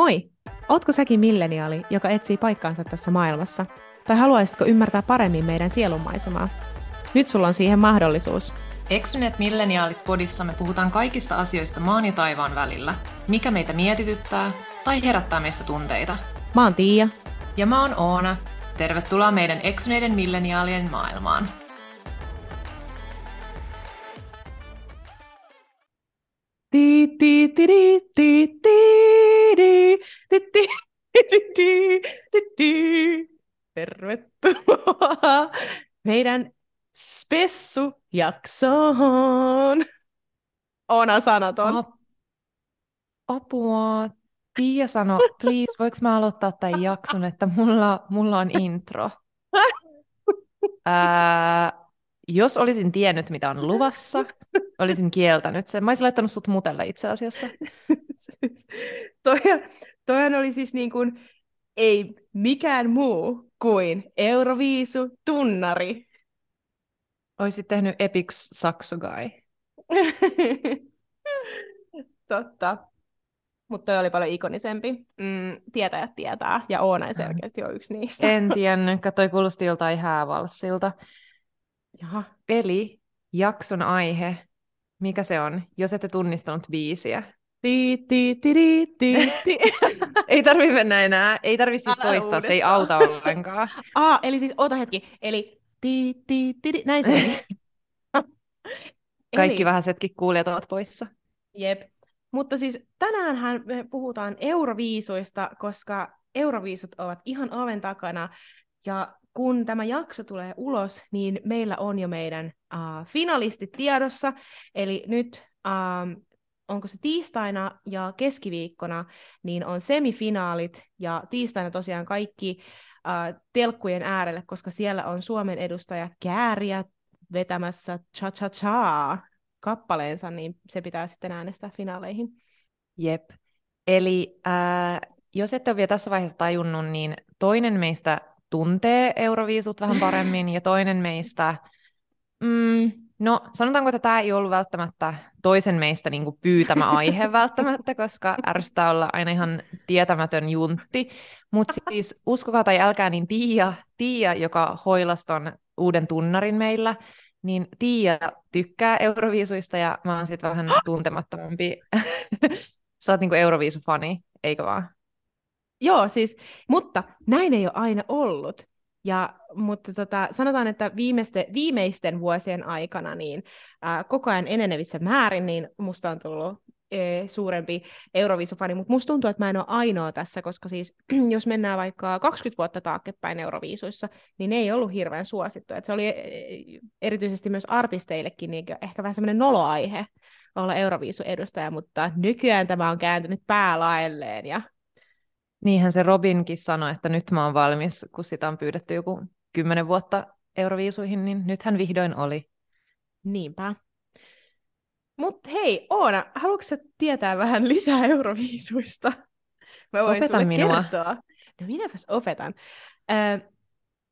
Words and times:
Moi! 0.00 0.30
Ootko 0.68 0.92
säkin 0.92 1.20
milleniaali, 1.20 1.82
joka 1.90 2.08
etsii 2.08 2.36
paikkaansa 2.36 2.84
tässä 2.84 3.10
maailmassa? 3.10 3.66
Tai 4.06 4.16
haluaisitko 4.16 4.64
ymmärtää 4.64 5.02
paremmin 5.02 5.44
meidän 5.44 5.70
sielunmaisemaa? 5.70 6.48
Nyt 7.14 7.28
sulla 7.28 7.46
on 7.46 7.54
siihen 7.54 7.78
mahdollisuus. 7.78 8.54
Eksyneet 8.90 9.38
milleniaalit 9.38 10.04
podissa 10.04 10.44
me 10.44 10.52
puhutaan 10.58 10.90
kaikista 10.90 11.36
asioista 11.36 11.80
maan 11.80 12.04
ja 12.04 12.12
taivaan 12.12 12.54
välillä. 12.54 12.94
Mikä 13.28 13.50
meitä 13.50 13.72
mietityttää 13.72 14.52
tai 14.84 15.02
herättää 15.02 15.40
meistä 15.40 15.64
tunteita. 15.64 16.16
Mä 16.54 16.62
oon 16.64 16.74
Tiia. 16.74 17.08
Ja 17.56 17.66
mä 17.66 17.82
oon 17.82 17.94
Oona. 17.96 18.36
Tervetuloa 18.78 19.30
meidän 19.30 19.60
eksyneiden 19.62 20.14
milleniaalien 20.14 20.90
maailmaan. 20.90 21.48
Tervetuloa 33.74 35.50
meidän 36.04 36.52
spessujaksoon. 36.96 39.84
Oona 40.88 41.20
sanaton. 41.20 41.76
Ap- 41.76 42.00
apua. 43.28 44.08
Tiia 44.54 44.88
sano, 44.88 45.18
please, 45.40 45.72
voiko 45.78 45.96
mä 46.02 46.16
aloittaa 46.16 46.52
tämän 46.52 46.82
jakson, 46.82 47.24
että 47.24 47.46
mulla, 47.46 48.04
mulla 48.08 48.38
on 48.38 48.60
intro. 48.60 49.10
Ää, 50.86 51.89
jos 52.30 52.56
olisin 52.56 52.92
tiennyt, 52.92 53.30
mitä 53.30 53.50
on 53.50 53.66
luvassa, 53.66 54.24
olisin 54.78 55.10
kieltänyt 55.10 55.68
sen. 55.68 55.84
Mä 55.84 55.90
olisin 55.90 56.04
laittanut 56.04 56.30
sut 56.30 56.48
mutelle 56.48 56.86
itse 56.86 57.08
asiassa. 57.08 57.46
Siis, 58.16 58.66
toi, 59.22 59.40
toihan 60.06 60.34
oli 60.34 60.52
siis 60.52 60.74
niin 60.74 60.90
kuin, 60.90 61.20
ei 61.76 62.14
mikään 62.32 62.90
muu 62.90 63.52
kuin 63.58 64.12
Euroviisu 64.16 65.18
tunnari. 65.24 66.06
Oisit 67.38 67.68
tehnyt 67.68 67.96
Epic 67.98 68.26
Saxo 68.32 68.96
Guy. 68.98 69.30
Totta. 72.28 72.78
Mutta 73.68 73.92
toi 73.92 74.00
oli 74.00 74.10
paljon 74.10 74.30
ikonisempi. 74.30 74.92
Mm, 75.16 75.60
tietäjät 75.72 76.14
tietää, 76.16 76.66
ja 76.68 76.80
Oona 76.80 77.06
ei 77.06 77.14
selkeästi 77.14 77.62
ole 77.62 77.72
yksi 77.72 77.94
niistä. 77.94 78.32
En 78.32 78.50
tiennyt, 78.54 79.00
katsoi 79.00 79.28
kuulosti 79.28 79.64
joltain 79.64 79.98
häävalssilta. 79.98 80.92
Jaha. 82.02 82.22
Eli 82.48 83.00
jakson 83.32 83.82
aihe, 83.82 84.38
mikä 85.00 85.22
se 85.22 85.40
on, 85.40 85.62
jos 85.76 85.92
ette 85.92 86.08
tunnistanut 86.08 86.66
biisiä? 86.70 87.22
Ti, 87.62 88.04
ti, 88.08 88.34
ti, 88.42 88.54
ti, 88.54 88.86
ti, 88.98 89.32
ti. 89.44 89.58
ei 90.28 90.42
tarvi 90.42 90.72
mennä 90.72 91.02
enää, 91.02 91.38
ei 91.42 91.58
tarvi 91.58 91.78
siis 91.78 91.98
Älä 91.98 92.10
toistaa, 92.10 92.40
se 92.40 92.46
ei 92.52 92.52
uudestaan. 92.64 92.74
auta 92.74 92.98
ollenkaan. 92.98 93.68
Aa, 93.94 94.18
eli 94.22 94.38
siis, 94.38 94.52
oota 94.56 94.76
hetki, 94.76 95.08
eli 95.22 95.60
ti, 95.80 96.14
ti, 96.26 96.54
ti, 96.62 96.72
ti, 96.72 96.82
näin 96.86 97.04
se. 97.04 97.44
Kaikki 99.36 99.56
Eli- 99.56 99.64
vähäisetkin 99.64 100.14
kuulijat 100.16 100.48
ovat 100.48 100.66
poissa. 100.68 101.06
Jep. 101.54 101.80
Mutta 102.32 102.58
siis 102.58 102.78
tänäänhän 102.98 103.62
me 103.64 103.84
puhutaan 103.90 104.36
euroviisuista, 104.40 105.50
koska 105.58 106.18
euroviisut 106.34 106.94
ovat 106.98 107.18
ihan 107.24 107.52
oven 107.52 107.80
takana. 107.80 108.28
Ja 108.86 109.12
kun 109.34 109.66
tämä 109.66 109.84
jakso 109.84 110.24
tulee 110.24 110.54
ulos, 110.56 111.02
niin 111.12 111.40
meillä 111.44 111.76
on 111.76 111.98
jo 111.98 112.08
meidän 112.08 112.52
uh, 112.74 113.06
finalistit 113.06 113.72
tiedossa. 113.72 114.32
Eli 114.74 115.04
nyt, 115.06 115.44
um, 115.66 116.22
onko 116.68 116.88
se 116.88 116.98
tiistaina 117.00 117.80
ja 117.86 118.12
keskiviikkona, 118.16 119.04
niin 119.42 119.66
on 119.66 119.80
semifinaalit. 119.80 120.82
Ja 120.98 121.22
tiistaina 121.30 121.70
tosiaan 121.70 122.06
kaikki 122.06 122.58
uh, 122.58 123.40
telkkujen 123.52 124.02
äärelle, 124.02 124.42
koska 124.46 124.70
siellä 124.70 125.06
on 125.06 125.22
Suomen 125.22 125.58
edustaja 125.58 126.10
Kääriä 126.22 126.84
vetämässä 127.32 127.98
cha-cha-cha 128.16 129.18
kappaleensa, 129.60 130.30
niin 130.30 130.56
se 130.68 130.80
pitää 130.80 131.06
sitten 131.06 131.32
äänestää 131.32 131.70
finaaleihin. 131.76 132.28
Jep. 132.96 133.30
Eli 133.86 134.40
äh, 134.46 135.00
jos 135.34 135.54
ette 135.54 135.70
ole 135.70 135.76
vielä 135.76 135.86
tässä 135.86 136.10
vaiheessa 136.10 136.38
tajunnut, 136.38 136.86
niin 136.86 137.16
toinen 137.38 137.74
meistä 137.80 138.20
tuntee 138.50 139.12
Euroviisut 139.16 139.80
vähän 139.80 140.00
paremmin 140.00 140.48
ja 140.48 140.60
toinen 140.60 140.96
meistä, 140.96 141.54
mm, 142.40 142.92
no 143.18 143.40
sanotaanko, 143.52 143.88
että 143.88 143.98
tämä 143.98 144.20
ei 144.20 144.32
ollut 144.32 144.50
välttämättä 144.50 145.14
toisen 145.42 145.74
meistä 145.74 146.10
niin 146.10 146.24
kuin 146.24 146.38
pyytämä 146.40 146.90
aihe 146.90 147.32
välttämättä, 147.32 147.94
koska 147.94 148.36
ärsyttää 148.46 148.90
olla 148.90 149.08
aina 149.12 149.30
ihan 149.30 149.62
tietämätön 149.86 150.48
juntti. 150.48 151.08
Mutta 151.50 151.74
siis 151.90 152.20
uskokaa 152.26 152.64
tai 152.64 152.80
älkää, 152.80 153.10
niin 153.10 153.26
Tiia, 153.26 153.72
Tiia 153.96 154.34
joka 154.34 154.78
hoilasi 154.86 155.26
ton 155.26 155.52
uuden 155.76 156.06
tunnarin 156.06 156.54
meillä, 156.54 156.96
niin 157.42 157.68
Tiia 157.78 158.18
tykkää 158.52 158.96
Euroviisuista 158.96 159.76
ja 159.76 159.98
mä 160.04 160.16
oon 160.16 160.26
sitten 160.26 160.50
vähän 160.50 160.70
tuntemattomampi. 160.84 161.80
Sä 163.04 163.12
oot 163.12 163.20
niinku 163.20 163.34
Euroviisu-fani, 163.34 164.20
eikö 164.44 164.64
vaan? 164.64 164.88
Joo, 165.80 166.08
siis, 166.08 166.36
mutta 166.68 167.04
näin 167.26 167.54
ei 167.54 167.66
ole 167.66 167.72
aina 167.74 168.04
ollut. 168.08 168.62
Ja, 169.04 169.34
mutta 169.54 169.94
tota, 169.94 170.28
sanotaan, 170.32 170.66
että 170.66 170.90
viimeiste, 170.96 171.46
viimeisten 171.52 172.20
vuosien 172.20 172.66
aikana 172.66 173.14
niin 173.14 173.42
ää, 173.82 174.04
koko 174.04 174.30
ajan 174.30 174.48
enenevissä 174.48 174.98
määrin 174.98 175.46
niin 175.46 175.68
musta 175.78 176.10
on 176.10 176.18
tullut 176.18 176.58
ee, 176.90 177.28
suurempi 177.28 177.82
Euroviisufani, 178.14 178.74
mutta 178.74 178.92
musta 178.92 179.12
tuntuu, 179.12 179.30
että 179.30 179.44
mä 179.44 179.50
en 179.50 179.56
ole 179.56 179.64
ainoa 179.68 180.12
tässä, 180.12 180.42
koska 180.42 180.68
siis 180.68 180.94
jos 181.34 181.46
mennään 181.46 181.78
vaikka 181.78 182.18
20 182.18 182.58
vuotta 182.58 182.80
taaksepäin 182.80 183.40
Euroviisuissa, 183.40 184.08
niin 184.38 184.50
ne 184.50 184.56
ei 184.56 184.72
ollut 184.72 184.92
hirveän 184.92 185.26
suosittu. 185.26 185.74
Et 185.74 185.84
se 185.84 185.92
oli 185.92 186.06
ee, 186.06 186.78
erityisesti 187.02 187.50
myös 187.50 187.64
artisteillekin 187.68 188.50
niin 188.50 188.64
ehkä 188.82 189.02
vähän 189.02 189.14
semmoinen 189.14 189.38
noloaihe 189.38 190.06
olla 190.54 190.74
Euroviisu-edustaja, 190.74 191.70
mutta 191.70 192.10
nykyään 192.16 192.66
tämä 192.66 192.90
on 192.90 192.98
kääntynyt 192.98 193.40
päälaelleen 193.46 194.46
ja 194.46 194.60
Niinhän 195.64 195.92
se 195.92 196.02
Robinkin 196.02 196.56
sanoi, 196.56 196.90
että 196.90 197.08
nyt 197.08 197.30
mä 197.30 197.44
oon 197.44 197.54
valmis, 197.54 198.06
kun 198.14 198.24
sitä 198.24 198.48
on 198.48 198.58
pyydetty 198.58 198.94
joku 198.94 199.22
kymmenen 199.52 199.88
vuotta 199.88 200.26
Euroviisuihin, 200.56 201.24
niin 201.24 201.46
nyt 201.46 201.62
hän 201.62 201.78
vihdoin 201.78 202.16
oli. 202.16 202.50
Niinpä. 203.24 203.74
Mutta 205.16 205.50
hei, 205.50 205.86
Oona, 205.90 206.26
haluatko 206.34 206.76
tietää 206.98 207.38
vähän 207.38 207.68
lisää 207.68 208.04
Euroviisuista? 208.06 209.12
Mä 209.92 210.02
voin 210.02 210.16
Opeta 210.16 210.32
sulle 210.32 210.44
minua. 210.44 210.82
kertoa. 210.82 211.16
No 211.60 211.66
minäpäs 211.66 212.06
opetan. 212.08 212.54
Äh, 213.10 213.42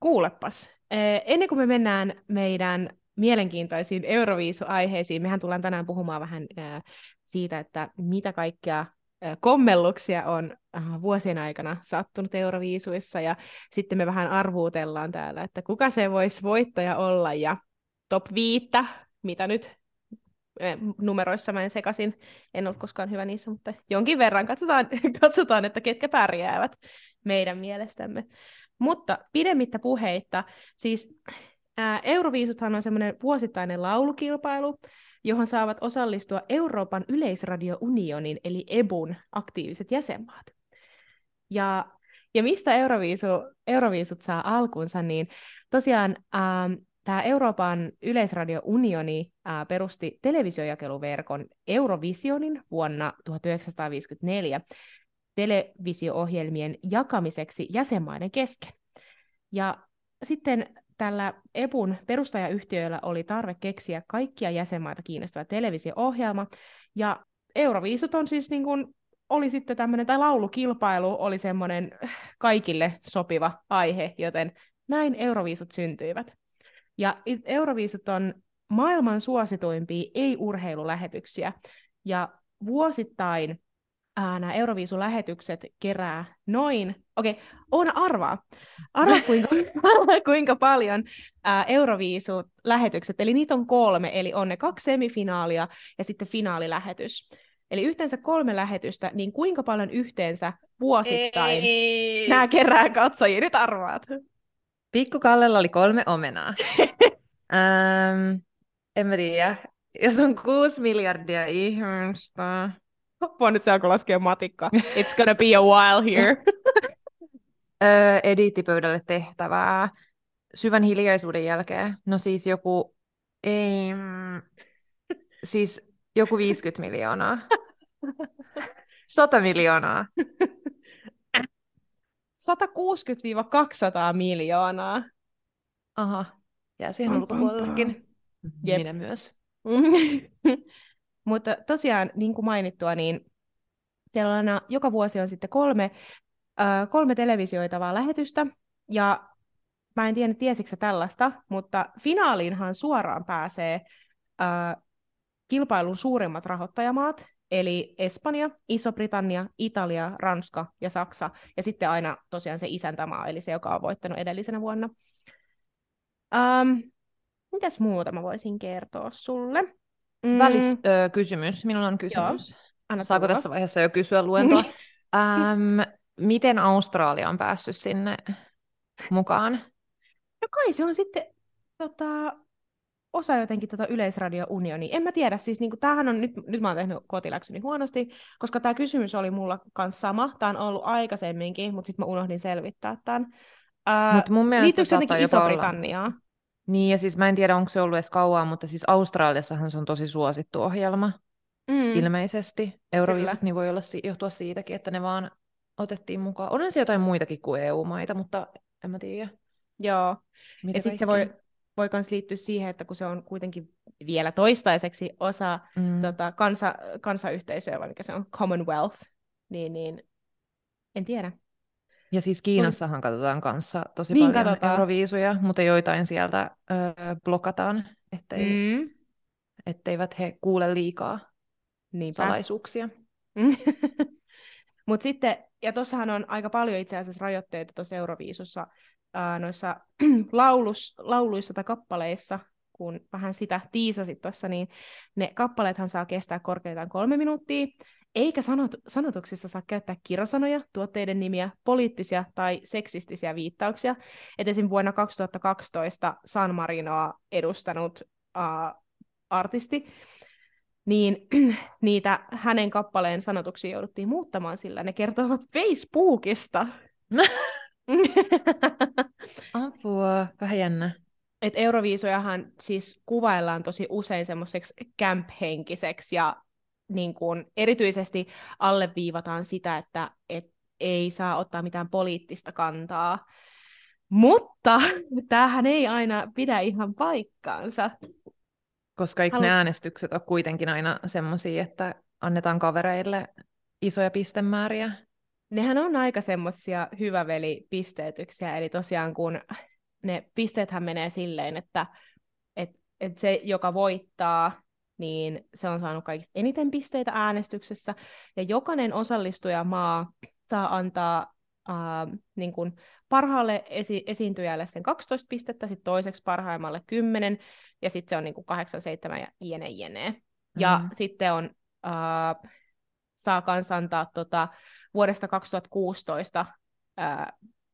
kuulepas, 0.00 0.70
äh, 0.92 1.22
ennen 1.26 1.48
kuin 1.48 1.58
me 1.58 1.66
mennään 1.66 2.12
meidän 2.28 2.90
mielenkiintoisiin 3.16 4.04
Euroviisu-aiheisiin, 4.04 5.22
mehän 5.22 5.40
tullaan 5.40 5.62
tänään 5.62 5.86
puhumaan 5.86 6.20
vähän 6.20 6.46
äh, 6.58 6.82
siitä, 7.24 7.58
että 7.58 7.90
mitä 7.96 8.32
kaikkea 8.32 8.86
kommelluksia 9.40 10.24
on 10.24 10.56
äh, 10.76 11.02
vuosien 11.02 11.38
aikana 11.38 11.76
sattunut 11.82 12.34
Euroviisuissa, 12.34 13.20
ja 13.20 13.36
sitten 13.72 13.98
me 13.98 14.06
vähän 14.06 14.30
arvuutellaan 14.30 15.12
täällä, 15.12 15.42
että 15.42 15.62
kuka 15.62 15.90
se 15.90 16.10
voisi 16.10 16.42
voittaja 16.42 16.96
olla, 16.96 17.34
ja 17.34 17.56
top 18.08 18.34
viittä, 18.34 18.84
mitä 19.22 19.46
nyt 19.46 19.78
numeroissa 21.00 21.52
mä 21.52 21.62
en 21.62 21.70
sekasin, 21.70 22.14
en 22.54 22.66
ollut 22.66 22.80
koskaan 22.80 23.10
hyvä 23.10 23.24
niissä, 23.24 23.50
mutta 23.50 23.74
jonkin 23.90 24.18
verran 24.18 24.46
katsotaan, 24.46 24.88
katsotaan 25.20 25.64
että 25.64 25.80
ketkä 25.80 26.08
pärjäävät 26.08 26.76
meidän 27.24 27.58
mielestämme. 27.58 28.24
Mutta 28.78 29.18
pidemmittä 29.32 29.78
puheitta, 29.78 30.44
siis 30.76 31.18
ää, 31.76 32.00
Euroviisuthan 32.02 32.74
on 32.74 32.82
semmoinen 32.82 33.16
vuosittainen 33.22 33.82
laulukilpailu, 33.82 34.78
johon 35.24 35.46
saavat 35.46 35.78
osallistua 35.80 36.42
Euroopan 36.48 37.04
yleisradiounionin 37.08 38.38
eli 38.44 38.64
EBUn 38.66 39.14
aktiiviset 39.32 39.90
jäsenmaat. 39.90 40.46
Ja, 41.50 41.86
ja 42.34 42.42
mistä 42.42 42.74
Euroviisu, 42.74 43.26
Euroviisut 43.66 44.22
saa 44.22 44.56
alkunsa, 44.56 45.02
niin 45.02 45.28
tosiaan 45.70 46.16
ähm, 46.34 46.72
tämä 47.04 47.22
Euroopan 47.22 47.92
yleisradiounioni 48.02 49.32
ää, 49.44 49.66
perusti 49.66 50.18
televisiojakeluverkon 50.22 51.46
Eurovisionin 51.66 52.62
vuonna 52.70 53.12
1954 53.24 54.60
televisio-ohjelmien 55.34 56.74
jakamiseksi 56.90 57.66
jäsenmaiden 57.70 58.30
kesken. 58.30 58.72
Ja 59.52 59.78
sitten 60.22 60.74
tällä 60.98 61.34
EPUn 61.54 61.94
perustajayhtiöllä 62.06 62.98
oli 63.02 63.24
tarve 63.24 63.54
keksiä 63.60 64.02
kaikkia 64.06 64.50
jäsenmaita 64.50 65.02
kiinnostava 65.02 65.44
televisio-ohjelma, 65.44 66.46
ja 66.94 67.24
Euroviisut 67.54 68.14
on 68.14 68.26
siis 68.26 68.50
niin 68.50 68.64
kuin, 68.64 68.86
oli 69.28 69.50
sitten 69.50 69.76
tämmöinen, 69.76 70.06
tai 70.06 70.18
laulukilpailu 70.18 71.16
oli 71.18 71.38
semmoinen 71.38 71.90
kaikille 72.38 72.98
sopiva 73.02 73.52
aihe, 73.70 74.14
joten 74.18 74.52
näin 74.88 75.14
Euroviisut 75.14 75.72
syntyivät. 75.72 76.34
Ja 76.98 77.16
Euroviisut 77.44 78.08
on 78.08 78.34
maailman 78.68 79.20
suosituimpia 79.20 80.10
ei-urheilulähetyksiä, 80.14 81.52
ja 82.04 82.28
vuosittain 82.66 83.60
ää, 84.18 84.38
nämä 84.38 84.52
Euroviisulähetykset 84.52 85.66
kerää 85.80 86.24
noin, 86.46 86.94
okei, 87.16 87.30
okay, 87.30 87.44
Oona 87.72 87.92
arvaa, 87.94 88.42
arvaa 88.94 89.20
kuinka, 89.26 89.48
kuinka 90.24 90.56
paljon 90.56 91.04
ää, 91.44 91.64
Euroviisulähetykset, 91.64 93.20
eli 93.20 93.34
niitä 93.34 93.54
on 93.54 93.66
kolme, 93.66 94.10
eli 94.20 94.34
on 94.34 94.48
ne 94.48 94.56
kaksi 94.56 94.84
semifinaalia 94.84 95.68
ja 95.98 96.04
sitten 96.04 96.28
finaalilähetys. 96.28 97.30
Eli 97.70 97.82
yhteensä 97.82 98.16
kolme 98.16 98.56
lähetystä, 98.56 99.10
niin 99.14 99.32
kuinka 99.32 99.62
paljon 99.62 99.90
yhteensä 99.90 100.52
vuosittain 100.80 101.60
Ei. 101.62 102.28
nämä 102.28 102.48
kerää 102.48 102.90
katsojia? 102.90 103.40
Nyt 103.40 103.54
arvaat. 103.54 104.06
Pikku 104.90 105.20
Kallella 105.20 105.58
oli 105.58 105.68
kolme 105.68 106.02
omenaa. 106.06 106.54
ähm, 107.54 108.34
en 108.96 109.06
mä 109.06 109.16
tiedä. 109.16 109.56
Jos 110.02 110.18
on 110.18 110.34
kuusi 110.34 110.80
miljardia 110.80 111.46
ihmistä. 111.46 112.70
Voin 113.40 113.54
nyt 113.54 113.62
se 113.62 113.70
alkoi 113.70 113.88
laskea 113.88 114.18
matikka. 114.18 114.70
It's 114.74 115.16
gonna 115.16 115.34
be 115.34 115.54
a 115.56 115.62
while 115.62 116.12
here. 116.12 116.42
öö, 117.84 118.20
ediittipöydälle 118.22 119.00
tehtävää. 119.06 119.88
Syvän 120.54 120.82
hiljaisuuden 120.82 121.44
jälkeen. 121.44 121.96
No 122.06 122.18
siis 122.18 122.46
joku... 122.46 122.94
Ei, 123.44 123.90
siis 125.44 125.92
joku 126.16 126.36
50 126.36 126.80
miljoonaa. 126.80 127.38
100 129.06 129.40
miljoonaa. 129.40 130.06
160-200 132.38 134.12
miljoonaa. 134.12 135.02
Aha, 135.96 136.24
jää 136.78 136.92
siihen 136.92 137.16
ulkopuolellekin. 137.16 138.08
Minä 138.62 138.92
myös. 138.92 139.40
Mutta 141.28 141.56
tosiaan, 141.66 142.10
niin 142.16 142.34
kuin 142.34 142.44
mainittua, 142.44 142.94
niin 142.94 143.20
siellä 144.10 144.30
on 144.30 144.36
aina, 144.36 144.60
joka 144.68 144.92
vuosi 144.92 145.20
on 145.20 145.28
sitten 145.28 145.50
kolme, 145.50 145.90
äh, 146.60 146.88
kolme 146.90 147.14
televisioitavaa 147.14 147.94
lähetystä, 147.94 148.46
ja 148.90 149.28
mä 149.96 150.08
en 150.08 150.14
tiedä, 150.14 150.34
tiesitkö 150.34 150.76
tällaista, 150.76 151.32
mutta 151.48 151.86
finaaliinhan 152.00 152.74
suoraan 152.74 153.24
pääsee 153.24 153.80
äh, 154.40 154.76
kilpailun 155.48 155.96
suurimmat 155.96 156.46
rahoittajamaat, 156.46 157.26
eli 157.50 157.94
Espanja, 157.98 158.50
Iso-Britannia, 158.68 159.46
Italia, 159.58 160.12
Ranska 160.18 160.66
ja 160.80 160.90
Saksa, 160.90 161.30
ja 161.56 161.62
sitten 161.62 161.90
aina 161.90 162.16
tosiaan 162.30 162.58
se 162.58 162.66
isäntämaa, 162.68 163.26
eli 163.26 163.40
se, 163.40 163.52
joka 163.52 163.74
on 163.74 163.82
voittanut 163.82 164.18
edellisenä 164.18 164.60
vuonna. 164.60 164.88
Um, 166.34 166.82
mitäs 167.52 167.80
muuta 167.80 168.12
mä 168.12 168.22
voisin 168.22 168.58
kertoa 168.58 169.10
sulle? 169.10 169.74
Mm. 170.22 170.38
Väliskysymys. 170.38 171.64
Minulla 171.64 171.86
on 171.88 171.98
kysymys. 171.98 172.56
Anna 172.88 173.04
Saako 173.04 173.26
tulla. 173.26 173.34
tässä 173.34 173.50
vaiheessa 173.50 173.80
jo 173.80 173.90
kysyä 173.90 174.22
luentoa? 174.22 174.64
um, 175.16 175.94
miten 176.20 176.58
Australia 176.58 177.28
on 177.28 177.38
päässyt 177.38 177.76
sinne 177.76 178.16
mukaan? 179.10 179.52
No 180.42 180.48
kai 180.50 180.72
se 180.72 180.84
on 180.84 180.94
sitten 180.94 181.22
tota, 181.78 182.36
osa 183.12 183.36
jotenkin 183.36 183.68
tota 183.68 183.86
Yleisradio-unionia. 183.86 184.96
En 184.96 185.02
mä 185.02 185.12
tiedä, 185.12 185.38
siis 185.38 185.60
niin 185.60 185.70
tämähän 185.80 186.08
on, 186.08 186.20
nyt, 186.20 186.30
nyt 186.46 186.60
mä 186.60 186.68
oon 186.68 186.76
tehnyt 186.76 186.98
kotiläksyni 187.06 187.58
huonosti, 187.58 188.08
koska 188.38 188.60
tämä 188.60 188.74
kysymys 188.74 189.14
oli 189.14 189.30
mulla 189.30 189.58
kanssa 189.72 190.00
sama. 190.00 190.36
Tämä 190.38 190.50
on 190.50 190.56
ollut 190.56 190.82
aikaisemminkin, 190.84 191.74
mutta 191.74 191.86
sitten 191.86 192.02
mä 192.02 192.10
unohdin 192.10 192.40
selvittää 192.40 192.96
tämän. 193.04 193.26
Mut 194.14 194.28
mun 194.28 194.46
mielestä 194.46 194.64
liittyykö 194.64 194.88
se 194.88 194.94
jotenkin 194.94 195.24
Iso-Britanniaan? 195.24 196.14
Niin, 196.68 196.90
ja 196.90 196.98
siis 196.98 197.16
mä 197.16 197.28
en 197.28 197.34
tiedä, 197.34 197.56
onko 197.56 197.68
se 197.68 197.80
ollut 197.80 197.96
edes 197.96 198.10
kauan, 198.10 198.48
mutta 198.48 198.66
siis 198.66 198.84
Australiassahan 198.86 199.70
se 199.70 199.78
on 199.78 199.84
tosi 199.84 200.06
suosittu 200.06 200.62
ohjelma, 200.62 201.12
mm. 201.70 201.92
ilmeisesti. 201.92 202.80
Euroviisut 202.92 203.42
niin 203.42 203.54
voi 203.54 203.68
olla 203.68 203.80
si- 203.80 204.00
johtua 204.04 204.30
siitäkin, 204.30 204.76
että 204.76 204.90
ne 204.90 205.02
vaan 205.02 205.30
otettiin 205.78 206.20
mukaan. 206.20 206.52
Onhan 206.52 206.72
se 206.72 206.80
jotain 206.80 207.00
muitakin 207.00 207.40
kuin 207.40 207.62
EU-maita, 207.62 208.14
mutta 208.14 208.46
en 208.84 208.90
mä 208.90 208.98
tiedä. 208.98 209.30
Joo, 209.78 210.16
Mitä 210.62 210.78
ja 210.78 210.82
sitten 210.82 210.98
se 210.98 211.06
voi, 211.06 211.34
voi 211.76 211.88
myös 211.92 212.10
liittyä 212.10 212.36
siihen, 212.36 212.70
että 212.70 212.84
kun 212.84 212.96
se 212.96 213.06
on 213.06 213.22
kuitenkin 213.22 213.74
vielä 214.06 214.32
toistaiseksi 214.32 215.10
osa 215.20 215.60
mm. 215.76 216.02
tota, 216.02 216.32
kansa, 216.32 216.74
kansayhteisöä, 217.00 217.80
vai 217.80 217.88
mikä 217.88 218.02
se 218.02 218.14
on, 218.14 218.26
Commonwealth, 218.26 218.96
niin, 219.48 219.72
niin 219.72 220.02
en 220.94 221.04
tiedä. 221.04 221.32
Ja 222.12 222.20
siis 222.20 222.42
Kiinassahan 222.42 223.00
katsotaan 223.00 223.40
kanssa 223.40 223.84
tosi 223.94 224.14
niin 224.14 224.26
paljon 224.26 224.44
katsotaan. 224.44 224.72
euroviisuja, 224.72 225.36
mutta 225.40 225.62
joitain 225.62 226.06
sieltä 226.06 226.50
öö, 226.70 226.76
blokataan, 227.24 227.88
ettei, 228.12 228.76
mm. 228.78 228.90
etteivät 229.66 230.18
he 230.18 230.38
kuule 230.40 230.74
liikaa 230.74 231.20
Niinpä. 231.92 232.16
salaisuuksia. 232.16 232.88
mutta 234.86 235.02
sitten, 235.02 235.36
ja 235.62 235.72
tuossahan 235.72 236.10
on 236.10 236.24
aika 236.28 236.50
paljon 236.50 236.78
itse 236.78 236.96
asiassa 236.96 237.24
rajoitteita 237.24 237.72
tuossa 237.74 237.96
Euroviisussa, 237.96 238.66
ää, 239.14 239.38
noissa 239.38 239.76
laulus, 240.32 240.94
lauluissa 240.98 241.54
tai 241.54 241.64
kappaleissa, 241.64 242.38
kun 242.72 243.00
vähän 243.12 243.34
sitä 243.34 243.60
tiisasit 243.72 244.20
tuossa, 244.20 244.48
niin 244.48 244.68
ne 245.16 245.30
kappaleethan 245.34 245.88
saa 245.88 246.06
kestää 246.06 246.38
korkeintaan 246.38 246.88
kolme 246.88 247.16
minuuttia, 247.16 247.66
eikä 248.18 248.42
sanot, 248.42 248.74
sanotuksissa 248.88 249.48
saa 249.48 249.62
käyttää 249.66 249.96
kirosanoja, 250.02 250.60
tuotteiden 250.72 251.20
nimiä, 251.20 251.50
poliittisia 251.64 252.24
tai 252.34 252.60
seksistisiä 252.64 253.34
viittauksia. 253.34 253.96
Et 254.38 254.48
esim. 254.48 254.70
vuonna 254.70 254.92
2012 254.92 256.16
San 256.24 256.54
Marinoa 256.54 257.14
edustanut 257.32 258.00
uh, 258.38 258.82
artisti, 259.30 259.86
niin 260.84 261.16
niitä 261.82 262.20
hänen 262.32 262.70
kappaleen 262.70 263.22
sanotuksia 263.22 263.70
jouduttiin 263.70 264.08
muuttamaan, 264.08 264.56
sillä 264.56 264.82
ne 264.82 264.92
kertovat 264.92 265.40
Facebookista. 265.52 266.66
Apua, 269.54 270.26
vähän 270.40 270.58
jännä. 270.58 270.94
Et 271.42 271.52
Euroviisojahan 271.56 272.52
siis 272.60 273.00
kuvaillaan 273.06 273.62
tosi 273.62 273.86
usein 273.88 274.26
semmoiseksi 274.26 274.74
camp-henkiseksi 275.02 276.14
ja 276.14 276.36
niin 276.88 277.14
kuin 277.14 277.44
erityisesti 277.56 278.28
alleviivataan 278.58 279.44
sitä, 279.44 279.78
että 279.78 280.10
et 280.28 280.44
ei 280.80 281.10
saa 281.10 281.36
ottaa 281.36 281.62
mitään 281.62 281.88
poliittista 281.88 282.52
kantaa. 282.52 283.26
Mutta 284.08 284.80
tämähän 285.28 285.66
ei 285.66 285.86
aina 285.86 286.32
pidä 286.34 286.60
ihan 286.60 286.94
paikkaansa. 286.94 287.90
Koska 288.94 289.22
eikö 289.22 289.36
Halu... 289.36 289.46
ne 289.46 289.50
äänestykset 289.50 290.12
ole 290.12 290.20
kuitenkin 290.20 290.68
aina 290.68 291.00
semmoisia, 291.06 291.62
että 291.62 291.94
annetaan 292.20 292.58
kavereille 292.58 293.28
isoja 293.82 294.10
pistemääriä? 294.10 294.92
Nehän 295.50 295.78
on 295.78 295.96
aika 295.96 296.20
semmoisia 296.20 296.88
hyväveli-pisteytyksiä, 296.98 298.56
eli 298.56 298.68
tosiaan 298.68 299.14
kun 299.14 299.40
ne 300.02 300.30
pisteethän 300.34 300.82
menee 300.82 301.10
silleen, 301.10 301.56
että 301.56 301.86
et, 302.56 302.70
et 303.00 303.18
se, 303.18 303.40
joka 303.44 303.74
voittaa, 303.74 304.62
niin 304.98 305.48
se 305.54 305.68
on 305.68 305.80
saanut 305.80 306.04
kaikista 306.04 306.32
eniten 306.34 306.70
pisteitä 306.70 307.10
äänestyksessä, 307.14 307.94
ja 308.36 308.42
jokainen 308.42 308.94
osallistujamaa 308.94 310.12
saa 310.44 310.76
antaa 310.76 311.34
äh, 311.70 311.74
niin 312.36 312.52
kuin 312.52 312.76
parhaalle 313.08 313.64
esi- 313.68 314.04
esiintyjälle 314.06 314.66
sen 314.66 314.82
12 314.82 315.26
pistettä, 315.28 315.66
sitten 315.66 315.84
toiseksi 315.84 316.22
parhaimmalle 316.22 316.82
10, 316.86 317.38
ja 317.82 317.90
sitten 317.90 318.10
se 318.10 318.16
on 318.16 318.24
niin 318.24 318.34
kuin 318.34 318.44
8, 318.44 318.80
7 318.80 319.20
ja 319.20 319.28
jene 319.40 319.68
jene. 319.68 320.10
Mm-hmm. 320.10 320.60
Ja 320.60 320.80
sitten 320.92 321.32
on, 321.32 321.50
äh, 321.86 322.52
saa 323.14 323.42
kanssa 323.42 323.76
antaa 323.76 324.10
tota, 324.14 324.48
vuodesta 324.94 325.28
2016 325.28 326.46
äh, 327.00 327.26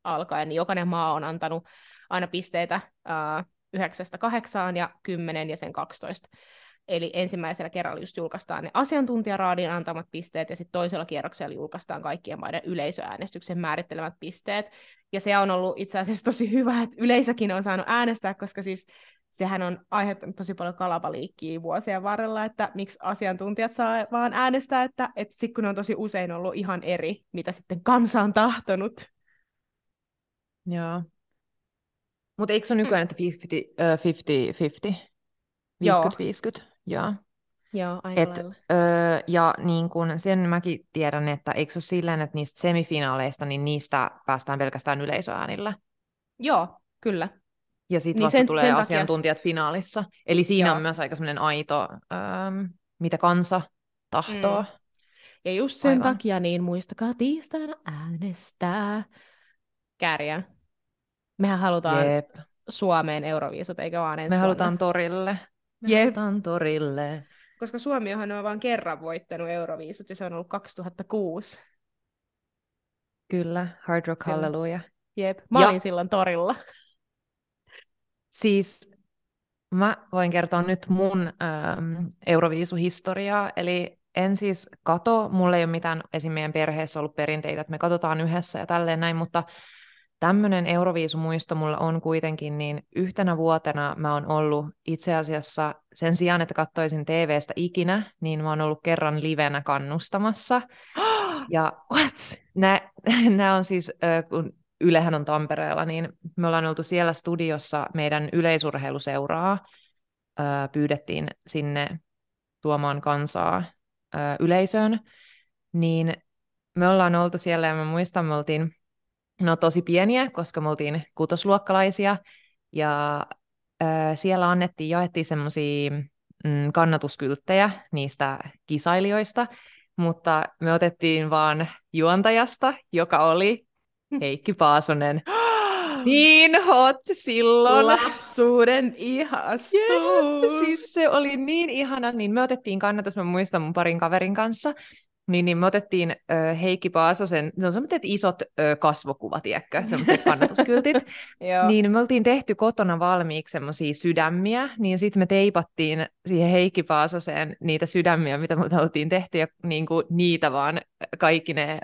alkaen, 0.04 0.48
niin 0.48 0.56
jokainen 0.56 0.88
maa 0.88 1.12
on 1.12 1.24
antanut 1.24 1.64
aina 2.10 2.26
pisteitä 2.26 2.74
äh, 2.74 3.44
9, 3.72 4.06
8 4.18 4.76
ja 4.76 4.90
10 5.02 5.50
ja 5.50 5.56
sen 5.56 5.72
12 5.72 6.28
Eli 6.88 7.10
ensimmäisellä 7.14 7.70
kerralla 7.70 8.00
just 8.00 8.16
julkaistaan 8.16 8.64
ne 8.64 8.70
asiantuntijaraadin 8.74 9.70
antamat 9.70 10.06
pisteet, 10.10 10.50
ja 10.50 10.56
sitten 10.56 10.72
toisella 10.72 11.04
kierroksella 11.04 11.54
julkaistaan 11.54 12.02
kaikkien 12.02 12.40
maiden 12.40 12.60
yleisöäänestyksen 12.64 13.58
määrittelemät 13.58 14.14
pisteet. 14.20 14.66
Ja 15.12 15.20
se 15.20 15.38
on 15.38 15.50
ollut 15.50 15.78
itse 15.78 15.98
asiassa 15.98 16.24
tosi 16.24 16.50
hyvä, 16.52 16.82
että 16.82 16.96
yleisökin 16.98 17.52
on 17.52 17.62
saanut 17.62 17.86
äänestää, 17.88 18.34
koska 18.34 18.62
siis 18.62 18.86
sehän 19.30 19.62
on 19.62 19.80
aiheuttanut 19.90 20.36
tosi 20.36 20.54
paljon 20.54 20.74
kalapaliikkiä 20.74 21.62
vuosien 21.62 22.02
varrella, 22.02 22.44
että 22.44 22.70
miksi 22.74 22.98
asiantuntijat 23.02 23.72
saa 23.72 24.06
vaan 24.12 24.32
äänestää, 24.32 24.84
että, 24.84 25.08
että 25.16 25.34
sitten 25.36 25.54
kun 25.54 25.66
on 25.66 25.74
tosi 25.74 25.94
usein 25.96 26.32
ollut 26.32 26.54
ihan 26.54 26.82
eri, 26.82 27.24
mitä 27.32 27.52
sitten 27.52 27.82
kansa 27.82 28.22
on 28.22 28.32
tahtonut. 28.32 29.10
Joo. 30.66 31.02
Mutta 32.36 32.52
eikö 32.52 32.66
se 32.66 32.74
ole 32.74 32.82
nykyään, 32.82 33.02
että 33.02 33.16
50-50? 34.90 34.94
50-50? 36.60 36.73
Joo. 36.86 37.12
Joo, 37.72 38.00
aika 38.04 38.20
Et, 38.20 38.38
öö, 38.72 39.20
ja 39.26 39.54
niin 39.58 39.90
kun 39.90 40.12
sen 40.16 40.38
mäkin 40.38 40.80
tiedän, 40.92 41.28
että 41.28 41.52
eikö 41.52 41.72
se 41.72 41.76
ole 41.76 41.82
silleen, 41.82 42.20
että 42.20 42.34
niistä 42.34 42.60
semifinaaleista, 42.60 43.44
niin 43.44 43.64
niistä 43.64 44.10
päästään 44.26 44.58
pelkästään 44.58 45.00
yleisöäänillä? 45.00 45.74
Joo, 46.38 46.78
kyllä. 47.00 47.28
Ja 47.90 48.00
sitten 48.00 48.18
niin 48.18 48.24
vasta 48.24 48.38
sen, 48.38 48.46
tulee 48.46 48.64
sen 48.64 48.74
asiantuntijat 48.76 49.36
takia... 49.36 49.42
finaalissa. 49.42 50.04
Eli 50.26 50.44
siinä 50.44 50.68
Joo. 50.68 50.76
on 50.76 50.82
myös 50.82 51.00
aika 51.00 51.16
semmoinen 51.16 51.38
aito, 51.38 51.88
öö, 52.12 52.18
mitä 52.98 53.18
kansa 53.18 53.60
tahtoo. 54.10 54.62
Mm. 54.62 54.68
Ja 55.44 55.52
just 55.52 55.80
sen 55.80 55.90
Aivan. 55.90 56.02
takia 56.02 56.40
niin 56.40 56.62
muistakaa 56.62 57.14
tiistaina 57.18 57.74
äänestää. 57.84 59.04
Kärjä. 59.98 60.42
Mehän 61.38 61.58
halutaan 61.58 62.12
Jep. 62.12 62.30
Suomeen 62.68 63.24
Euroviisut, 63.24 63.78
eikä 63.78 64.00
vaan 64.00 64.18
ensi 64.18 64.28
Me 64.30 64.34
vuonna. 64.36 64.42
halutaan 64.46 64.78
torille. 64.78 65.38
Jep. 65.88 66.14
torille. 66.42 67.26
Koska 67.58 67.78
Suomi 67.78 68.14
on 68.14 68.28
vain 68.42 68.60
kerran 68.60 69.00
voittanut 69.00 69.48
Euroviisut, 69.48 70.08
ja 70.08 70.16
se 70.16 70.24
on 70.24 70.32
ollut 70.32 70.48
2006. 70.48 71.60
Kyllä, 73.28 73.68
Hard 73.82 74.06
Rock. 74.06 74.22
Hallelujah. 74.26 74.80
Jep, 75.16 75.38
mä 75.50 75.60
Ja- 75.60 75.68
olin 75.68 75.80
silloin 75.80 76.08
torilla. 76.08 76.54
Siis 78.30 78.90
mä 79.70 79.96
voin 80.12 80.30
kertoa 80.30 80.62
nyt 80.62 80.86
mun 80.88 81.20
ähm, 81.42 82.06
Euroviisuhistoriaa, 82.26 83.52
eli 83.56 83.98
en 84.16 84.36
siis 84.36 84.68
kato, 84.82 85.28
mulla 85.28 85.56
ei 85.56 85.64
ole 85.64 85.70
mitään 85.70 86.02
esim. 86.12 86.32
meidän 86.32 86.52
perheessä 86.52 87.00
ollut 87.00 87.16
perinteitä, 87.16 87.60
että 87.60 87.70
me 87.70 87.78
katsotaan 87.78 88.20
yhdessä 88.20 88.58
ja 88.58 88.66
tälleen 88.66 89.00
näin, 89.00 89.16
mutta 89.16 89.42
tämmöinen 90.24 90.66
Euroviisumuisto 90.66 91.54
mulla 91.54 91.78
on 91.78 92.00
kuitenkin, 92.00 92.58
niin 92.58 92.82
yhtenä 92.96 93.36
vuotena 93.36 93.94
mä 93.98 94.14
oon 94.14 94.26
ollut 94.26 94.66
itse 94.86 95.14
asiassa 95.14 95.74
sen 95.94 96.16
sijaan, 96.16 96.40
että 96.40 96.54
katsoisin 96.54 97.04
TVstä 97.04 97.52
ikinä, 97.56 98.12
niin 98.20 98.42
mä 98.42 98.48
oon 98.48 98.60
ollut 98.60 98.80
kerran 98.82 99.22
livenä 99.22 99.62
kannustamassa. 99.62 100.62
Ja 101.50 101.72
What? 101.92 102.14
Nämä 102.54 103.54
on 103.56 103.64
siis, 103.64 103.92
kun 104.28 104.52
Ylehän 104.80 105.14
on 105.14 105.24
Tampereella, 105.24 105.84
niin 105.84 106.08
me 106.36 106.46
ollaan 106.46 106.66
oltu 106.66 106.82
siellä 106.82 107.12
studiossa 107.12 107.86
meidän 107.94 108.28
yleisurheiluseuraa. 108.32 109.58
Pyydettiin 110.72 111.28
sinne 111.46 112.00
tuomaan 112.62 113.00
kansaa 113.00 113.64
yleisöön. 114.40 115.00
Niin 115.72 116.14
me 116.74 116.88
ollaan 116.88 117.14
oltu 117.14 117.38
siellä 117.38 117.66
ja 117.66 117.74
mä 117.74 117.84
muistan, 117.84 118.24
me 118.24 118.34
oltiin 118.34 118.74
no, 119.40 119.56
tosi 119.56 119.82
pieniä, 119.82 120.30
koska 120.30 120.60
me 120.60 120.68
oltiin 120.68 121.02
kutosluokkalaisia. 121.14 122.16
Ja 122.72 123.26
ö, 123.82 123.86
siellä 124.14 124.50
annettiin, 124.50 124.90
jaettiin 124.90 125.24
semmoisia 125.24 125.90
mm, 126.44 126.72
kannatuskylttejä 126.74 127.70
niistä 127.92 128.38
kisailijoista, 128.66 129.46
mutta 129.96 130.44
me 130.60 130.72
otettiin 130.72 131.30
vaan 131.30 131.68
juontajasta, 131.92 132.74
joka 132.92 133.18
oli 133.18 133.66
Heikki 134.20 134.54
Paasonen. 134.54 135.22
Niin 136.04 136.64
hot 136.64 136.96
silloin. 137.12 137.86
Lapsuuden 137.86 138.94
ihastus. 138.96 139.72
Jep, 139.72 140.50
siis 140.58 140.92
se 140.92 141.08
oli 141.08 141.36
niin 141.36 141.70
ihana, 141.70 142.12
niin 142.12 142.34
me 142.34 142.42
otettiin 142.42 142.78
kannatus, 142.78 143.16
mä 143.16 143.24
muistan 143.24 143.62
mun 143.62 143.72
parin 143.72 143.98
kaverin 143.98 144.34
kanssa, 144.34 144.74
niin, 145.26 145.44
niin 145.44 145.58
me 145.58 145.66
otettiin 145.66 146.10
ö, 146.10 146.54
Heikki 146.54 146.90
Paasosen, 146.90 147.52
se 147.60 147.66
on 147.66 147.72
semmoiset 147.72 148.02
isot 148.04 148.42
ö, 148.42 148.76
kasvokuvat, 148.76 149.42
tiedätkö, 149.42 149.82
semmoiset 149.84 150.22
kannatuskyltit, 150.24 150.96
niin 151.68 151.90
me 151.90 151.98
oltiin 151.98 152.22
tehty 152.22 152.54
kotona 152.54 152.98
valmiiksi 152.98 153.52
semmoisia 153.52 153.94
sydämiä, 153.94 154.68
niin 154.78 154.98
sitten 154.98 155.20
me 155.20 155.26
teipattiin 155.26 156.06
siihen 156.26 156.50
Heikki 156.50 156.82
Paasoseen 156.82 157.56
niitä 157.60 157.86
sydämiä, 157.86 158.38
mitä 158.38 158.56
me 158.56 158.64
oltiin 158.82 159.08
tehty, 159.08 159.38
ja 159.38 159.46
niin 159.64 159.86
kuin 159.86 160.04
niitä 160.10 160.52
vaan 160.52 160.80
kaikki 161.18 161.54
ne 161.54 161.78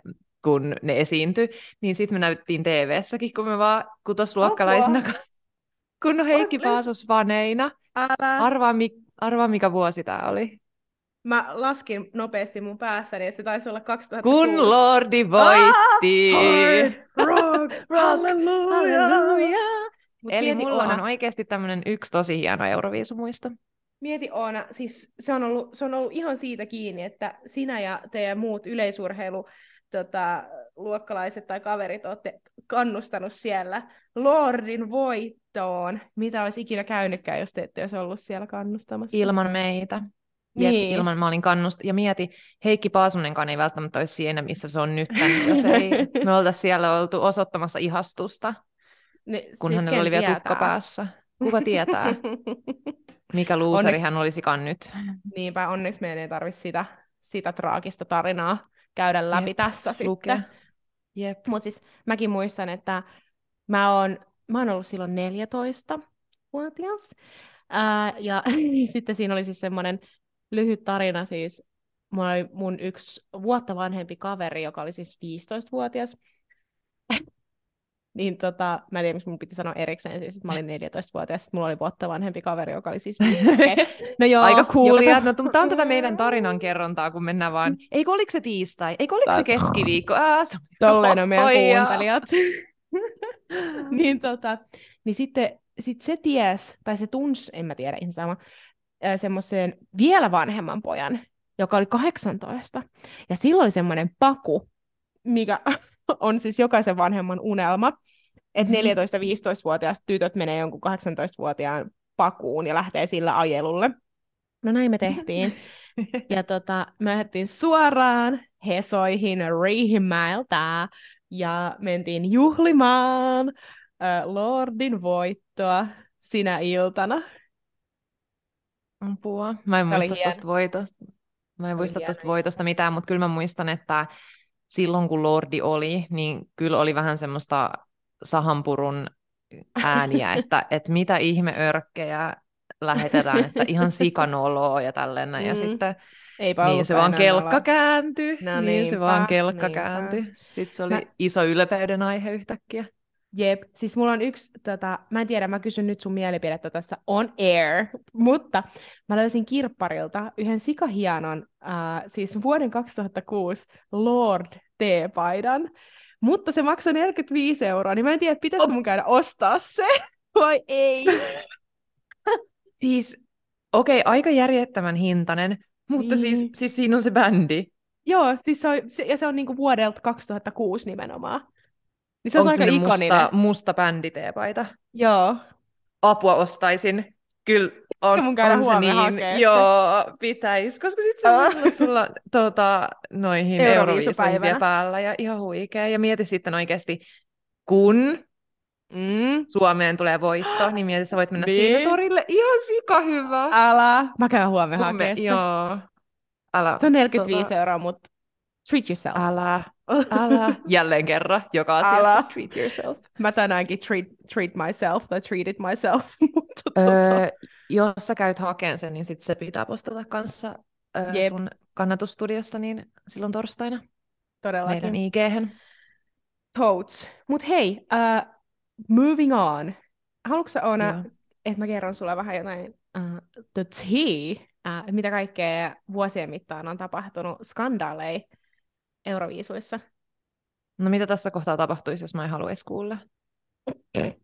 kun 0.44 0.74
ne 0.82 1.00
esiintyi, 1.00 1.48
niin 1.80 1.94
sitten 1.94 2.14
me 2.14 2.18
näyttiin 2.18 2.62
TV-säkin, 2.62 3.32
kun 3.34 3.48
me 3.48 3.58
vaan 3.58 3.84
kutosluokkalaisina, 4.04 5.02
kun 6.02 6.26
Heikki 6.26 6.58
Paasos 6.58 7.08
vaneina. 7.08 7.70
Älä. 7.96 8.36
Arvaa, 8.36 8.72
mi- 8.72 9.02
arvaa, 9.20 9.48
mikä 9.48 9.72
vuosi 9.72 10.04
tämä 10.04 10.28
oli. 10.28 10.60
Mä 11.22 11.46
laskin 11.52 12.10
nopeasti 12.14 12.60
mun 12.60 12.78
päässäni, 12.78 13.26
ja 13.26 13.32
se 13.32 13.42
taisi 13.42 13.68
olla 13.68 13.80
2006. 13.80 14.46
Kun 14.46 14.70
Lordi 14.70 15.30
voitti! 15.30 16.32
Hard 16.32 16.92
rock, 17.28 17.74
halleluja. 17.90 19.08
Halleluja! 19.08 19.90
Eli 20.30 20.54
mulla 20.54 20.82
Oona, 20.82 20.94
on 20.94 21.00
oikeasti 21.00 21.44
tämmöinen 21.44 21.82
yksi 21.86 22.10
tosi 22.10 22.38
hieno 22.38 22.64
Euroviisumuisto. 22.64 23.50
Mieti 24.00 24.28
Oona, 24.32 24.66
siis 24.70 25.12
se 25.20 25.32
on, 25.32 25.42
ollut, 25.42 25.74
se 25.74 25.84
on 25.84 25.94
ollut 25.94 26.12
ihan 26.12 26.36
siitä 26.36 26.66
kiinni, 26.66 27.02
että 27.02 27.34
sinä 27.46 27.80
ja 27.80 28.00
teidän 28.10 28.38
muut 28.38 28.66
yleisurheilu 28.66 29.46
tota, 29.90 30.44
luokkalaiset 30.76 31.46
tai 31.46 31.60
kaverit 31.60 32.06
olette 32.06 32.40
kannustanut 32.66 33.32
siellä 33.32 33.82
Lordin 34.14 34.90
voittoon. 34.90 36.00
Mitä 36.16 36.44
olisi 36.44 36.60
ikinä 36.60 36.84
käynytkään, 36.84 37.40
jos 37.40 37.52
te 37.52 37.62
ette 37.62 37.80
olisi 37.80 37.96
ollut 37.96 38.20
siellä 38.20 38.46
kannustamassa? 38.46 39.16
Ilman 39.16 39.50
meitä. 39.50 40.02
Niin. 40.54 40.92
ilman 40.92 41.18
mä 41.18 41.28
olin 41.28 41.42
kannust... 41.42 41.78
Ja 41.84 41.94
mieti, 41.94 42.30
Heikki 42.64 42.88
Paasunenkaan 42.90 43.48
ei 43.48 43.58
välttämättä 43.58 43.98
olisi 43.98 44.14
siinä, 44.14 44.42
missä 44.42 44.68
se 44.68 44.80
on 44.80 44.96
nyt, 44.96 45.08
jos 45.48 45.64
ei 45.64 45.90
me 46.24 46.32
oltaisi 46.34 46.60
siellä 46.60 46.92
oltu 47.00 47.22
osoittamassa 47.22 47.78
ihastusta, 47.78 48.54
Ne, 49.26 49.44
kun 49.58 49.70
siis 49.70 49.80
hänellä 49.84 50.00
oli 50.00 50.10
vielä 50.10 50.22
tietää? 50.26 50.40
tukka 50.40 50.54
päässä. 50.54 51.06
Kuka 51.38 51.62
tietää, 51.62 52.06
mikä 53.32 53.56
luuseri 53.56 53.88
Onneksi- 53.88 54.02
hän 54.02 54.16
olisikaan 54.16 54.64
nyt. 54.64 54.92
Niinpä, 55.36 55.68
onneksi 55.68 56.00
meidän 56.00 56.18
ei 56.18 56.28
tarvitse 56.28 56.60
sitä, 56.60 56.84
sitä 57.20 57.52
traagista 57.52 58.04
tarinaa 58.04 58.68
käydä 58.94 59.30
läpi 59.30 59.50
Jep, 59.50 59.56
tässä 59.56 59.94
Lukea. 60.04 60.36
sitten. 60.36 60.56
Jep. 61.14 61.46
Mutta 61.46 61.62
siis 61.62 61.82
mäkin 62.06 62.30
muistan, 62.30 62.68
että 62.68 63.02
mä 63.66 63.94
oon, 64.00 64.18
mä 64.48 64.58
oon 64.58 64.68
ollut 64.70 64.86
silloin 64.86 65.10
14-vuotias. 65.14 67.10
Ää, 67.68 68.12
ja 68.18 68.42
sitten 68.92 69.14
siinä 69.14 69.34
oli 69.34 69.44
siis 69.44 69.60
semmoinen 69.60 70.00
lyhyt 70.50 70.84
tarina 70.84 71.24
siis. 71.24 71.62
Mulla 72.10 72.32
oli 72.32 72.46
mun 72.52 72.80
yksi 72.80 73.20
vuotta 73.42 73.76
vanhempi 73.76 74.16
kaveri, 74.16 74.62
joka 74.62 74.82
oli 74.82 74.92
siis 74.92 75.18
15-vuotias. 75.24 76.16
niin 78.14 78.36
tota, 78.38 78.80
mä 78.90 78.98
en 78.98 79.02
tiedä, 79.04 79.14
miksi 79.14 79.28
mun 79.28 79.38
piti 79.38 79.54
sanoa 79.54 79.72
erikseen, 79.72 80.20
siis 80.20 80.36
että 80.36 80.46
mä 80.48 80.52
olin 80.52 80.66
14-vuotias, 80.66 81.42
sitten 81.44 81.58
mulla 81.58 81.66
oli 81.68 81.78
vuotta 81.78 82.08
vanhempi 82.08 82.42
kaveri, 82.42 82.72
joka 82.72 82.90
oli 82.90 82.98
siis 82.98 83.20
15. 83.20 83.52
Okay. 83.52 83.86
No 84.20 84.26
joo, 84.26 84.44
Aika 84.44 84.64
coolia. 84.64 85.10
joka- 85.18 85.20
No, 85.42 85.50
tämä 85.52 85.62
on 85.62 85.68
tätä 85.68 85.84
meidän 85.84 86.16
tarinan 86.16 86.58
kerrontaa, 86.58 87.10
kun 87.10 87.24
mennään 87.24 87.52
vaan, 87.52 87.76
eikö 87.92 88.10
oliko 88.10 88.30
se 88.30 88.40
tiistai, 88.40 88.96
eikö 88.98 89.14
oliko 89.14 89.32
se 89.32 89.44
keskiviikko? 89.44 90.14
Ää, 90.14 90.44
se- 90.44 90.58
Tolleen 90.78 91.18
on 91.18 91.28
meidän 91.28 91.78
kuuntelijat. 91.78 92.22
niin, 93.90 94.20
tota, 94.20 94.58
niin 95.04 95.14
sitten 95.14 95.58
sit 95.80 96.02
se 96.02 96.16
ties, 96.16 96.78
tai 96.84 96.96
se 96.96 97.06
tunsi, 97.06 97.50
en 97.54 97.66
mä 97.66 97.74
tiedä 97.74 97.96
ihan 98.00 98.12
sama, 98.12 98.36
semmoisen 99.16 99.74
vielä 99.98 100.30
vanhemman 100.30 100.82
pojan, 100.82 101.20
joka 101.58 101.76
oli 101.76 101.86
18. 101.86 102.82
Ja 103.28 103.36
silloin 103.36 103.64
oli 103.64 103.70
semmoinen 103.70 104.10
paku, 104.18 104.68
mikä 105.24 105.58
on 106.20 106.40
siis 106.40 106.58
jokaisen 106.58 106.96
vanhemman 106.96 107.40
unelma, 107.40 107.92
että 108.54 108.72
Mhm. 108.72 108.82
14-15-vuotiaat 108.82 109.96
tytöt 110.06 110.34
menee 110.34 110.58
jonkun 110.58 110.80
18-vuotiaan 110.80 111.90
pakuun 112.16 112.66
ja 112.66 112.74
lähtee 112.74 113.06
sillä 113.06 113.38
ajelulle. 113.38 113.90
No 114.62 114.72
näin 114.72 114.90
me 114.90 114.98
tehtiin. 114.98 115.56
Ja 116.30 116.42
tota, 116.42 116.86
me 116.98 117.10
lähdettiin 117.10 117.46
suoraan 117.46 118.40
Hesoihin 118.66 119.38
Riihimäeltä 119.62 120.88
ja 121.30 121.76
mentiin 121.78 122.32
juhlimaan 122.32 123.52
äh, 124.02 124.24
Lordin 124.24 125.02
voittoa 125.02 125.86
sinä 126.18 126.58
iltana. 126.58 127.22
Apua. 129.00 129.54
Mä 129.64 129.80
en 129.80 129.86
muista 129.86 130.14
tuosta 130.24 130.46
voitosta. 130.46 131.04
Mä 131.58 131.70
en 131.70 131.76
muista 131.76 132.00
tuosta 132.06 132.26
voitosta 132.28 132.64
mitään, 132.64 132.92
mutta 132.92 133.06
kyllä 133.08 133.18
mä 133.18 133.28
muistan, 133.28 133.68
että 133.68 134.06
silloin 134.68 135.08
kun 135.08 135.22
Lordi 135.22 135.60
oli, 135.60 136.06
niin 136.10 136.40
kyllä 136.56 136.78
oli 136.78 136.94
vähän 136.94 137.18
semmoista 137.18 137.70
sahanpurun 138.24 139.06
ääniä, 139.84 140.32
että, 140.38 140.66
että 140.70 140.92
mitä 140.92 141.16
ihmeörkkejä 141.16 142.34
lähetetään, 142.80 143.38
että 143.44 143.64
ihan 143.68 143.90
sikanoloa 143.90 144.82
ja 144.82 144.92
tälleen 144.92 145.32
näin. 145.32 145.46
Ja 145.46 145.54
Mm. 145.54 145.60
sitten 145.60 145.96
Eipä 146.38 146.64
niin 146.66 146.84
se 146.84 146.94
vaan 146.94 147.14
kelkka 147.14 147.44
noloa. 147.50 147.60
kääntyi. 147.60 148.38
No 148.42 148.60
niin 148.60 148.86
se 148.86 149.00
vaan 149.00 149.14
niinpä, 149.18 149.28
kelkka 149.28 149.66
niinpä. 149.68 149.80
kääntyi. 149.82 150.32
Sitten 150.36 150.76
se 150.76 150.82
oli 150.84 150.94
Mä- 150.94 151.02
iso 151.18 151.44
ylpeyden 151.44 152.02
aihe 152.02 152.32
yhtäkkiä. 152.32 152.84
Jep, 153.36 153.62
siis 153.74 153.96
mulla 153.96 154.12
on 154.12 154.22
yksi, 154.22 154.50
tota, 154.62 154.98
mä 155.10 155.20
en 155.20 155.26
tiedä, 155.26 155.48
mä 155.48 155.58
kysyn 155.58 155.86
nyt 155.86 156.00
sun 156.00 156.12
mielipidettä 156.12 156.70
tässä 156.70 156.96
on 157.06 157.32
air, 157.38 157.86
mutta 158.12 158.62
mä 159.08 159.16
löysin 159.16 159.44
kirpparilta 159.44 160.32
yhden 160.38 160.60
sikahienon, 160.60 161.46
äh, 161.68 162.02
siis 162.06 162.42
vuoden 162.42 162.70
2006 162.70 163.66
Lord 163.92 164.46
T-paidan, 164.78 165.70
mutta 166.20 166.52
se 166.52 166.62
maksoi 166.62 166.92
45 166.92 167.66
euroa, 167.66 167.94
niin 167.94 168.04
mä 168.04 168.12
en 168.12 168.18
tiedä, 168.18 168.36
pitäisikö 168.40 168.72
mun 168.72 168.82
käydä 168.82 169.04
ostaa 169.04 169.58
se 169.58 169.86
vai 170.40 170.60
ei. 170.68 171.06
Siis, 172.74 173.22
okei, 173.72 174.00
okay, 174.00 174.12
aika 174.12 174.30
järjettömän 174.30 174.96
hintainen, 174.96 175.58
mutta 175.88 176.16
siis, 176.16 176.40
Niin. 176.40 176.50
siis 176.56 176.76
siinä 176.76 176.96
on 176.96 177.02
se 177.02 177.10
bändi. 177.10 177.64
Joo, 178.06 178.24
siis 178.44 178.60
se 178.60 178.68
on, 178.68 178.74
se, 178.88 179.02
ja 179.02 179.16
se 179.16 179.26
on 179.26 179.36
niinku 179.36 179.56
vuodelta 179.56 180.00
2006 180.00 180.86
nimenomaan. 180.86 181.46
Niin 182.24 182.32
se 182.32 182.40
on 182.40 182.48
aika 182.48 182.64
ikoninen. 182.64 182.88
musta, 182.88 183.28
musta 183.32 183.74
bänditeepaita? 183.74 184.66
Joo. 184.94 185.36
Apua 186.02 186.34
ostaisin. 186.34 187.14
Kyllä 187.44 187.70
on, 188.02 188.24
mun 188.24 188.34
käydä 188.34 188.54
on 188.54 188.64
se 188.64 188.80
niin. 188.80 189.40
Joo, 189.40 190.04
pitäis, 190.20 190.78
koska 190.78 191.02
sit 191.02 191.20
se 191.20 191.28
on 191.30 191.52
sulla, 191.52 191.70
sulla 191.70 192.08
tota, 192.30 192.88
noihin 193.12 193.60
Euroviisupäivänä. 193.60 194.34
Euroviisuihin 194.34 194.60
päällä 194.60 195.00
ja 195.00 195.14
ihan 195.18 195.40
huikea. 195.40 195.88
Ja 195.88 195.98
mieti 195.98 196.24
sitten 196.24 196.54
oikeasti, 196.54 197.00
kun 197.66 198.18
Mm. 198.92 199.44
Suomeen 199.48 199.96
tulee 199.96 200.20
voitto, 200.20 200.70
niin 200.70 200.86
mieti, 200.86 201.04
sä 201.04 201.16
voit 201.16 201.30
mennä 201.30 201.44
Niin. 201.46 201.60
siinä 201.76 201.90
torille. 201.90 202.24
Ihan 202.28 202.58
sika 202.66 203.00
hyvä. 203.00 203.48
Älä. 203.52 204.06
Mä 204.18 204.28
käyn 204.28 204.48
huomenna 204.48 204.92
se. 205.16 205.22
Joo. 205.22 205.78
Älä, 206.54 206.78
Se 206.78 206.86
on 206.86 206.92
45 206.92 207.42
tota, 207.42 207.56
euroa, 207.58 207.78
mutta 207.78 208.10
treat 208.68 208.90
yourself. 208.90 209.16
Älä, 209.16 209.62
älä. 210.20 210.54
Jälleen 210.68 211.06
kerran, 211.06 211.42
joka 211.52 211.78
Älä. 211.78 211.88
asiasta 211.88 212.22
treat 212.22 212.56
yourself. 212.56 212.98
Mä 213.18 213.32
tänäänkin 213.32 213.78
treat, 213.78 214.06
treat 214.34 214.50
myself 214.54 215.08
tai 215.08 215.20
treated 215.20 215.54
myself. 215.58 216.04
mutta 216.34 216.62
tota, 216.64 216.80
Öö, 216.90 217.28
jos 217.70 217.92
sä 217.98 218.14
käyt 218.14 218.38
hakemaan 218.38 218.78
sen, 218.78 218.92
niin 218.92 219.04
sit 219.04 219.22
se 219.22 219.34
pitää 219.34 219.66
postata 219.66 220.04
kanssa 220.04 220.58
öö, 220.96 221.12
Jep. 221.12 221.28
sun 221.28 221.50
kannatusstudiosta 221.74 222.58
niin 222.58 222.86
silloin 223.08 223.32
torstaina 223.32 223.82
todellakin. 224.40 224.82
meidän 224.82 224.96
IG-hän. 224.96 225.52
Totes. 226.58 227.10
Mut 227.28 227.48
hei, 227.48 227.86
uh, 227.92 228.34
moving 228.88 229.34
on. 229.34 229.74
Haluatko 230.28 230.48
sä 230.48 230.62
Oona, 230.62 231.04
että 231.44 231.58
mä 231.58 231.66
kerron 231.66 231.94
sulle 231.94 232.16
vähän 232.16 232.36
jotain 232.36 232.74
uh, 232.98 233.42
the 233.54 233.64
tea, 233.64 234.46
uh, 234.68 234.92
mitä 234.92 235.10
kaikkea 235.10 235.76
vuosien 235.92 236.30
mittaan 236.30 236.68
on 236.68 236.78
tapahtunut 236.78 237.38
skandaaleja 237.42 238.20
Euroviisuissa? 239.06 239.80
No 240.78 240.90
mitä 240.90 241.06
tässä 241.06 241.30
kohtaa 241.30 241.56
tapahtuisi, 241.56 242.04
jos 242.04 242.14
mä 242.14 242.24
en 242.24 242.30
haluaisi 242.30 242.64
kuulla? 242.64 242.98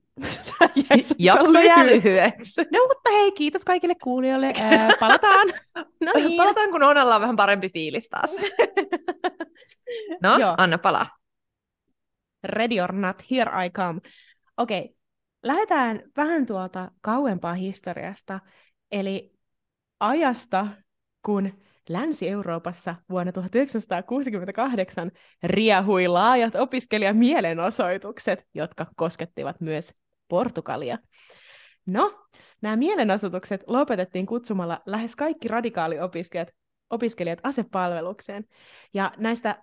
Jakso 1.19 1.61
jää 1.61 1.87
lyhyeksi. 1.87 2.63
No 2.73 2.79
mutta 2.89 3.11
hei, 3.11 3.33
kiitos 3.33 3.65
kaikille 3.65 3.95
kuulijoille. 4.03 4.53
Ää, 4.61 4.91
palataan. 5.01 5.49
No 6.05 6.13
niin. 6.15 6.37
Palataan, 6.37 6.71
kun 6.71 6.83
Onalla 6.83 7.15
on 7.15 7.21
vähän 7.21 7.37
parempi 7.37 7.69
fiilis 7.69 8.09
taas. 8.09 8.31
No, 10.23 10.39
Joo. 10.39 10.55
anna 10.59 10.79
palaa. 10.79 11.19
Ready 12.45 12.81
or 12.81 12.93
not, 12.93 13.23
here 13.31 13.67
I 13.67 13.71
come. 13.71 14.01
Okei, 14.57 14.81
okay. 14.81 14.95
lähdetään 15.43 16.03
vähän 16.17 16.47
tuolta 16.47 16.91
kauempaa 17.01 17.55
historiasta, 17.55 18.41
eli 18.93 19.33
ajasta, 20.01 20.67
kun 21.23 21.63
Länsi-Euroopassa 21.89 22.95
vuonna 23.11 23.33
1968 23.33 25.11
riehui 25.43 26.09
laajat 26.09 26.55
opiskelijamielenosoitukset, 26.55 28.45
jotka 28.55 28.87
koskettivat 28.97 29.61
myös 29.61 29.95
Portugalia. 30.29 30.99
No, 31.87 32.27
nämä 32.63 32.77
mielenosoitukset 32.77 33.65
lopetettiin 33.67 34.27
kutsumalla 34.27 34.83
lähes 34.87 35.17
kaikki 35.17 35.49
radikaaliopiskelijat 35.49 36.49
opiskelijat 36.91 37.39
asepalvelukseen. 37.43 38.45
Ja 38.95 39.13
näistä 39.17 39.63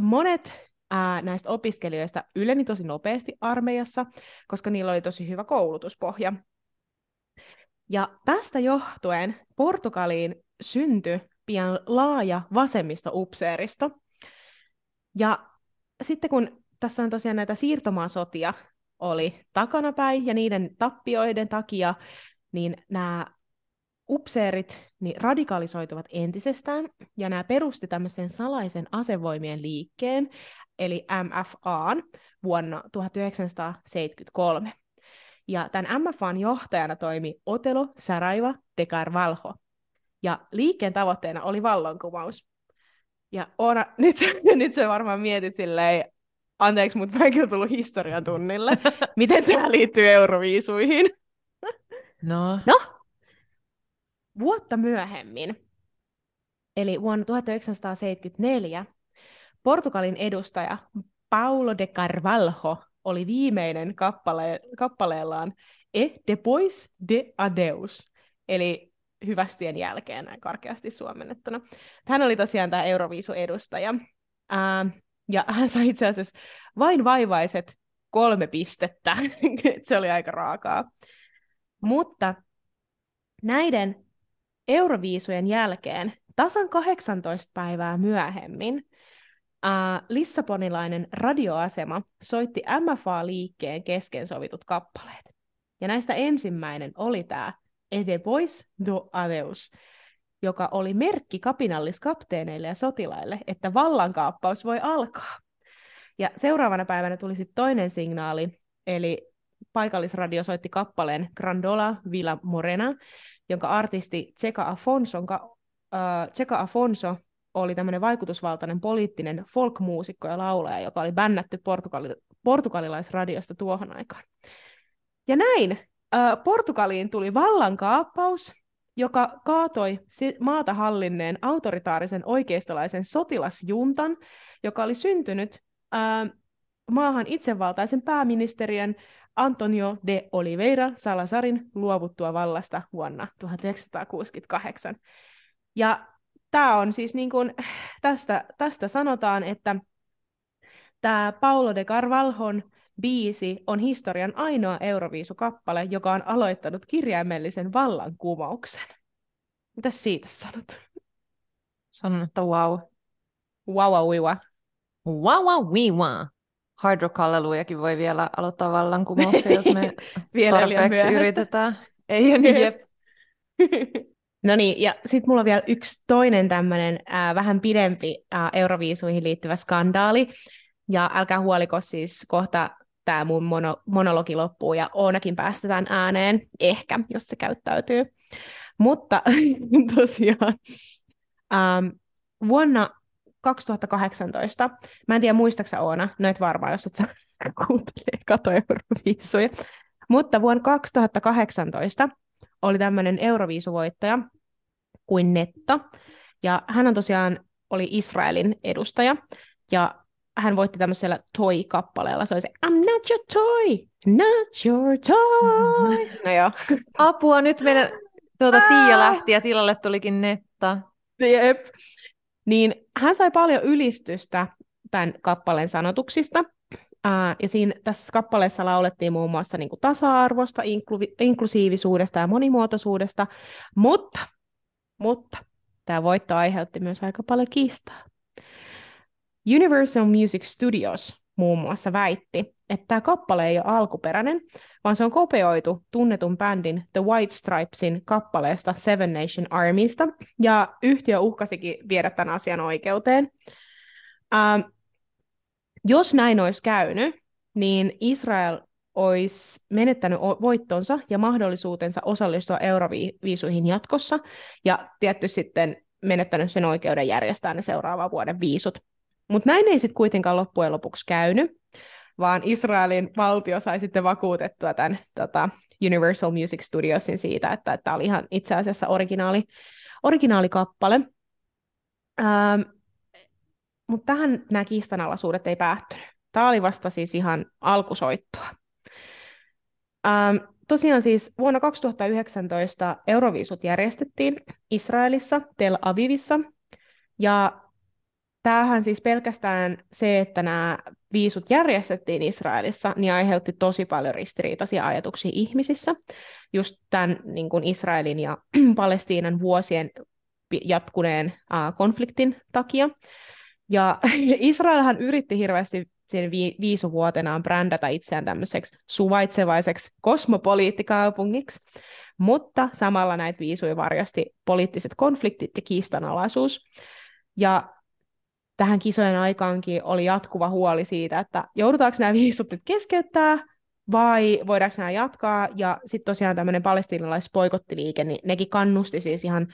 monet 0.00 0.52
ää, 0.90 1.22
näistä 1.22 1.50
opiskelijoista 1.50 2.24
yleni 2.36 2.64
tosi 2.64 2.84
nopeasti 2.84 3.32
armeijassa, 3.40 4.06
koska 4.48 4.70
niillä 4.70 4.90
oli 4.90 5.02
tosi 5.02 5.28
hyvä 5.28 5.44
koulutuspohja. 5.44 6.32
Ja 7.88 8.08
tästä 8.24 8.58
johtuen 8.58 9.36
Portugaliin 9.56 10.34
syntyi 10.62 11.20
pian 11.50 11.80
laaja 11.86 12.42
vasemmisto-upseeristo. 12.54 13.90
Ja 15.18 15.38
sitten 16.02 16.30
kun 16.30 16.64
tässä 16.80 17.02
on 17.02 17.10
tosiaan 17.10 17.36
näitä 17.36 17.54
siirtomaasotia 17.54 18.54
oli 18.98 19.40
takanapäin 19.52 20.26
ja 20.26 20.34
niiden 20.34 20.76
tappioiden 20.78 21.48
takia, 21.48 21.94
niin 22.52 22.76
nämä 22.88 23.26
upseerit 24.08 24.80
niin 25.00 25.20
radikalisoituvat 25.20 26.06
entisestään, 26.12 26.88
ja 27.16 27.28
nämä 27.28 27.44
perusti 27.44 27.86
tämmöisen 27.86 28.30
salaisen 28.30 28.86
asevoimien 28.92 29.62
liikkeen, 29.62 30.28
eli 30.78 31.06
MFAn, 31.24 32.02
vuonna 32.42 32.82
1973. 32.92 34.72
Ja 35.48 35.68
tämän 35.68 36.02
MFAn 36.02 36.36
johtajana 36.36 36.96
toimi 36.96 37.34
Otelo 37.46 37.88
Saraiva 37.98 38.54
de 38.76 38.86
Carvalho. 38.86 39.54
Ja 40.22 40.38
liikkeen 40.52 40.92
tavoitteena 40.92 41.42
oli 41.42 41.62
vallankumous. 41.62 42.46
Ja 43.32 43.46
Oona, 43.58 43.86
nyt, 43.98 44.16
nyt 44.54 44.72
sä 44.74 44.88
varmaan 44.88 45.20
mietit 45.20 45.56
silleen, 45.56 46.04
anteeksi, 46.58 46.98
mutta 46.98 47.18
mä 47.18 47.24
en 47.24 47.32
kyllä 47.32 47.46
tullut 47.46 47.70
historian 47.70 48.24
tunnille. 48.24 48.78
Miten 49.16 49.44
tämä 49.44 49.70
liittyy 49.70 50.08
euroviisuihin? 50.08 51.10
No, 52.22 52.60
No, 52.66 52.80
vuotta 54.38 54.76
myöhemmin, 54.76 55.56
eli 56.76 57.00
vuonna 57.00 57.24
1974, 57.24 58.86
Portugalin 59.62 60.16
edustaja 60.16 60.78
Paulo 61.30 61.78
de 61.78 61.86
Carvalho 61.86 62.76
oli 63.04 63.26
viimeinen 63.26 63.94
kappale, 63.94 64.60
kappaleellaan 64.76 65.54
E 65.94 66.08
depois 66.26 66.90
de 67.08 67.34
adeus, 67.38 68.10
eli 68.48 68.89
hyvästien 69.26 69.76
jälkeen 69.76 70.24
näin 70.24 70.40
karkeasti 70.40 70.90
suomennettuna. 70.90 71.60
Hän 72.06 72.22
oli 72.22 72.36
tosiaan 72.36 72.70
tämä 72.70 72.84
Euroviisu-edustaja, 72.84 73.94
Ää, 74.50 74.86
ja 75.28 75.44
hän 75.48 75.68
sai 75.68 75.88
itse 75.88 76.06
asiassa 76.06 76.38
vain 76.78 77.04
vaivaiset 77.04 77.76
kolme 78.10 78.46
pistettä, 78.46 79.16
se 79.82 79.98
oli 79.98 80.10
aika 80.10 80.30
raakaa. 80.30 80.90
Mutta 81.82 82.34
näiden 83.42 84.04
Euroviisujen 84.68 85.46
jälkeen 85.46 86.12
tasan 86.36 86.68
18 86.68 87.50
päivää 87.54 87.98
myöhemmin 87.98 88.88
ää, 89.62 90.02
Lissabonilainen 90.08 91.08
radioasema 91.12 92.02
soitti 92.22 92.62
MFA-liikkeen 92.80 93.82
kesken 93.82 94.26
sovitut 94.26 94.64
kappaleet. 94.64 95.34
Ja 95.80 95.88
näistä 95.88 96.14
ensimmäinen 96.14 96.92
oli 96.96 97.24
tämä 97.24 97.52
Ete 97.92 98.18
pois 98.18 98.68
do 98.86 99.08
adeus, 99.12 99.70
joka 100.42 100.68
oli 100.72 100.94
merkki 100.94 101.38
kapinalliskapteeneille 101.38 102.66
ja 102.66 102.74
sotilaille, 102.74 103.40
että 103.46 103.74
vallankaappaus 103.74 104.64
voi 104.64 104.78
alkaa. 104.82 105.38
Ja 106.18 106.30
seuraavana 106.36 106.84
päivänä 106.84 107.16
tuli 107.16 107.34
sitten 107.34 107.54
toinen 107.54 107.90
signaali, 107.90 108.48
eli 108.86 109.28
paikallisradio 109.72 110.42
soitti 110.42 110.68
kappaleen 110.68 111.28
Grandola 111.36 111.96
Villa 112.10 112.38
Morena, 112.42 112.94
jonka 113.48 113.68
artisti 113.68 114.32
Cheka 114.40 114.68
Afonso, 114.68 115.18
uh, 115.18 115.26
Cheka 116.34 116.60
Afonso 116.60 117.16
oli 117.54 117.74
tämmöinen 117.74 118.00
vaikutusvaltainen 118.00 118.80
poliittinen 118.80 119.44
folkmuusikko 119.52 120.28
ja 120.28 120.38
laulaja, 120.38 120.80
joka 120.80 121.00
oli 121.00 121.12
bännätty 121.12 121.58
portugali, 121.58 122.14
portugalilaisradiosta 122.44 123.54
tuohon 123.54 123.96
aikaan. 123.96 124.22
Ja 125.28 125.36
näin 125.36 125.89
Portugaliin 126.44 127.10
tuli 127.10 127.34
vallankaappaus, 127.34 128.52
joka 128.96 129.40
kaatoi 129.44 130.00
maata 130.40 130.74
hallinneen 130.74 131.38
autoritaarisen 131.42 132.22
oikeistolaisen 132.24 133.04
sotilasjuntan, 133.04 134.16
joka 134.62 134.84
oli 134.84 134.94
syntynyt 134.94 135.62
maahan 136.90 137.26
itsevaltaisen 137.26 138.02
pääministeriön 138.02 138.94
Antonio 139.36 139.96
de 140.06 140.28
Oliveira 140.32 140.92
Salazarin 140.96 141.70
luovuttua 141.74 142.32
vallasta 142.32 142.82
vuonna 142.92 143.26
1968. 143.38 144.96
Ja 145.76 146.06
tämä 146.50 146.76
on 146.76 146.92
siis 146.92 147.14
niin 147.14 147.30
kuin, 147.30 147.54
tästä, 148.02 148.44
tästä 148.58 148.88
sanotaan, 148.88 149.42
että 149.42 149.76
tämä 151.00 151.32
Paulo 151.40 151.74
de 151.74 151.84
Carvalhon 151.84 152.62
biisi 153.00 153.64
on 153.66 153.78
historian 153.78 154.36
ainoa 154.36 154.78
Euroviisukappale, 154.80 155.84
joka 155.90 156.12
on 156.12 156.22
aloittanut 156.26 156.86
kirjaimellisen 156.86 157.72
vallankumouksen. 157.72 158.88
Mitäs 159.76 160.02
siitä 160.02 160.28
sanot? 160.28 160.80
sanon, 161.90 162.22
että 162.22 162.40
wow. 162.40 162.78
Wow, 163.68 163.92
wow, 163.92 164.08
wow. 164.08 164.36
Wow, 165.06 165.96
wow. 165.96 166.26
Hard 166.74 167.02
rock 167.02 167.16
voi 167.78 167.96
vielä 167.96 168.30
aloittaa 168.36 168.72
vallankumouksen, 168.72 169.54
jos 169.54 169.66
me 169.74 169.92
Vielä 170.34 170.60
tarpeeksi 170.60 171.14
yritetään. 171.14 171.78
Ei, 172.08 172.38
niin 172.38 172.60
jep. 172.60 172.80
No 174.42 174.56
niin, 174.56 174.80
ja 174.80 174.94
sitten 175.04 175.30
mulla 175.30 175.40
on 175.40 175.44
vielä 175.44 175.62
yksi 175.66 176.04
toinen 176.06 176.48
tämmöinen 176.48 176.98
äh, 177.14 177.34
vähän 177.34 177.60
pidempi 177.60 178.24
äh, 178.34 178.50
Euroviisuihin 178.52 179.24
liittyvä 179.24 179.56
skandaali. 179.56 180.28
Ja 180.88 181.10
älkää 181.14 181.40
huoliko 181.40 181.80
siis 181.80 182.24
kohta 182.28 182.70
tämä 183.10 183.24
mun 183.24 183.44
mono, 183.44 183.76
monologi 183.86 184.36
loppuu 184.36 184.74
ja 184.74 184.90
Oonakin 184.94 185.36
päästetään 185.36 185.86
ääneen, 185.88 186.40
ehkä, 186.60 187.00
jos 187.08 187.26
se 187.26 187.36
käyttäytyy. 187.36 188.04
Mutta 188.78 189.22
tosiaan 189.94 190.54
ähm, 191.54 191.86
vuonna 192.48 192.90
2018, 193.40 194.70
mä 195.08 195.14
en 195.14 195.20
tiedä 195.20 195.32
muistaaksä 195.32 195.80
Oona, 195.80 196.08
no 196.18 196.28
et 196.28 196.40
varmaan, 196.40 196.72
jos 196.72 196.86
et 196.86 196.94
sä 196.94 197.04
kuuntele 197.66 198.22
kato 198.26 198.50
Euroviisuja, 198.50 199.48
mutta 200.08 200.40
vuonna 200.40 200.62
2018 200.62 202.08
oli 202.62 202.78
tämmöinen 202.78 203.18
Euroviisuvoittaja 203.18 204.18
kuin 205.06 205.34
Netta, 205.34 205.80
ja 206.42 206.62
hän 206.68 206.86
on 206.86 206.94
tosiaan 206.94 207.40
oli 207.70 207.88
Israelin 207.90 208.56
edustaja, 208.64 209.16
ja 209.72 209.99
hän 210.40 210.56
voitti 210.56 210.78
tämmöisellä 210.78 211.18
Toy-kappaleella. 211.38 212.26
Se 212.26 212.34
oli 212.34 212.40
se 212.40 212.50
I'm 212.66 212.74
not 212.74 213.10
your 213.10 213.24
toy, 213.32 213.88
not 214.06 214.66
your 214.66 214.98
toy. 215.06 216.10
No 216.24 216.32
joo. 216.32 216.50
Apua, 216.98 217.42
nyt 217.42 217.60
meidän 217.60 217.90
tuota, 218.38 218.60
Tiia 218.68 218.98
lähti 218.98 219.32
ja 219.32 219.40
tilalle 219.40 219.74
tulikin 219.74 220.20
Netta. 220.20 220.78
Jep. 221.20 221.66
Niin 222.44 222.74
hän 222.98 223.14
sai 223.14 223.30
paljon 223.30 223.62
ylistystä 223.62 224.46
tämän 224.90 225.14
kappaleen 225.22 225.68
sanotuksista. 225.68 226.44
Uh, 227.06 227.36
ja 227.42 227.48
siinä 227.48 227.74
tässä 227.84 228.12
kappaleessa 228.12 228.64
laulettiin 228.64 229.12
muun 229.12 229.30
muassa 229.30 229.58
niin 229.58 229.68
kuin 229.68 229.80
tasa-arvosta, 229.80 230.62
inklu- 230.62 231.14
inklusiivisuudesta 231.20 232.18
ja 232.18 232.26
monimuotoisuudesta, 232.26 233.26
mutta, 233.76 234.20
mutta 234.98 235.38
tämä 235.84 236.02
voitto 236.02 236.34
aiheutti 236.34 236.80
myös 236.80 237.02
aika 237.02 237.22
paljon 237.22 237.46
kiistaa. 237.50 238.04
Universal 239.46 240.04
Music 240.04 240.44
Studios 240.44 241.20
muun 241.36 241.58
muassa 241.58 241.92
väitti, 241.92 242.54
että 242.70 242.84
tämä 242.88 243.00
kappale 243.00 243.48
ei 243.48 243.58
ole 243.58 243.66
alkuperäinen, 243.66 244.40
vaan 244.84 244.96
se 244.96 245.04
on 245.04 245.10
kopioitu 245.10 245.84
tunnetun 245.90 246.38
bändin 246.38 246.84
The 246.92 247.04
White 247.04 247.34
Stripesin 247.34 248.02
kappaleesta 248.04 248.74
Seven 248.76 249.12
Nation 249.12 249.46
Armysta, 249.50 250.08
ja 250.42 250.74
yhtiö 250.82 251.20
uhkasikin 251.20 251.74
viedä 251.88 252.10
tämän 252.10 252.34
asian 252.34 252.60
oikeuteen. 252.60 253.30
Ähm, 254.34 254.60
jos 255.84 256.14
näin 256.14 256.40
olisi 256.40 256.62
käynyt, 256.62 257.14
niin 257.54 257.92
Israel 258.00 258.60
olisi 258.94 259.60
menettänyt 259.70 260.20
voittonsa 260.20 260.98
ja 261.10 261.18
mahdollisuutensa 261.18 262.00
osallistua 262.04 262.58
euroviisuihin 262.58 263.66
jatkossa, 263.66 264.18
ja 264.64 264.90
tietty 265.00 265.28
sitten 265.28 265.76
menettänyt 266.02 266.50
sen 266.50 266.64
oikeuden 266.64 267.06
järjestää 267.06 267.54
ne 267.54 267.62
seuraavan 267.62 268.10
vuoden 268.10 268.40
viisut. 268.40 268.89
Mutta 269.30 269.50
näin 269.50 269.68
ei 269.68 269.78
sitten 269.78 269.94
kuitenkaan 269.94 270.36
loppujen 270.36 270.72
lopuksi 270.72 271.06
käynyt, 271.06 271.50
vaan 272.18 272.42
Israelin 272.44 273.10
valtio 273.16 273.60
sai 273.60 273.80
sitten 273.80 274.04
vakuutettua 274.04 274.74
tämän 274.74 274.98
tota, 275.14 275.48
Universal 275.86 276.30
Music 276.30 276.62
Studiosin 276.62 277.18
siitä, 277.18 277.48
että 277.48 277.78
tämä 277.84 277.96
oli 277.96 278.04
ihan 278.04 278.26
itse 278.30 278.54
asiassa 278.54 278.88
originaali, 278.88 279.44
originaalikappale. 280.02 281.00
Ähm, 282.20 282.60
mutta 283.86 284.12
tähän 284.12 284.42
nämä 284.50 284.64
kiistanalaisuudet 284.64 285.46
ei 285.46 285.56
päättynyt. 285.56 286.06
Tämä 286.32 286.48
oli 286.48 286.62
vasta 286.62 286.90
siis 286.90 287.14
ihan 287.14 287.46
alkusoittoa. 287.60 288.48
Ähm, 290.06 290.36
tosiaan 290.68 291.02
siis 291.02 291.34
vuonna 291.38 291.60
2019 291.60 292.96
Euroviisut 293.06 293.64
järjestettiin 293.64 294.36
Israelissa, 294.70 295.40
Tel 295.56 295.78
Avivissa, 295.82 296.40
ja 297.18 297.60
tämähän 298.42 298.84
siis 298.84 299.00
pelkästään 299.00 299.78
se, 299.92 300.20
että 300.20 300.42
nämä 300.42 300.78
viisut 301.12 301.50
järjestettiin 301.50 302.22
Israelissa, 302.22 302.94
niin 302.96 303.12
aiheutti 303.12 303.52
tosi 303.52 303.84
paljon 303.84 304.14
ristiriitaisia 304.14 304.86
ajatuksia 304.86 305.30
ihmisissä, 305.34 305.94
just 306.52 306.74
tämän 306.90 307.20
niin 307.24 307.48
kuin 307.48 307.64
Israelin 307.64 308.18
ja 308.18 308.38
Palestiinan 308.76 309.40
vuosien 309.40 309.90
jatkuneen 310.64 311.26
uh, 311.26 311.76
konfliktin 311.76 312.36
takia. 312.52 312.88
Ja 313.68 313.98
Israelhan 314.38 314.98
yritti 314.98 315.38
hirveästi 315.38 315.88
sen 316.08 316.30
vi- 316.30 316.56
viisuvuotenaan 316.60 317.42
brändätä 317.42 317.88
itseään 317.88 318.24
tämmöiseksi 318.24 318.76
suvaitsevaiseksi 318.86 319.90
kosmopoliittikaupungiksi, 320.00 321.60
mutta 322.18 322.68
samalla 322.72 323.16
näitä 323.16 323.40
viisuja 323.40 323.76
varjosti 323.76 324.26
poliittiset 324.44 324.92
konfliktit 324.96 325.50
ja 325.56 325.62
kiistanalaisuus. 325.62 326.64
Ja 327.36 327.79
tähän 328.60 328.78
kisojen 328.78 329.18
aikaankin 329.18 329.84
oli 329.84 330.04
jatkuva 330.04 330.48
huoli 330.48 330.84
siitä, 330.84 331.18
että 331.18 331.44
joudutaanko 331.54 331.96
nämä 332.00 332.12
viisut 332.12 332.54
keskeyttää 332.64 333.38
vai 333.92 334.40
voidaanko 334.46 334.74
nämä 334.78 334.90
jatkaa. 334.90 335.48
Ja 335.56 335.78
sitten 335.86 336.04
tosiaan 336.04 336.36
tämmöinen 336.36 336.62
palestiinalais-poikottiliike, 336.62 338.04
niin 338.04 338.18
nekin 338.24 338.50
kannusti 338.50 339.00
siis 339.00 339.24
ihan, 339.24 339.46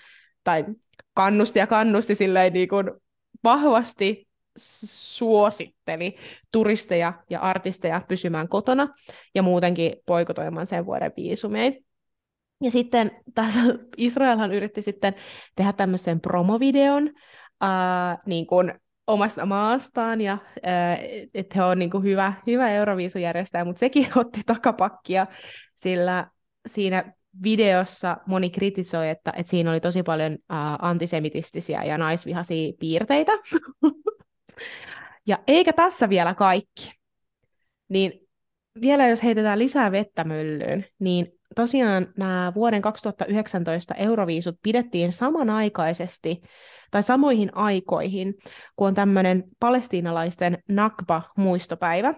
tai 0.44 0.64
kannusti 1.14 1.58
ja 1.58 1.66
kannusti 1.66 2.14
silleen 2.14 2.52
niin 2.52 2.68
kuin 2.68 2.90
vahvasti 3.44 4.28
suositteli 4.56 6.16
turisteja 6.52 7.12
ja 7.30 7.40
artisteja 7.40 8.02
pysymään 8.08 8.48
kotona 8.48 8.88
ja 9.34 9.42
muutenkin 9.42 9.92
poikotoimaan 10.06 10.66
sen 10.66 10.86
vuoden 10.86 11.12
viisumeita. 11.16 11.84
Ja 12.62 12.70
sitten 12.70 13.10
tässä 13.34 13.60
Israelhan 13.96 14.52
yritti 14.52 14.82
sitten 14.82 15.14
tehdä 15.56 15.72
tämmöisen 15.72 16.20
promovideon, 16.20 17.10
äh, 17.64 18.18
niin 18.26 18.46
kuin 18.46 18.72
omasta 19.06 19.46
maastaan 19.46 20.20
ja 20.20 20.38
että 21.34 21.54
he 21.54 21.64
on 21.64 21.78
niin 21.78 21.90
kuin 21.90 22.04
hyvä, 22.04 22.32
hyvä 22.46 22.70
Euroviisujärjestäjä, 22.70 23.64
mutta 23.64 23.80
sekin 23.80 24.08
otti 24.16 24.40
takapakkia, 24.46 25.26
sillä 25.74 26.30
siinä 26.66 27.12
videossa 27.42 28.16
moni 28.26 28.50
kritisoi, 28.50 29.08
että, 29.08 29.32
että 29.36 29.50
siinä 29.50 29.70
oli 29.70 29.80
tosi 29.80 30.02
paljon 30.02 30.32
äh, 30.32 30.58
antisemitistisiä 30.78 31.84
ja 31.84 31.98
naisvihaisia 31.98 32.72
piirteitä. 32.80 33.32
ja 35.28 35.38
eikä 35.46 35.72
tässä 35.72 36.08
vielä 36.08 36.34
kaikki. 36.34 36.92
Niin 37.88 38.12
vielä 38.80 39.08
jos 39.08 39.22
heitetään 39.22 39.58
lisää 39.58 39.92
vettä 39.92 40.24
myllyyn, 40.24 40.84
niin 40.98 41.35
tosiaan 41.54 42.06
nämä 42.16 42.52
vuoden 42.54 42.82
2019 42.82 43.94
Euroviisut 43.94 44.58
pidettiin 44.62 45.12
samanaikaisesti 45.12 46.42
tai 46.90 47.02
samoihin 47.02 47.56
aikoihin, 47.56 48.34
kun 48.76 48.88
on 48.88 48.94
tämmöinen 48.94 49.44
palestiinalaisten 49.60 50.58
Nakba-muistopäivä. 50.68 52.14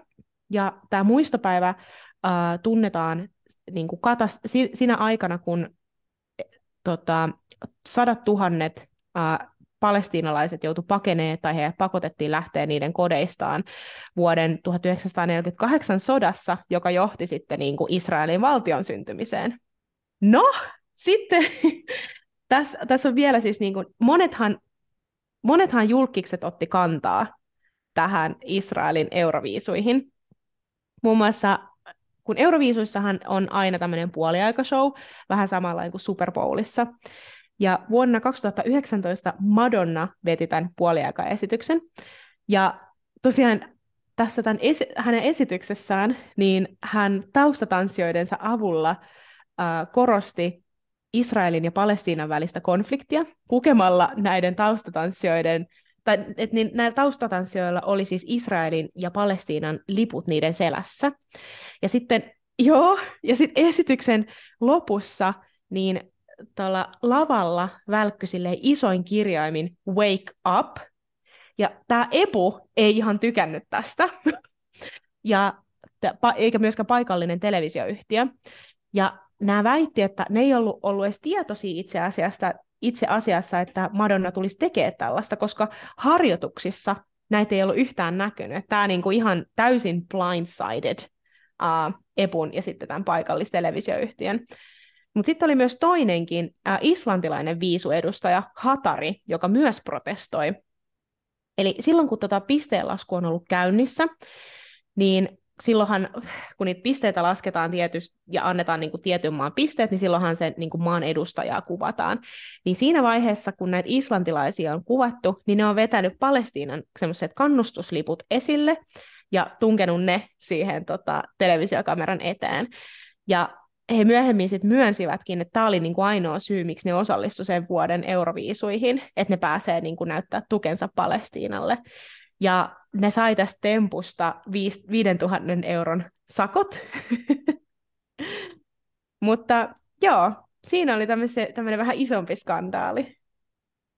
Ja 0.49 0.81
tämä 0.89 1.03
muistopäivä 1.03 1.69
äh, 1.69 2.59
tunnetaan 2.63 3.29
niin 3.71 3.87
kuin 3.87 4.01
katas- 4.01 4.39
si- 4.45 4.69
siinä 4.73 4.95
aikana, 4.95 5.37
kun 5.37 5.69
tota, 6.83 7.29
sadat 7.87 8.23
tuhannet 8.23 8.89
äh, 9.17 9.47
palestiinalaiset 9.79 10.63
joutu 10.63 10.81
pakenee 10.81 11.37
tai 11.37 11.55
he 11.55 11.73
pakotettiin 11.77 12.31
lähteä 12.31 12.65
niiden 12.65 12.93
kodeistaan 12.93 13.63
vuoden 14.15 14.59
1948 14.63 15.99
sodassa, 15.99 16.57
joka 16.69 16.91
johti 16.91 17.27
sitten 17.27 17.59
niin 17.59 17.77
kuin 17.77 17.93
Israelin 17.93 18.41
valtion 18.41 18.83
syntymiseen. 18.83 19.59
No, 20.21 20.51
sitten 20.93 21.45
tässä, 22.47 22.79
tässä 22.87 23.09
on 23.09 23.15
vielä 23.15 23.39
siis, 23.39 23.59
niin 23.59 23.73
kuin, 23.73 23.85
monethan, 23.99 24.59
monethan 25.41 25.89
julkikset 25.89 26.43
otti 26.43 26.67
kantaa 26.67 27.27
tähän 27.93 28.35
Israelin 28.45 29.07
euroviisuihin. 29.11 30.11
Muun 31.03 31.17
muassa 31.17 31.59
kun 32.29 32.37
Euroviisuissahan 32.37 33.19
on 33.27 33.51
aina 33.51 33.79
tämmöinen 33.79 34.11
puoliaikashow, 34.11 34.91
vähän 35.29 35.47
samalla 35.47 35.89
kuin 35.89 36.01
Super 36.01 36.31
Bowlissa. 36.31 36.87
Ja 37.59 37.79
vuonna 37.89 38.19
2019 38.19 39.33
Madonna 39.39 40.07
veti 40.25 40.47
tämän 40.47 40.69
puoliaikaesityksen. 40.75 41.81
Ja 42.47 42.79
tosiaan 43.21 43.65
tässä 44.15 44.43
tämän 44.43 44.59
esi- 44.61 44.89
hänen 44.95 45.23
esityksessään, 45.23 46.17
niin 46.37 46.77
hän 46.83 47.23
taustatanssijoidensa 47.33 48.37
avulla 48.39 48.89
äh, 48.89 49.87
korosti 49.91 50.63
Israelin 51.13 51.65
ja 51.65 51.71
Palestiinan 51.71 52.29
välistä 52.29 52.61
konfliktia 52.61 53.25
pukemalla 53.47 54.11
näiden 54.15 54.55
taustatanssijoiden 54.55 55.67
tai 56.03 56.25
että 56.37 56.53
niin, 56.53 56.71
näillä 56.73 56.95
taustatanssijoilla 56.95 57.81
oli 57.81 58.05
siis 58.05 58.25
Israelin 58.27 58.89
ja 58.95 59.11
Palestiinan 59.11 59.79
liput 59.87 60.27
niiden 60.27 60.53
selässä. 60.53 61.11
Ja 61.81 61.89
sitten, 61.89 62.31
joo, 62.59 62.99
ja 63.23 63.35
sitten 63.35 63.65
esityksen 63.65 64.25
lopussa, 64.61 65.33
niin 65.69 66.11
tuolla 66.55 66.91
lavalla 67.01 67.69
välkkyi 67.89 68.29
isoin 68.61 69.03
kirjaimin 69.03 69.77
Wake 69.87 70.31
Up, 70.59 70.77
ja 71.57 71.71
tämä 71.87 72.07
Epu 72.11 72.69
ei 72.77 72.97
ihan 72.97 73.19
tykännyt 73.19 73.63
tästä, 73.69 74.09
ja, 75.23 75.53
eikä 76.35 76.59
myöskään 76.59 76.87
paikallinen 76.87 77.39
televisioyhtiö. 77.39 78.27
Ja 78.93 79.17
nämä 79.41 79.63
väitti, 79.63 80.01
että 80.01 80.25
ne 80.29 80.39
ei 80.39 80.53
ollut 80.53 80.79
ollut 80.83 81.05
edes 81.05 81.19
tietoisia 81.21 81.79
itse 81.79 81.99
asiassa, 81.99 82.53
itse 82.81 83.07
asiassa, 83.07 83.59
että 83.59 83.89
Madonna 83.93 84.31
tulisi 84.31 84.57
tekemään 84.57 84.93
tällaista, 84.97 85.35
koska 85.37 85.67
harjoituksissa 85.97 86.95
näitä 87.29 87.55
ei 87.55 87.63
ollut 87.63 87.77
yhtään 87.77 88.17
näkynyt. 88.17 88.65
Tämä 88.69 88.87
kuin 89.03 89.17
ihan 89.17 89.45
täysin 89.55 90.07
blindsided 90.07 90.97
uh, 91.63 91.93
Epun 92.17 92.53
ja 92.53 92.61
sitten 92.61 92.87
tämän 92.87 93.03
paikallistelevisioyhtiön. 93.03 94.39
Mutta 95.13 95.25
sitten 95.25 95.47
oli 95.47 95.55
myös 95.55 95.77
toinenkin 95.79 96.45
uh, 96.45 96.77
islantilainen 96.81 97.59
viisuedustaja 97.59 98.43
Hatari, 98.55 99.15
joka 99.27 99.47
myös 99.47 99.81
protestoi. 99.85 100.53
Eli 101.57 101.75
silloin 101.79 102.07
kun 102.07 102.19
tota 102.19 102.41
pisteenlasku 102.41 103.15
on 103.15 103.25
ollut 103.25 103.45
käynnissä, 103.49 104.07
niin 104.95 105.39
silloinhan, 105.61 106.09
kun 106.57 106.65
niitä 106.65 106.81
pisteitä 106.83 107.23
lasketaan 107.23 107.71
tietysti 107.71 108.17
ja 108.31 108.49
annetaan 108.49 108.79
niin 108.79 108.91
kuin 108.91 109.01
tietyn 109.01 109.33
maan 109.33 109.53
pisteet, 109.53 109.91
niin 109.91 109.99
silloinhan 109.99 110.35
se 110.35 110.53
niin 110.57 110.69
kuin 110.69 110.83
maan 110.83 111.03
edustajaa 111.03 111.61
kuvataan. 111.61 112.19
Niin 112.65 112.75
siinä 112.75 113.03
vaiheessa, 113.03 113.51
kun 113.51 113.71
näitä 113.71 113.89
islantilaisia 113.91 114.73
on 114.73 114.83
kuvattu, 114.83 115.43
niin 115.47 115.57
ne 115.57 115.65
on 115.65 115.75
vetänyt 115.75 116.13
Palestiinan 116.19 116.83
semmoiset 116.99 117.31
kannustusliput 117.35 118.23
esille 118.31 118.77
ja 119.31 119.51
tunkenut 119.59 120.03
ne 120.03 120.27
siihen 120.37 120.85
tota, 120.85 121.23
televisiokameran 121.37 122.21
eteen. 122.21 122.67
Ja 123.27 123.58
he 123.97 124.05
myöhemmin 124.05 124.49
sit 124.49 124.63
myönsivätkin, 124.63 125.41
että 125.41 125.51
tämä 125.53 125.67
oli 125.67 125.79
niinku 125.79 126.01
ainoa 126.01 126.39
syy, 126.39 126.63
miksi 126.63 126.89
ne 126.89 126.93
osallistuivat 126.93 127.47
sen 127.47 127.67
vuoden 127.69 128.03
euroviisuihin, 128.03 129.01
että 129.17 129.33
ne 129.33 129.37
pääsee 129.37 129.81
niinku 129.81 130.03
näyttää 130.03 130.41
tukensa 130.49 130.89
Palestiinalle. 130.95 131.77
Ja 132.39 132.75
ne 132.93 133.11
sai 133.11 133.35
tästä 133.35 133.57
tempusta 133.61 134.35
5000 134.51 135.43
euron 135.63 136.03
sakot. 136.29 136.79
Mutta 139.21 139.69
joo, 140.01 140.31
siinä 140.67 140.95
oli 140.95 141.07
tämmöinen 141.07 141.79
vähän 141.79 141.95
isompi 141.95 142.35
skandaali. 142.35 143.15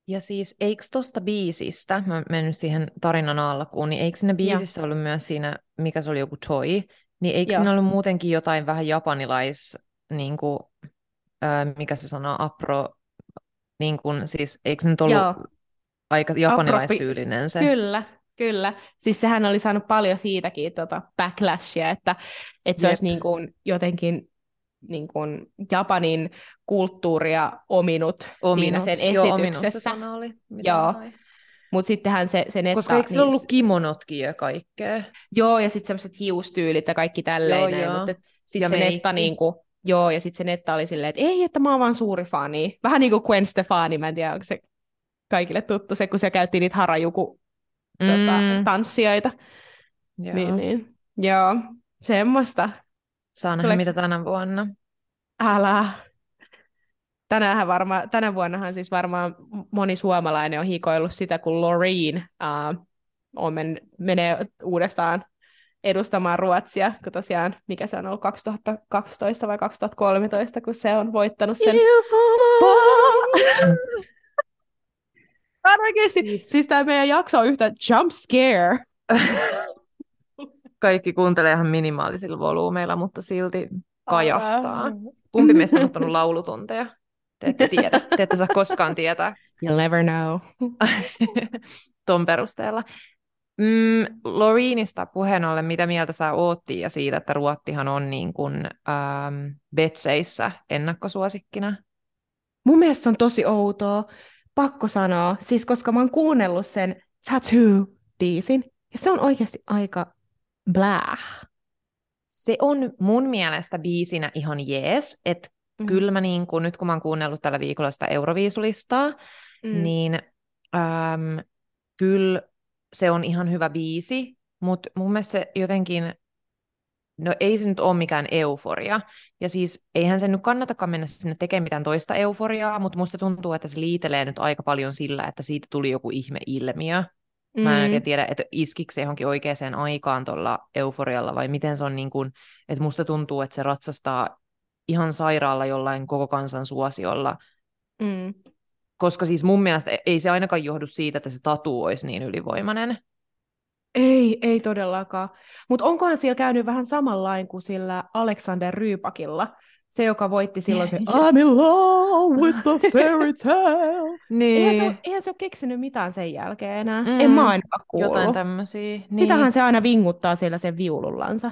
Ja 0.08 0.20
siis 0.20 0.56
eikö 0.60 0.84
tuosta 0.92 1.22
biisistä, 1.22 2.04
mä 2.06 2.24
mennyt 2.30 2.58
siihen 2.58 2.92
tarinan 3.02 3.40
alkuun, 3.40 3.90
niin 3.90 4.02
eikö 4.02 4.18
siinä 4.18 4.34
biisissä 4.34 4.82
ja. 4.82 4.86
ollut 4.86 5.02
myös 5.02 5.28
siinä, 5.28 5.58
mikä 5.78 6.02
se 6.02 6.12
oli 6.12 6.20
joku 6.20 6.38
Toy, 6.48 6.82
niin 7.22 7.36
eikö 7.36 7.54
Joo. 7.54 7.60
siinä 7.60 7.72
ollut 7.72 7.86
muutenkin 7.86 8.32
jotain 8.32 8.66
vähän 8.66 8.88
japanilais, 8.88 9.78
niin 10.14 10.38
kuin, 10.38 10.60
äh, 11.44 11.76
mikä 11.78 11.96
se 11.96 12.08
sanoo, 12.08 12.36
apro, 12.40 12.90
niin 13.80 13.98
kuin, 13.98 14.28
siis 14.28 14.60
eikö 14.66 14.84
se 14.84 14.90
nyt 14.90 15.02
ollut 15.02 15.18
Joo. 15.18 15.36
aika 16.10 16.34
japanilaistyylinen 16.38 17.50
se? 17.50 17.60
Kyllä, 17.60 18.04
Kyllä, 18.38 18.74
siis 18.98 19.22
sehän 19.22 19.46
oli 19.46 19.60
saanut 19.60 19.88
paljon 19.88 20.18
siitäkin 20.18 20.74
tota 20.74 21.02
backlashia, 21.18 21.90
että, 21.90 22.16
että 22.66 22.82
se 22.82 22.88
Jep. 22.88 22.92
olisi 22.92 23.04
niin 23.04 23.20
kuin 23.20 23.56
jotenkin 23.66 24.30
niin 24.88 25.08
kuin 25.08 25.46
Japanin 25.72 26.32
kulttuuria 26.66 27.52
ominut, 27.70 28.30
ominut. 28.42 28.60
siinä 28.64 28.80
sen 28.80 29.00
esityksessä. 29.00 29.90
Joo, 29.90 29.96
sana 29.96 30.14
oli. 30.14 30.34
Joo. 30.64 30.94
Mutta 31.72 31.88
sittenhän 31.88 32.28
se, 32.28 32.46
se 32.50 32.62
netta... 32.62 32.76
Koska 32.76 32.96
eikö 32.96 33.10
se 33.10 33.16
niin... 33.16 33.22
ollut 33.22 33.46
kimonotkin 33.48 34.20
ja 34.20 34.34
kaikkea? 34.34 35.04
Joo, 35.32 35.60
ja 35.60 35.70
sitten 35.70 35.88
semmoiset 35.88 36.20
hiustyylit 36.20 36.88
ja 36.88 36.94
kaikki 36.94 37.24
tälleen. 37.24 37.72
Joo, 37.72 37.82
joo. 37.82 37.98
Mutta 37.98 38.22
sitten 38.46 38.70
se 38.70 38.78
meikki. 38.78 38.94
netta 38.94 39.14
niin 39.14 39.38
kuin, 39.38 39.56
Joo, 39.84 40.10
ja 40.10 40.22
sitten 40.22 40.38
se 40.38 40.44
netta 40.44 40.74
oli 40.74 40.86
silleen, 40.86 41.10
että 41.10 41.22
ei, 41.22 41.44
että 41.44 41.60
mä 41.60 41.72
oon 41.72 41.80
vaan 41.80 41.96
suuri 41.96 42.24
fani. 42.24 42.80
Vähän 42.84 43.00
niin 43.00 43.12
kuin 43.12 43.24
Gwen 43.26 43.46
Stefani, 43.46 43.98
mä 43.98 44.08
en 44.08 44.16
tiedä, 44.16 44.34
onko 44.34 44.44
se 44.44 44.60
kaikille 45.30 45.62
tuttu 45.62 45.96
se, 45.96 46.08
kun 46.08 46.20
se 46.20 46.32
käytti 46.32 46.60
niitä 46.60 46.76
harajuku 46.76 47.40
tota, 48.00 48.14
mm. 48.14 48.26
tota, 48.26 48.64
tanssijoita. 48.64 49.32
Joo. 50.18 50.36
Niin, 50.36 50.56
niin. 50.56 50.96
Joo, 51.18 51.56
semmoista. 52.02 52.70
Saa 53.32 53.56
nähdä, 53.56 53.68
Tuleeko... 53.68 53.78
mitä 53.78 53.94
tänä 53.94 54.26
vuonna. 54.26 54.68
Älä. 55.40 55.86
Tänähän 57.32 57.68
varma, 57.68 58.04
tänä 58.12 58.36
vuonnahan 58.36 58.74
siis 58.74 58.92
varmaan 58.92 59.36
moni 59.72 59.96
suomalainen 59.96 60.60
on 60.60 60.66
hikoillut 60.66 61.14
sitä, 61.14 61.40
kun 61.40 61.62
Loreen 61.62 62.18
uh, 62.18 62.86
on 63.36 63.54
men, 63.54 63.82
menee 63.98 64.46
uudestaan 64.64 65.26
edustamaan 65.84 66.40
Ruotsia, 66.40 66.94
kun 67.04 67.12
tosiaan, 67.12 67.56
mikä 67.68 67.88
se 67.88 67.98
on 67.98 68.08
ollut 68.08 68.22
2012 68.22 69.48
vai 69.48 69.58
2013, 69.58 70.62
kun 70.62 70.74
se 70.76 70.98
on 70.98 71.14
voittanut 71.14 71.58
sen. 71.58 71.76
Tämä 75.62 75.74
on 75.74 75.82
oikeasti, 75.82 76.20
siis, 76.20 76.50
siis 76.50 76.68
tämä 76.68 76.84
meidän 76.84 77.08
jakso 77.08 77.40
on 77.40 77.48
yhtä 77.48 77.72
jump 77.90 78.12
scare. 78.12 78.80
Kaikki 80.80 81.14
kuuntelee 81.14 81.54
ihan 81.54 81.68
minimaalisilla 81.68 82.40
volyymeilla, 82.40 82.96
mutta 82.96 83.22
silti 83.22 83.68
kajahtaa. 84.10 84.92
Kumpi 85.32 85.54
meistä 85.54 85.76
on 85.76 85.86
ottanut 85.86 86.10
laulutunteja? 86.10 87.01
Te 87.42 87.48
ette 87.48 87.68
tiedä. 87.68 88.00
Te 88.00 88.24
ette 88.24 88.38
saa 88.38 88.48
koskaan 88.48 88.96
tietää. 88.96 89.36
You'll 89.66 89.78
never 89.78 90.04
know. 90.04 90.40
Ton 92.06 92.26
perusteella. 92.26 92.84
Mm, 93.58 94.20
Loreenista 94.24 95.06
puheen 95.06 95.46
ollen, 95.46 95.66
mitä 95.66 95.88
mieltä 95.88 96.14
sä 96.14 96.34
ootti 96.34 96.80
ja 96.80 96.90
siitä, 96.90 97.18
että 97.18 97.34
Ruottihan 97.34 97.88
on 97.88 98.10
niin 98.10 98.34
kuin, 98.34 98.56
ähm, 98.90 99.48
Betseissä 99.76 100.52
ennakkosuosikkina? 100.70 101.78
Mun 102.64 102.80
mielestä 102.80 103.10
on 103.10 103.18
tosi 103.18 103.46
outoa, 103.46 104.04
pakko 104.56 104.88
sanoa, 104.88 105.36
siis 105.40 105.66
koska 105.66 105.92
mä 105.92 106.00
oon 106.00 106.12
kuunnellut 106.12 106.66
sen 106.66 107.02
Tattoo-biisin, 107.32 108.64
ja 108.94 109.00
se 109.00 109.12
on 109.12 109.20
oikeasti 109.20 109.64
aika 109.68 110.14
blah. 110.72 111.20
Se 112.30 112.58
on 112.62 112.78
mun 113.00 113.30
mielestä 113.30 113.80
biisinä 113.80 114.32
ihan 114.36 114.68
jees, 114.68 115.22
että 115.26 115.50
mm. 115.82 115.88
kyllä 115.88 116.12
mä 116.12 116.22
niin 116.22 116.48
kun, 116.48 116.64
nyt 116.64 116.78
kun 116.78 116.86
mä 116.86 116.94
oon 116.94 117.02
kuunnellut 117.02 117.42
tällä 117.42 117.60
viikolla 117.60 117.92
sitä 117.92 118.06
Euroviisulistaa, 118.06 119.10
mm. 119.64 119.84
niin 119.84 120.20
äm, 120.76 121.44
kyllä 121.98 122.42
se 122.94 123.12
on 123.12 123.24
ihan 123.24 123.52
hyvä 123.52 123.70
biisi, 123.70 124.38
mutta 124.60 124.90
mun 124.96 125.12
mielestä 125.12 125.32
se 125.32 125.52
jotenkin 125.56 126.14
no 127.18 127.36
ei 127.40 127.58
se 127.58 127.68
nyt 127.68 127.80
ole 127.80 127.98
mikään 127.98 128.28
euforia. 128.32 129.02
Ja 129.42 129.50
siis 129.50 129.86
eihän 129.96 130.20
se 130.20 130.28
nyt 130.28 130.42
kannatakaan 130.42 130.90
mennä 130.90 131.06
sinne 131.06 131.36
tekemään 131.40 131.64
mitään 131.64 131.84
toista 131.84 132.16
euforiaa, 132.16 132.80
mutta 132.80 132.98
musta 132.98 133.18
tuntuu, 133.18 133.54
että 133.54 133.68
se 133.68 133.80
liitelee 133.80 134.26
nyt 134.26 134.40
aika 134.40 134.64
paljon 134.64 134.94
sillä, 134.94 135.24
että 135.24 135.44
siitä 135.44 135.68
tuli 135.70 135.90
joku 135.90 136.10
ihme 136.12 136.40
ilmiö. 136.48 137.04
Mm. 137.58 137.64
Mä 137.64 137.78
en 137.78 137.84
oikein 137.84 138.02
mm. 138.02 138.04
tiedä, 138.04 138.28
että 138.30 138.44
iskikö 138.52 138.94
se 138.94 139.02
johonkin 139.02 139.28
oikeaan 139.28 139.76
aikaan 139.76 140.26
tuolla 140.26 140.60
euforialla 140.76 141.36
vai 141.36 141.48
miten 141.48 141.78
se 141.78 141.84
on 141.84 141.96
niin 141.96 142.10
kuin, 142.10 142.32
että 142.70 142.84
musta 142.84 143.06
tuntuu, 143.06 143.42
että 143.42 143.56
se 143.56 143.64
ratsastaa 143.64 144.41
ihan 144.92 145.14
sairaalla 145.14 145.66
jollain 145.66 146.08
koko 146.08 146.28
kansan 146.28 146.66
suosiolla. 146.66 147.38
Mm. 148.02 148.34
Koska 148.98 149.26
siis 149.26 149.44
mun 149.44 149.64
mielestä 149.64 149.92
ei 150.06 150.20
se 150.20 150.30
ainakaan 150.30 150.64
johdu 150.64 150.88
siitä, 150.88 151.18
että 151.18 151.30
se 151.30 151.38
tatu 151.44 151.84
olisi 151.84 152.08
niin 152.08 152.24
ylivoimainen. 152.24 152.98
Ei, 153.96 154.38
ei 154.42 154.60
todellakaan. 154.60 155.30
Mutta 155.70 155.86
onkohan 155.86 156.18
siellä 156.18 156.36
käynyt 156.36 156.66
vähän 156.66 156.86
samanlain 156.86 157.48
kuin 157.48 157.62
sillä 157.62 158.04
Alexander 158.14 158.74
Ryypakilla, 158.74 159.56
se, 159.90 160.04
joka 160.04 160.30
voitti 160.30 160.62
silloin 160.62 160.90
se 160.90 160.98
I'm 161.10 161.40
in 161.40 161.58
love 161.58 162.42
with 162.42 162.60
the 162.64 162.90
fairy 162.92 163.34
tale. 163.34 164.20
niin. 164.30 164.58
eihän, 164.58 164.76
se 164.76 164.84
ole, 164.84 164.98
eihän 165.04 165.24
se 165.24 165.30
ole 165.30 165.36
keksinyt 165.38 165.80
mitään 165.80 166.14
sen 166.14 166.34
jälkeen 166.34 166.78
enää. 166.78 167.02
Mm, 167.02 167.20
en 167.20 167.32
mä 167.32 167.48
ainakaan 167.48 167.86
kuullut. 167.88 168.16
Jotain 168.16 168.34
tämmöisiä. 168.34 169.00
Niin. 169.10 169.20
Sitähän 169.20 169.52
se 169.52 169.62
aina 169.62 169.84
vinguttaa 169.84 170.36
siellä 170.36 170.58
sen 170.58 170.78
viulullansa. 170.78 171.52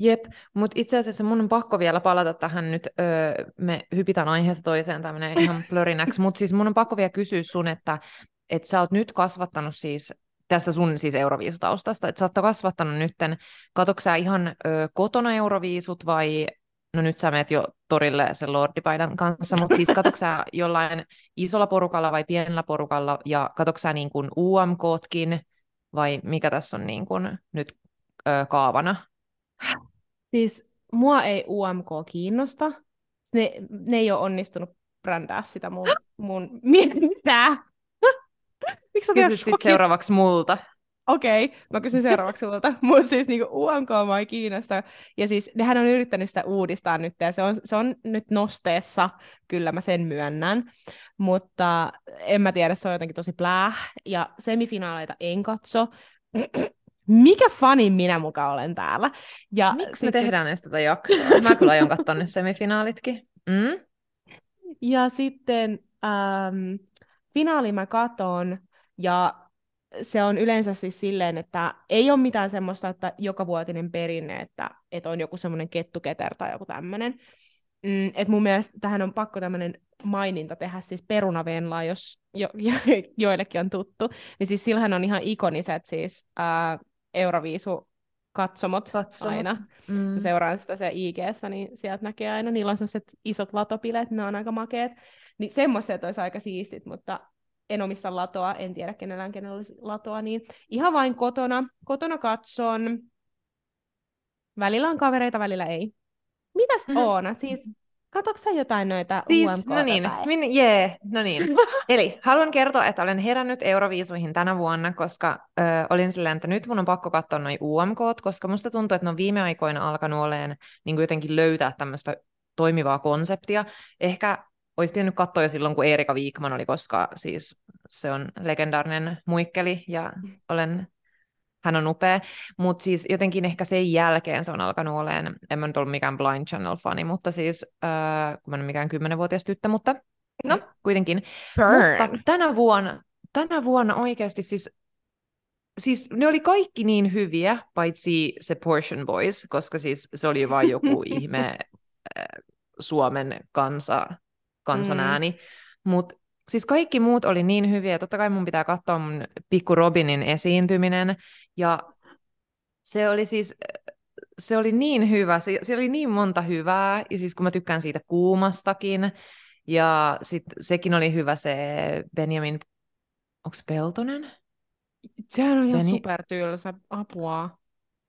Jep, 0.00 0.24
mutta 0.54 0.74
itse 0.80 0.98
asiassa 0.98 1.24
mun 1.24 1.40
on 1.40 1.48
pakko 1.48 1.78
vielä 1.78 2.00
palata 2.00 2.34
tähän 2.34 2.70
nyt, 2.70 2.88
öö, 3.00 3.44
me 3.58 3.86
hypitään 3.96 4.28
aiheesta 4.28 4.62
toiseen 4.62 5.02
tämmöinen 5.02 5.38
ihan 5.38 5.62
plörinäksi, 5.70 6.20
mutta 6.20 6.38
siis 6.38 6.52
mun 6.52 6.66
on 6.66 6.74
pakko 6.74 6.96
vielä 6.96 7.10
kysyä 7.10 7.42
sun, 7.42 7.68
että 7.68 7.98
et 8.50 8.64
sä 8.64 8.80
oot 8.80 8.90
nyt 8.90 9.12
kasvattanut 9.12 9.74
siis 9.74 10.14
tästä 10.48 10.72
sun 10.72 10.98
siis 10.98 11.14
euroviisutaustasta, 11.14 12.08
että 12.08 12.18
sä 12.18 12.24
oot 12.24 12.32
kasvattanut 12.34 12.98
nytten, 12.98 13.38
katoksia 13.72 14.14
ihan 14.14 14.48
ö, 14.48 14.88
kotona 14.94 15.34
euroviisut 15.34 16.06
vai, 16.06 16.46
no 16.96 17.02
nyt 17.02 17.18
sä 17.18 17.30
meet 17.30 17.50
jo 17.50 17.64
torille 17.88 18.28
sen 18.32 18.52
lordipaidan 18.52 19.16
kanssa, 19.16 19.56
mutta 19.60 19.76
siis 19.76 19.88
katoksia 19.94 20.44
jollain 20.52 21.04
isolla 21.36 21.66
porukalla 21.66 22.12
vai 22.12 22.24
pienellä 22.24 22.62
porukalla 22.62 23.18
ja 23.24 23.50
katoksia 23.56 23.92
niin 23.92 24.10
kuin 24.10 24.28
UMKtkin 24.36 25.40
vai 25.94 26.20
mikä 26.24 26.50
tässä 26.50 26.76
on 26.76 26.86
niin 26.86 27.06
kuin 27.06 27.38
nyt 27.52 27.76
ö, 28.28 28.46
kaavana? 28.48 28.96
Siis 30.30 30.64
mua 30.92 31.22
ei 31.22 31.44
UMK 31.48 31.88
kiinnosta. 32.12 32.72
Ne, 33.34 33.52
ne 33.70 33.96
ei 33.96 34.10
ole 34.10 34.20
onnistunut 34.20 34.70
brändää 35.02 35.42
sitä 35.42 35.70
mun, 35.70 35.86
mun 36.16 36.60
mitä? 36.62 37.56
Miksi 38.94 39.12
Kysy 39.14 39.36
sitten 39.36 39.58
seuraavaksi 39.62 40.12
multa. 40.12 40.58
Okei, 41.08 41.44
okay, 41.44 41.58
mä 41.72 41.80
kysyn 41.80 42.02
seuraavaksi 42.02 42.46
sulta. 42.46 42.74
Mutta 42.80 43.08
siis 43.08 43.28
niinku 43.28 43.48
UMK 43.50 43.88
mä 44.06 44.18
ei 44.18 44.26
kiinnosta. 44.26 44.82
Ja 45.16 45.28
siis 45.28 45.50
nehän 45.54 45.76
on 45.76 45.86
yrittänyt 45.86 46.30
sitä 46.30 46.44
uudistaa 46.44 46.98
nyt, 46.98 47.14
ja 47.20 47.32
se 47.32 47.42
on, 47.42 47.56
se 47.64 47.76
on 47.76 47.94
nyt 48.04 48.30
nosteessa, 48.30 49.10
kyllä 49.48 49.72
mä 49.72 49.80
sen 49.80 50.00
myönnän. 50.00 50.70
Mutta 51.18 51.92
en 52.20 52.42
mä 52.42 52.52
tiedä, 52.52 52.74
se 52.74 52.88
on 52.88 52.94
jotenkin 52.94 53.14
tosi 53.14 53.32
plää. 53.32 53.72
Ja 54.06 54.30
semifinaaleita 54.38 55.14
en 55.20 55.42
katso. 55.42 55.86
Mikä 57.08 57.50
fani 57.50 57.90
minä 57.90 58.18
muka 58.18 58.52
olen 58.52 58.74
täällä? 58.74 59.10
Ja 59.52 59.72
Miksi 59.72 59.90
sitten... 59.90 60.08
me 60.08 60.12
tehdään 60.12 60.46
edes 60.46 60.62
tätä 60.62 60.80
jaksoa? 60.80 61.40
Mä 61.42 61.54
kyllä 61.54 61.72
aion 61.72 61.88
katsoa 61.88 62.14
ne 62.14 62.26
semifinaalitkin. 62.26 63.28
Mm? 63.50 63.80
Ja 64.82 65.08
sitten 65.08 65.78
ähm, 66.04 66.74
finaali 67.34 67.72
mä 67.72 67.86
katon, 67.86 68.58
ja 68.98 69.34
se 70.02 70.22
on 70.22 70.38
yleensä 70.38 70.74
siis 70.74 71.00
silleen, 71.00 71.38
että 71.38 71.74
ei 71.88 72.10
ole 72.10 72.20
mitään 72.20 72.50
semmoista, 72.50 72.88
että 72.88 73.12
joka 73.18 73.46
vuotinen 73.46 73.90
perinne, 73.90 74.36
että, 74.36 74.70
että 74.92 75.10
on 75.10 75.20
joku 75.20 75.36
semmoinen 75.36 75.68
kettuketer 75.68 76.34
tai 76.34 76.52
joku 76.52 76.66
tämmöinen. 76.66 77.14
Mm, 77.82 78.12
et 78.14 78.28
mun 78.28 78.42
mielestä 78.42 78.72
tähän 78.80 79.02
on 79.02 79.14
pakko 79.14 79.40
tämmöinen 79.40 79.74
maininta 80.02 80.56
tehdä, 80.56 80.80
siis 80.80 81.02
perunavenlaa, 81.08 81.84
jos 81.84 82.18
jo, 82.34 82.48
jo, 82.54 82.72
joillekin 83.16 83.60
on 83.60 83.70
tuttu, 83.70 84.08
niin 84.38 84.46
siis 84.46 84.64
sillähän 84.64 84.92
on 84.92 85.04
ihan 85.04 85.22
ikoniset 85.22 85.86
siis 85.86 86.26
ää, 86.36 86.78
Euroviisu 87.18 87.88
katsomot, 88.32 88.90
Katsomot. 88.90 89.36
aina. 89.36 89.56
Mm. 89.88 90.20
Seuraan 90.20 90.58
sitä 90.58 90.76
se 90.76 90.90
ig 90.92 91.16
niin 91.48 91.68
sieltä 91.74 92.02
näkee 92.04 92.30
aina. 92.30 92.50
Niillä 92.50 92.70
on 92.70 92.76
sellaiset 92.76 93.18
isot 93.24 93.52
latopileet, 93.52 94.10
ne 94.10 94.24
on 94.24 94.34
aika 94.34 94.52
makeet. 94.52 94.92
Niin 95.38 95.52
semmoiset 95.52 96.04
olisi 96.04 96.20
aika 96.20 96.40
siistit, 96.40 96.86
mutta 96.86 97.20
en 97.70 97.82
omista 97.82 98.16
latoa, 98.16 98.54
en 98.54 98.74
tiedä 98.74 98.94
kenellään 98.94 99.32
kenellä 99.32 99.56
olisi 99.56 99.74
latoa, 99.78 100.22
niin 100.22 100.40
ihan 100.68 100.92
vain 100.92 101.14
kotona, 101.14 101.68
kotona 101.84 102.18
katson. 102.18 102.98
Välillä 104.58 104.88
on 104.88 104.98
kavereita, 104.98 105.38
välillä 105.38 105.66
ei. 105.66 105.92
Mitäs 106.54 106.88
Mhm. 106.88 106.96
Oona, 106.96 107.34
siis 107.34 107.70
katoksa 108.10 108.44
sä 108.44 108.50
jotain 108.50 108.88
noita 108.88 109.20
Siis, 109.26 109.50
UMK 109.50 109.66
no 109.66 109.82
niin, 109.82 110.02
tai- 110.02 110.26
min, 110.26 110.54
jee, 110.54 110.96
no 111.04 111.22
niin. 111.22 111.42
Eli 111.88 112.18
haluan 112.22 112.50
kertoa, 112.50 112.86
että 112.86 113.02
olen 113.02 113.18
herännyt 113.18 113.62
Euroviisuihin 113.62 114.32
tänä 114.32 114.58
vuonna, 114.58 114.92
koska 114.92 115.38
ö, 115.60 115.62
olin 115.90 116.12
silleen, 116.12 116.36
että 116.36 116.48
nyt 116.48 116.66
mun 116.66 116.78
on 116.78 116.84
pakko 116.84 117.10
katsoa 117.10 117.38
noin 117.38 117.58
UMK, 117.60 117.98
koska 118.22 118.48
musta 118.48 118.70
tuntuu, 118.70 118.94
että 118.94 119.06
ne 119.06 119.10
on 119.10 119.16
viime 119.16 119.42
aikoina 119.42 119.88
alkanut 119.88 120.24
oleen 120.24 120.56
niin 120.84 120.96
kuin 120.96 121.02
jotenkin 121.02 121.36
löytää 121.36 121.72
tämmöistä 121.78 122.16
toimivaa 122.56 122.98
konseptia. 122.98 123.64
Ehkä 124.00 124.38
olisi 124.76 124.92
pitänyt 124.92 125.14
katsoa 125.14 125.42
jo 125.42 125.48
silloin, 125.48 125.74
kun 125.74 125.84
Erika 125.84 126.14
Viikman 126.14 126.52
oli, 126.52 126.66
koska 126.66 127.08
siis 127.16 127.62
se 127.88 128.12
on 128.12 128.28
legendaarinen 128.40 129.18
muikkeli 129.26 129.84
ja 129.88 130.12
olen, 130.48 130.86
hän 131.64 131.76
on 131.76 131.86
upea. 131.86 132.20
Mutta 132.56 132.84
siis 132.84 133.06
jotenkin 133.08 133.44
ehkä 133.44 133.64
sen 133.64 133.92
jälkeen 133.92 134.44
se 134.44 134.52
on 134.52 134.60
alkanut 134.60 134.94
olemaan, 134.94 135.36
en 135.50 135.58
mä 135.58 135.66
nyt 135.66 135.76
ollut 135.76 135.90
mikään 135.90 136.18
Blind 136.18 136.46
Channel-fani, 136.46 137.04
mutta 137.04 137.32
siis, 137.32 137.66
äh, 137.84 138.38
kun 138.42 138.50
mä 138.50 138.56
en 138.56 138.60
ole 138.60 138.66
mikään 138.66 138.88
kymmenenvuotias 138.88 139.44
tyttö, 139.44 139.68
mutta 139.68 139.94
no 140.44 140.58
kuitenkin. 140.82 141.22
Burn. 141.56 142.10
Mutta 142.10 142.22
tänä 142.24 142.54
vuonna, 142.54 143.02
tänä 143.32 143.64
vuonna 143.64 143.94
oikeasti 143.94 144.42
siis, 144.42 144.70
siis 145.80 146.10
ne 146.12 146.26
oli 146.26 146.40
kaikki 146.40 146.84
niin 146.84 147.12
hyviä, 147.12 147.58
paitsi 147.74 148.32
se 148.40 148.54
Portion 148.54 149.06
Boys, 149.06 149.46
koska 149.48 149.78
siis 149.78 150.08
se 150.14 150.28
oli 150.28 150.50
vain 150.50 150.68
joku 150.68 151.02
ihme 151.20 151.56
äh, 152.18 152.24
Suomen 152.80 153.40
kansa, 153.52 154.06
kansan 154.62 154.98
Mm. 154.98 155.34
Mutta 155.84 156.14
siis 156.50 156.66
kaikki 156.66 157.00
muut 157.00 157.24
oli 157.24 157.42
niin 157.42 157.70
hyviä, 157.70 157.98
totta 157.98 158.18
kai 158.18 158.30
mun 158.30 158.44
pitää 158.44 158.64
katsoa 158.64 158.98
mun 158.98 159.24
pikku 159.50 159.74
Robinin 159.74 160.22
esiintyminen, 160.22 161.16
ja 161.58 161.82
se 162.84 163.08
oli 163.08 163.26
siis, 163.26 163.54
se 164.38 164.56
oli 164.56 164.72
niin 164.72 165.10
hyvä, 165.10 165.38
se, 165.38 165.58
se 165.62 165.74
oli 165.74 165.88
niin 165.88 166.10
monta 166.10 166.42
hyvää, 166.42 167.04
ja 167.10 167.18
siis 167.18 167.34
kun 167.34 167.44
mä 167.44 167.50
tykkään 167.50 167.80
siitä 167.82 168.00
kuumastakin, 168.06 169.12
ja 169.66 170.18
sit 170.22 170.42
sekin 170.60 170.94
oli 170.94 171.12
hyvä 171.12 171.36
se 171.36 171.56
Benjamin, 172.16 172.60
onko 173.44 173.56
Peltonen? 173.66 174.30
Sehän 175.28 175.58
on 175.58 175.64
ihan 175.64 175.80
Beni- 175.80 175.90
supertylsä 175.90 176.74
apua. 176.90 177.58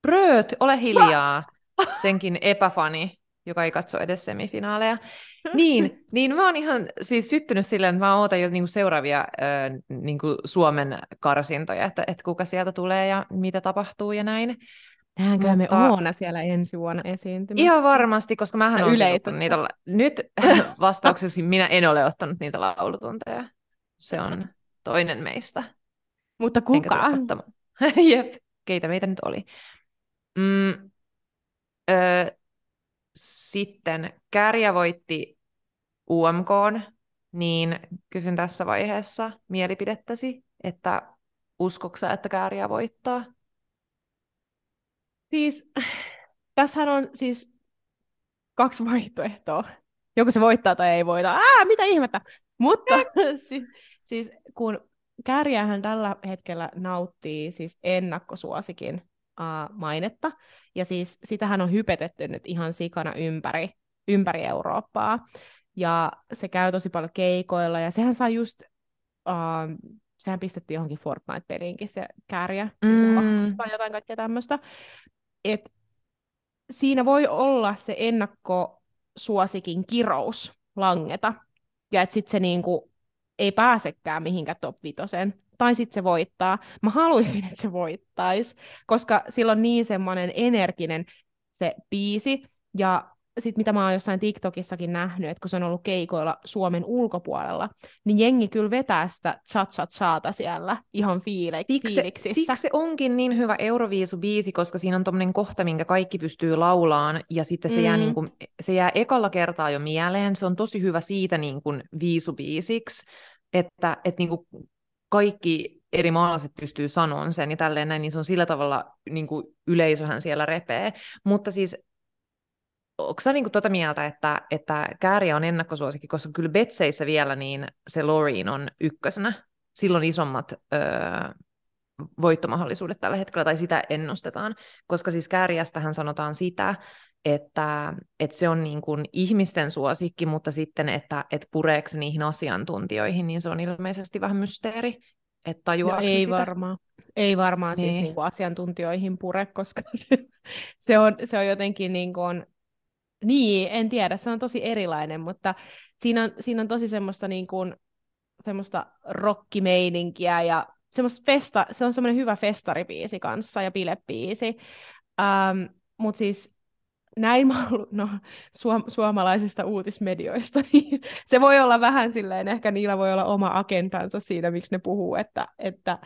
Bröt, 0.02 0.54
ole 0.60 0.80
hiljaa, 0.80 1.44
senkin 2.02 2.38
epäfani, 2.40 3.19
joka 3.50 3.64
ei 3.64 3.70
katso 3.70 3.98
edes 3.98 4.24
semifinaaleja. 4.24 4.98
Niin, 5.54 6.04
niin 6.12 6.34
mä 6.34 6.46
oon 6.46 6.56
ihan 6.56 6.88
siis 7.00 7.30
syttynyt 7.30 7.66
silleen, 7.66 7.94
että 7.94 8.06
mä 8.06 8.16
ootan 8.16 8.40
jo 8.40 8.48
niinku 8.48 8.66
seuraavia 8.66 9.20
ö, 9.20 9.44
niinku 9.88 10.26
Suomen 10.44 10.98
karsintoja, 11.20 11.84
että, 11.84 12.04
että 12.06 12.24
kuka 12.24 12.44
sieltä 12.44 12.72
tulee 12.72 13.06
ja 13.06 13.26
mitä 13.30 13.60
tapahtuu 13.60 14.12
ja 14.12 14.24
näin. 14.24 14.56
Nähdäänkö 15.18 15.56
me 15.56 15.68
Oona 15.90 16.12
siellä 16.12 16.42
ensi 16.42 16.78
vuonna 16.78 17.02
esiintymässä? 17.04 17.62
Ihan 17.64 17.82
varmasti, 17.82 18.36
koska 18.36 18.58
mä 18.58 18.68
olen 18.68 18.94
yleisössä. 18.94 19.14
ottanut 19.14 19.38
niitä, 19.38 19.62
la- 19.62 19.68
nyt 19.86 20.20
vastauksesi 20.80 21.42
minä 21.42 21.66
en 21.66 21.90
ole 21.90 22.04
ottanut 22.04 22.36
niitä 22.40 22.60
laulutunteja. 22.60 23.44
Se 23.98 24.20
on 24.20 24.48
toinen 24.84 25.18
meistä. 25.18 25.64
Mutta 26.38 26.60
kuka? 26.60 27.10
Jep, 28.10 28.34
keitä 28.64 28.88
meitä 28.88 29.06
nyt 29.06 29.18
oli. 29.24 29.44
Mm, 30.38 30.90
ö, 31.90 31.94
sitten 33.20 34.12
Kärjä 34.30 34.74
voitti 34.74 35.38
UMK, 36.10 36.48
niin 37.32 37.80
kysyn 38.10 38.36
tässä 38.36 38.66
vaiheessa 38.66 39.30
mielipidettäsi, 39.48 40.44
että 40.64 41.02
uskoksa, 41.58 42.12
että 42.12 42.28
Kääriä 42.28 42.68
voittaa? 42.68 43.24
Siis, 45.30 45.70
tässähän 46.54 46.88
on 46.88 47.08
siis 47.14 47.52
kaksi 48.54 48.84
vaihtoehtoa. 48.84 49.64
Joko 50.16 50.30
se 50.30 50.40
voittaa 50.40 50.76
tai 50.76 50.90
ei 50.90 51.06
voita. 51.06 51.30
Ää, 51.30 51.64
mitä 51.64 51.84
ihmettä! 51.84 52.20
Mutta 52.58 52.94
si- 53.48 53.66
siis 54.04 54.30
kun 54.54 54.90
Kärjähän 55.24 55.82
tällä 55.82 56.16
hetkellä 56.28 56.68
nauttii 56.74 57.52
siis 57.52 57.78
ennakkosuosikin 57.82 59.09
uh, 59.40 59.76
mainetta, 59.76 60.30
ja 60.74 60.84
siis 60.84 61.18
sitähän 61.24 61.60
on 61.60 61.72
hypetetty 61.72 62.28
nyt 62.28 62.42
ihan 62.44 62.72
sikana 62.72 63.14
ympäri, 63.14 63.70
ympäri 64.08 64.44
Eurooppaa, 64.44 65.26
ja 65.76 66.12
se 66.32 66.48
käy 66.48 66.72
tosi 66.72 66.88
paljon 66.90 67.10
keikoilla, 67.14 67.80
ja 67.80 67.90
sehän 67.90 68.14
sai 68.14 68.34
just, 68.34 68.62
uh, 69.28 69.90
sehän 70.16 70.40
pistettiin 70.40 70.74
johonkin 70.74 70.98
Fortnite-peliinkin 70.98 71.88
se 71.88 72.06
Kärjä, 72.26 72.68
Mm. 72.84 73.56
tai 73.56 73.72
jotain 73.72 73.92
kaikkea 73.92 74.16
tämmöistä, 74.16 74.58
että 75.44 75.70
siinä 76.70 77.04
voi 77.04 77.26
olla 77.26 77.74
se 77.78 77.94
ennakkosuosikin 77.98 79.86
kirous 79.86 80.52
langeta, 80.76 81.34
ja 81.92 82.02
että 82.02 82.14
sitten 82.14 82.30
se 82.30 82.40
niinku 82.40 82.90
ei 83.38 83.52
pääsekään 83.52 84.22
mihinkään 84.22 84.56
top 84.60 84.76
vitoseen, 84.82 85.34
tai 85.60 85.74
sitten 85.74 85.94
se 85.94 86.04
voittaa. 86.04 86.58
Mä 86.82 86.90
haluaisin, 86.90 87.44
että 87.44 87.62
se 87.62 87.72
voittaisi, 87.72 88.54
koska 88.86 89.22
sillä 89.28 89.52
on 89.52 89.62
niin 89.62 89.84
semmoinen 89.84 90.32
energinen 90.34 91.04
se 91.52 91.74
biisi, 91.90 92.42
ja 92.78 93.10
sitten 93.40 93.60
mitä 93.60 93.72
mä 93.72 93.84
oon 93.84 93.92
jossain 93.92 94.20
TikTokissakin 94.20 94.92
nähnyt, 94.92 95.30
että 95.30 95.40
kun 95.40 95.48
se 95.48 95.56
on 95.56 95.62
ollut 95.62 95.80
keikoilla 95.82 96.36
Suomen 96.44 96.84
ulkopuolella, 96.84 97.68
niin 98.04 98.18
jengi 98.18 98.48
kyllä 98.48 98.70
vetää 98.70 99.08
sitä 99.08 99.40
cha-cha-chaata 99.52 100.32
siellä 100.32 100.76
ihan 100.94 101.18
fiile- 101.20 101.64
Siksi, 101.66 101.94
se- 101.94 102.00
fiiliksissä. 102.02 102.34
siksi 102.34 102.56
se 102.62 102.68
onkin 102.72 103.16
niin 103.16 103.36
hyvä 103.36 103.56
Euroviisu-biisi, 103.58 104.52
koska 104.52 104.78
siinä 104.78 104.96
on 104.96 105.04
tommonen 105.04 105.32
kohta, 105.32 105.64
minkä 105.64 105.84
kaikki 105.84 106.18
pystyy 106.18 106.56
laulaan, 106.56 107.20
ja 107.30 107.44
sitten 107.44 107.70
se, 107.70 107.80
jää, 107.80 107.96
Mm. 107.96 108.00
niin 108.00 108.14
kuin, 108.14 108.30
se 108.62 108.72
jää 108.72 108.90
ekalla 108.94 109.30
kertaa 109.30 109.70
jo 109.70 109.78
mieleen. 109.78 110.36
Se 110.36 110.46
on 110.46 110.56
tosi 110.56 110.82
hyvä 110.82 111.00
siitä 111.00 111.38
niin 111.38 111.62
kuin 111.62 111.82
viisubiisiksi, 112.00 113.06
että, 113.52 113.96
että 114.04 114.18
niin 114.18 114.28
kuin 114.28 114.40
kaikki 115.10 115.82
eri 115.92 116.10
maalaiset 116.10 116.52
pystyy 116.60 116.88
sanomaan 116.88 117.32
sen 117.32 117.50
ja 117.50 117.56
tälleen 117.56 117.88
näin, 117.88 118.02
niin 118.02 118.12
se 118.12 118.18
on 118.18 118.24
sillä 118.24 118.46
tavalla, 118.46 118.96
niin 119.10 119.26
kuin 119.26 119.46
yleisöhän 119.66 120.20
siellä 120.20 120.46
repee. 120.46 120.92
Mutta 121.24 121.50
siis 121.50 121.76
onko 122.98 123.20
sä 123.20 123.32
niinku 123.32 123.50
tota 123.50 123.68
mieltä, 123.68 124.06
että, 124.06 124.42
että 124.50 124.88
Kääriä 125.00 125.36
on 125.36 125.44
ennakkosuosikki, 125.44 126.08
koska 126.08 126.30
kyllä 126.34 126.48
Betseissä 126.48 127.06
vielä 127.06 127.36
niin 127.36 127.66
se 127.88 128.02
Loreen 128.02 128.48
on 128.48 128.68
ykkösenä. 128.80 129.32
Silloin 129.74 130.04
isommat 130.04 130.52
öö, 130.52 130.80
voittomahdollisuudet 132.20 133.00
tällä 133.00 133.16
hetkellä, 133.16 133.44
tai 133.44 133.56
sitä 133.56 133.82
ennustetaan, 133.90 134.54
koska 134.86 135.10
siis 135.10 135.28
Kääriästähän 135.28 135.94
sanotaan 135.94 136.34
sitä, 136.34 136.74
että, 137.24 137.94
että 138.20 138.36
se 138.36 138.48
on 138.48 138.64
niin 138.64 138.80
kuin 138.80 139.04
ihmisten 139.12 139.70
suosikki, 139.70 140.26
mutta 140.26 140.50
sitten, 140.50 140.88
että, 140.88 141.24
että 141.30 141.46
pureeko 141.50 141.88
se 141.88 141.98
niihin 141.98 142.22
asiantuntijoihin, 142.22 143.26
niin 143.26 143.40
se 143.40 143.48
on 143.48 143.60
ilmeisesti 143.60 144.20
vähän 144.20 144.36
mysteeri, 144.36 144.98
että 145.44 145.60
No 145.60 145.62
tajuaako 145.64 146.06
se 146.06 146.12
ei 146.12 146.20
sitä. 146.20 146.30
varmaan. 146.32 146.78
Ei 147.16 147.36
varmaan 147.36 147.76
niin. 147.76 147.94
siis 147.94 148.02
Niin. 148.02 148.14
kuin 148.14 148.26
asiantuntijoihin 148.26 149.18
pure, 149.18 149.46
koska 149.46 149.82
se, 149.94 150.18
se, 150.78 150.98
on, 150.98 151.16
se 151.24 151.38
on 151.38 151.46
jotenkin 151.46 151.92
niin 151.92 152.12
kuin, 152.12 152.46
niin, 153.24 153.68
en 153.70 153.88
tiedä, 153.88 154.16
se 154.16 154.30
on 154.30 154.38
tosi 154.38 154.64
erilainen, 154.66 155.20
mutta 155.20 155.54
siinä 155.96 156.24
on, 156.24 156.30
siinä 156.40 156.62
on 156.62 156.68
tosi 156.68 156.88
semmoista, 156.88 157.28
niin 157.28 157.46
kuin, 157.46 157.74
semmoista 158.42 158.86
rockimeininkiä 159.04 160.42
ja 160.42 160.66
semmoista 160.90 161.22
festa, 161.26 161.66
se 161.70 161.84
on 161.84 161.92
semmoinen 161.92 162.16
hyvä 162.16 162.36
festaribiisi 162.36 163.20
kanssa 163.20 163.62
ja 163.62 163.70
bilebiisi. 163.70 164.56
Ähm, 165.20 165.62
mutta 165.96 166.18
siis 166.18 166.54
näin 167.16 167.46
mä 167.46 167.68
ollut, 167.70 167.92
no, 167.92 168.08
suom- 168.58 168.84
suomalaisista 168.88 169.64
uutismedioista, 169.64 170.60
niin 170.72 171.00
se 171.26 171.40
voi 171.40 171.60
olla 171.60 171.80
vähän 171.80 172.12
silleen, 172.12 172.48
ehkä 172.48 172.70
niillä 172.70 172.98
voi 172.98 173.12
olla 173.12 173.24
oma 173.24 173.50
agendansa 173.54 174.20
siinä, 174.20 174.50
miksi 174.50 174.74
ne 174.74 174.78
puhuu, 174.78 175.14
että, 175.14 175.48
että 175.58 175.98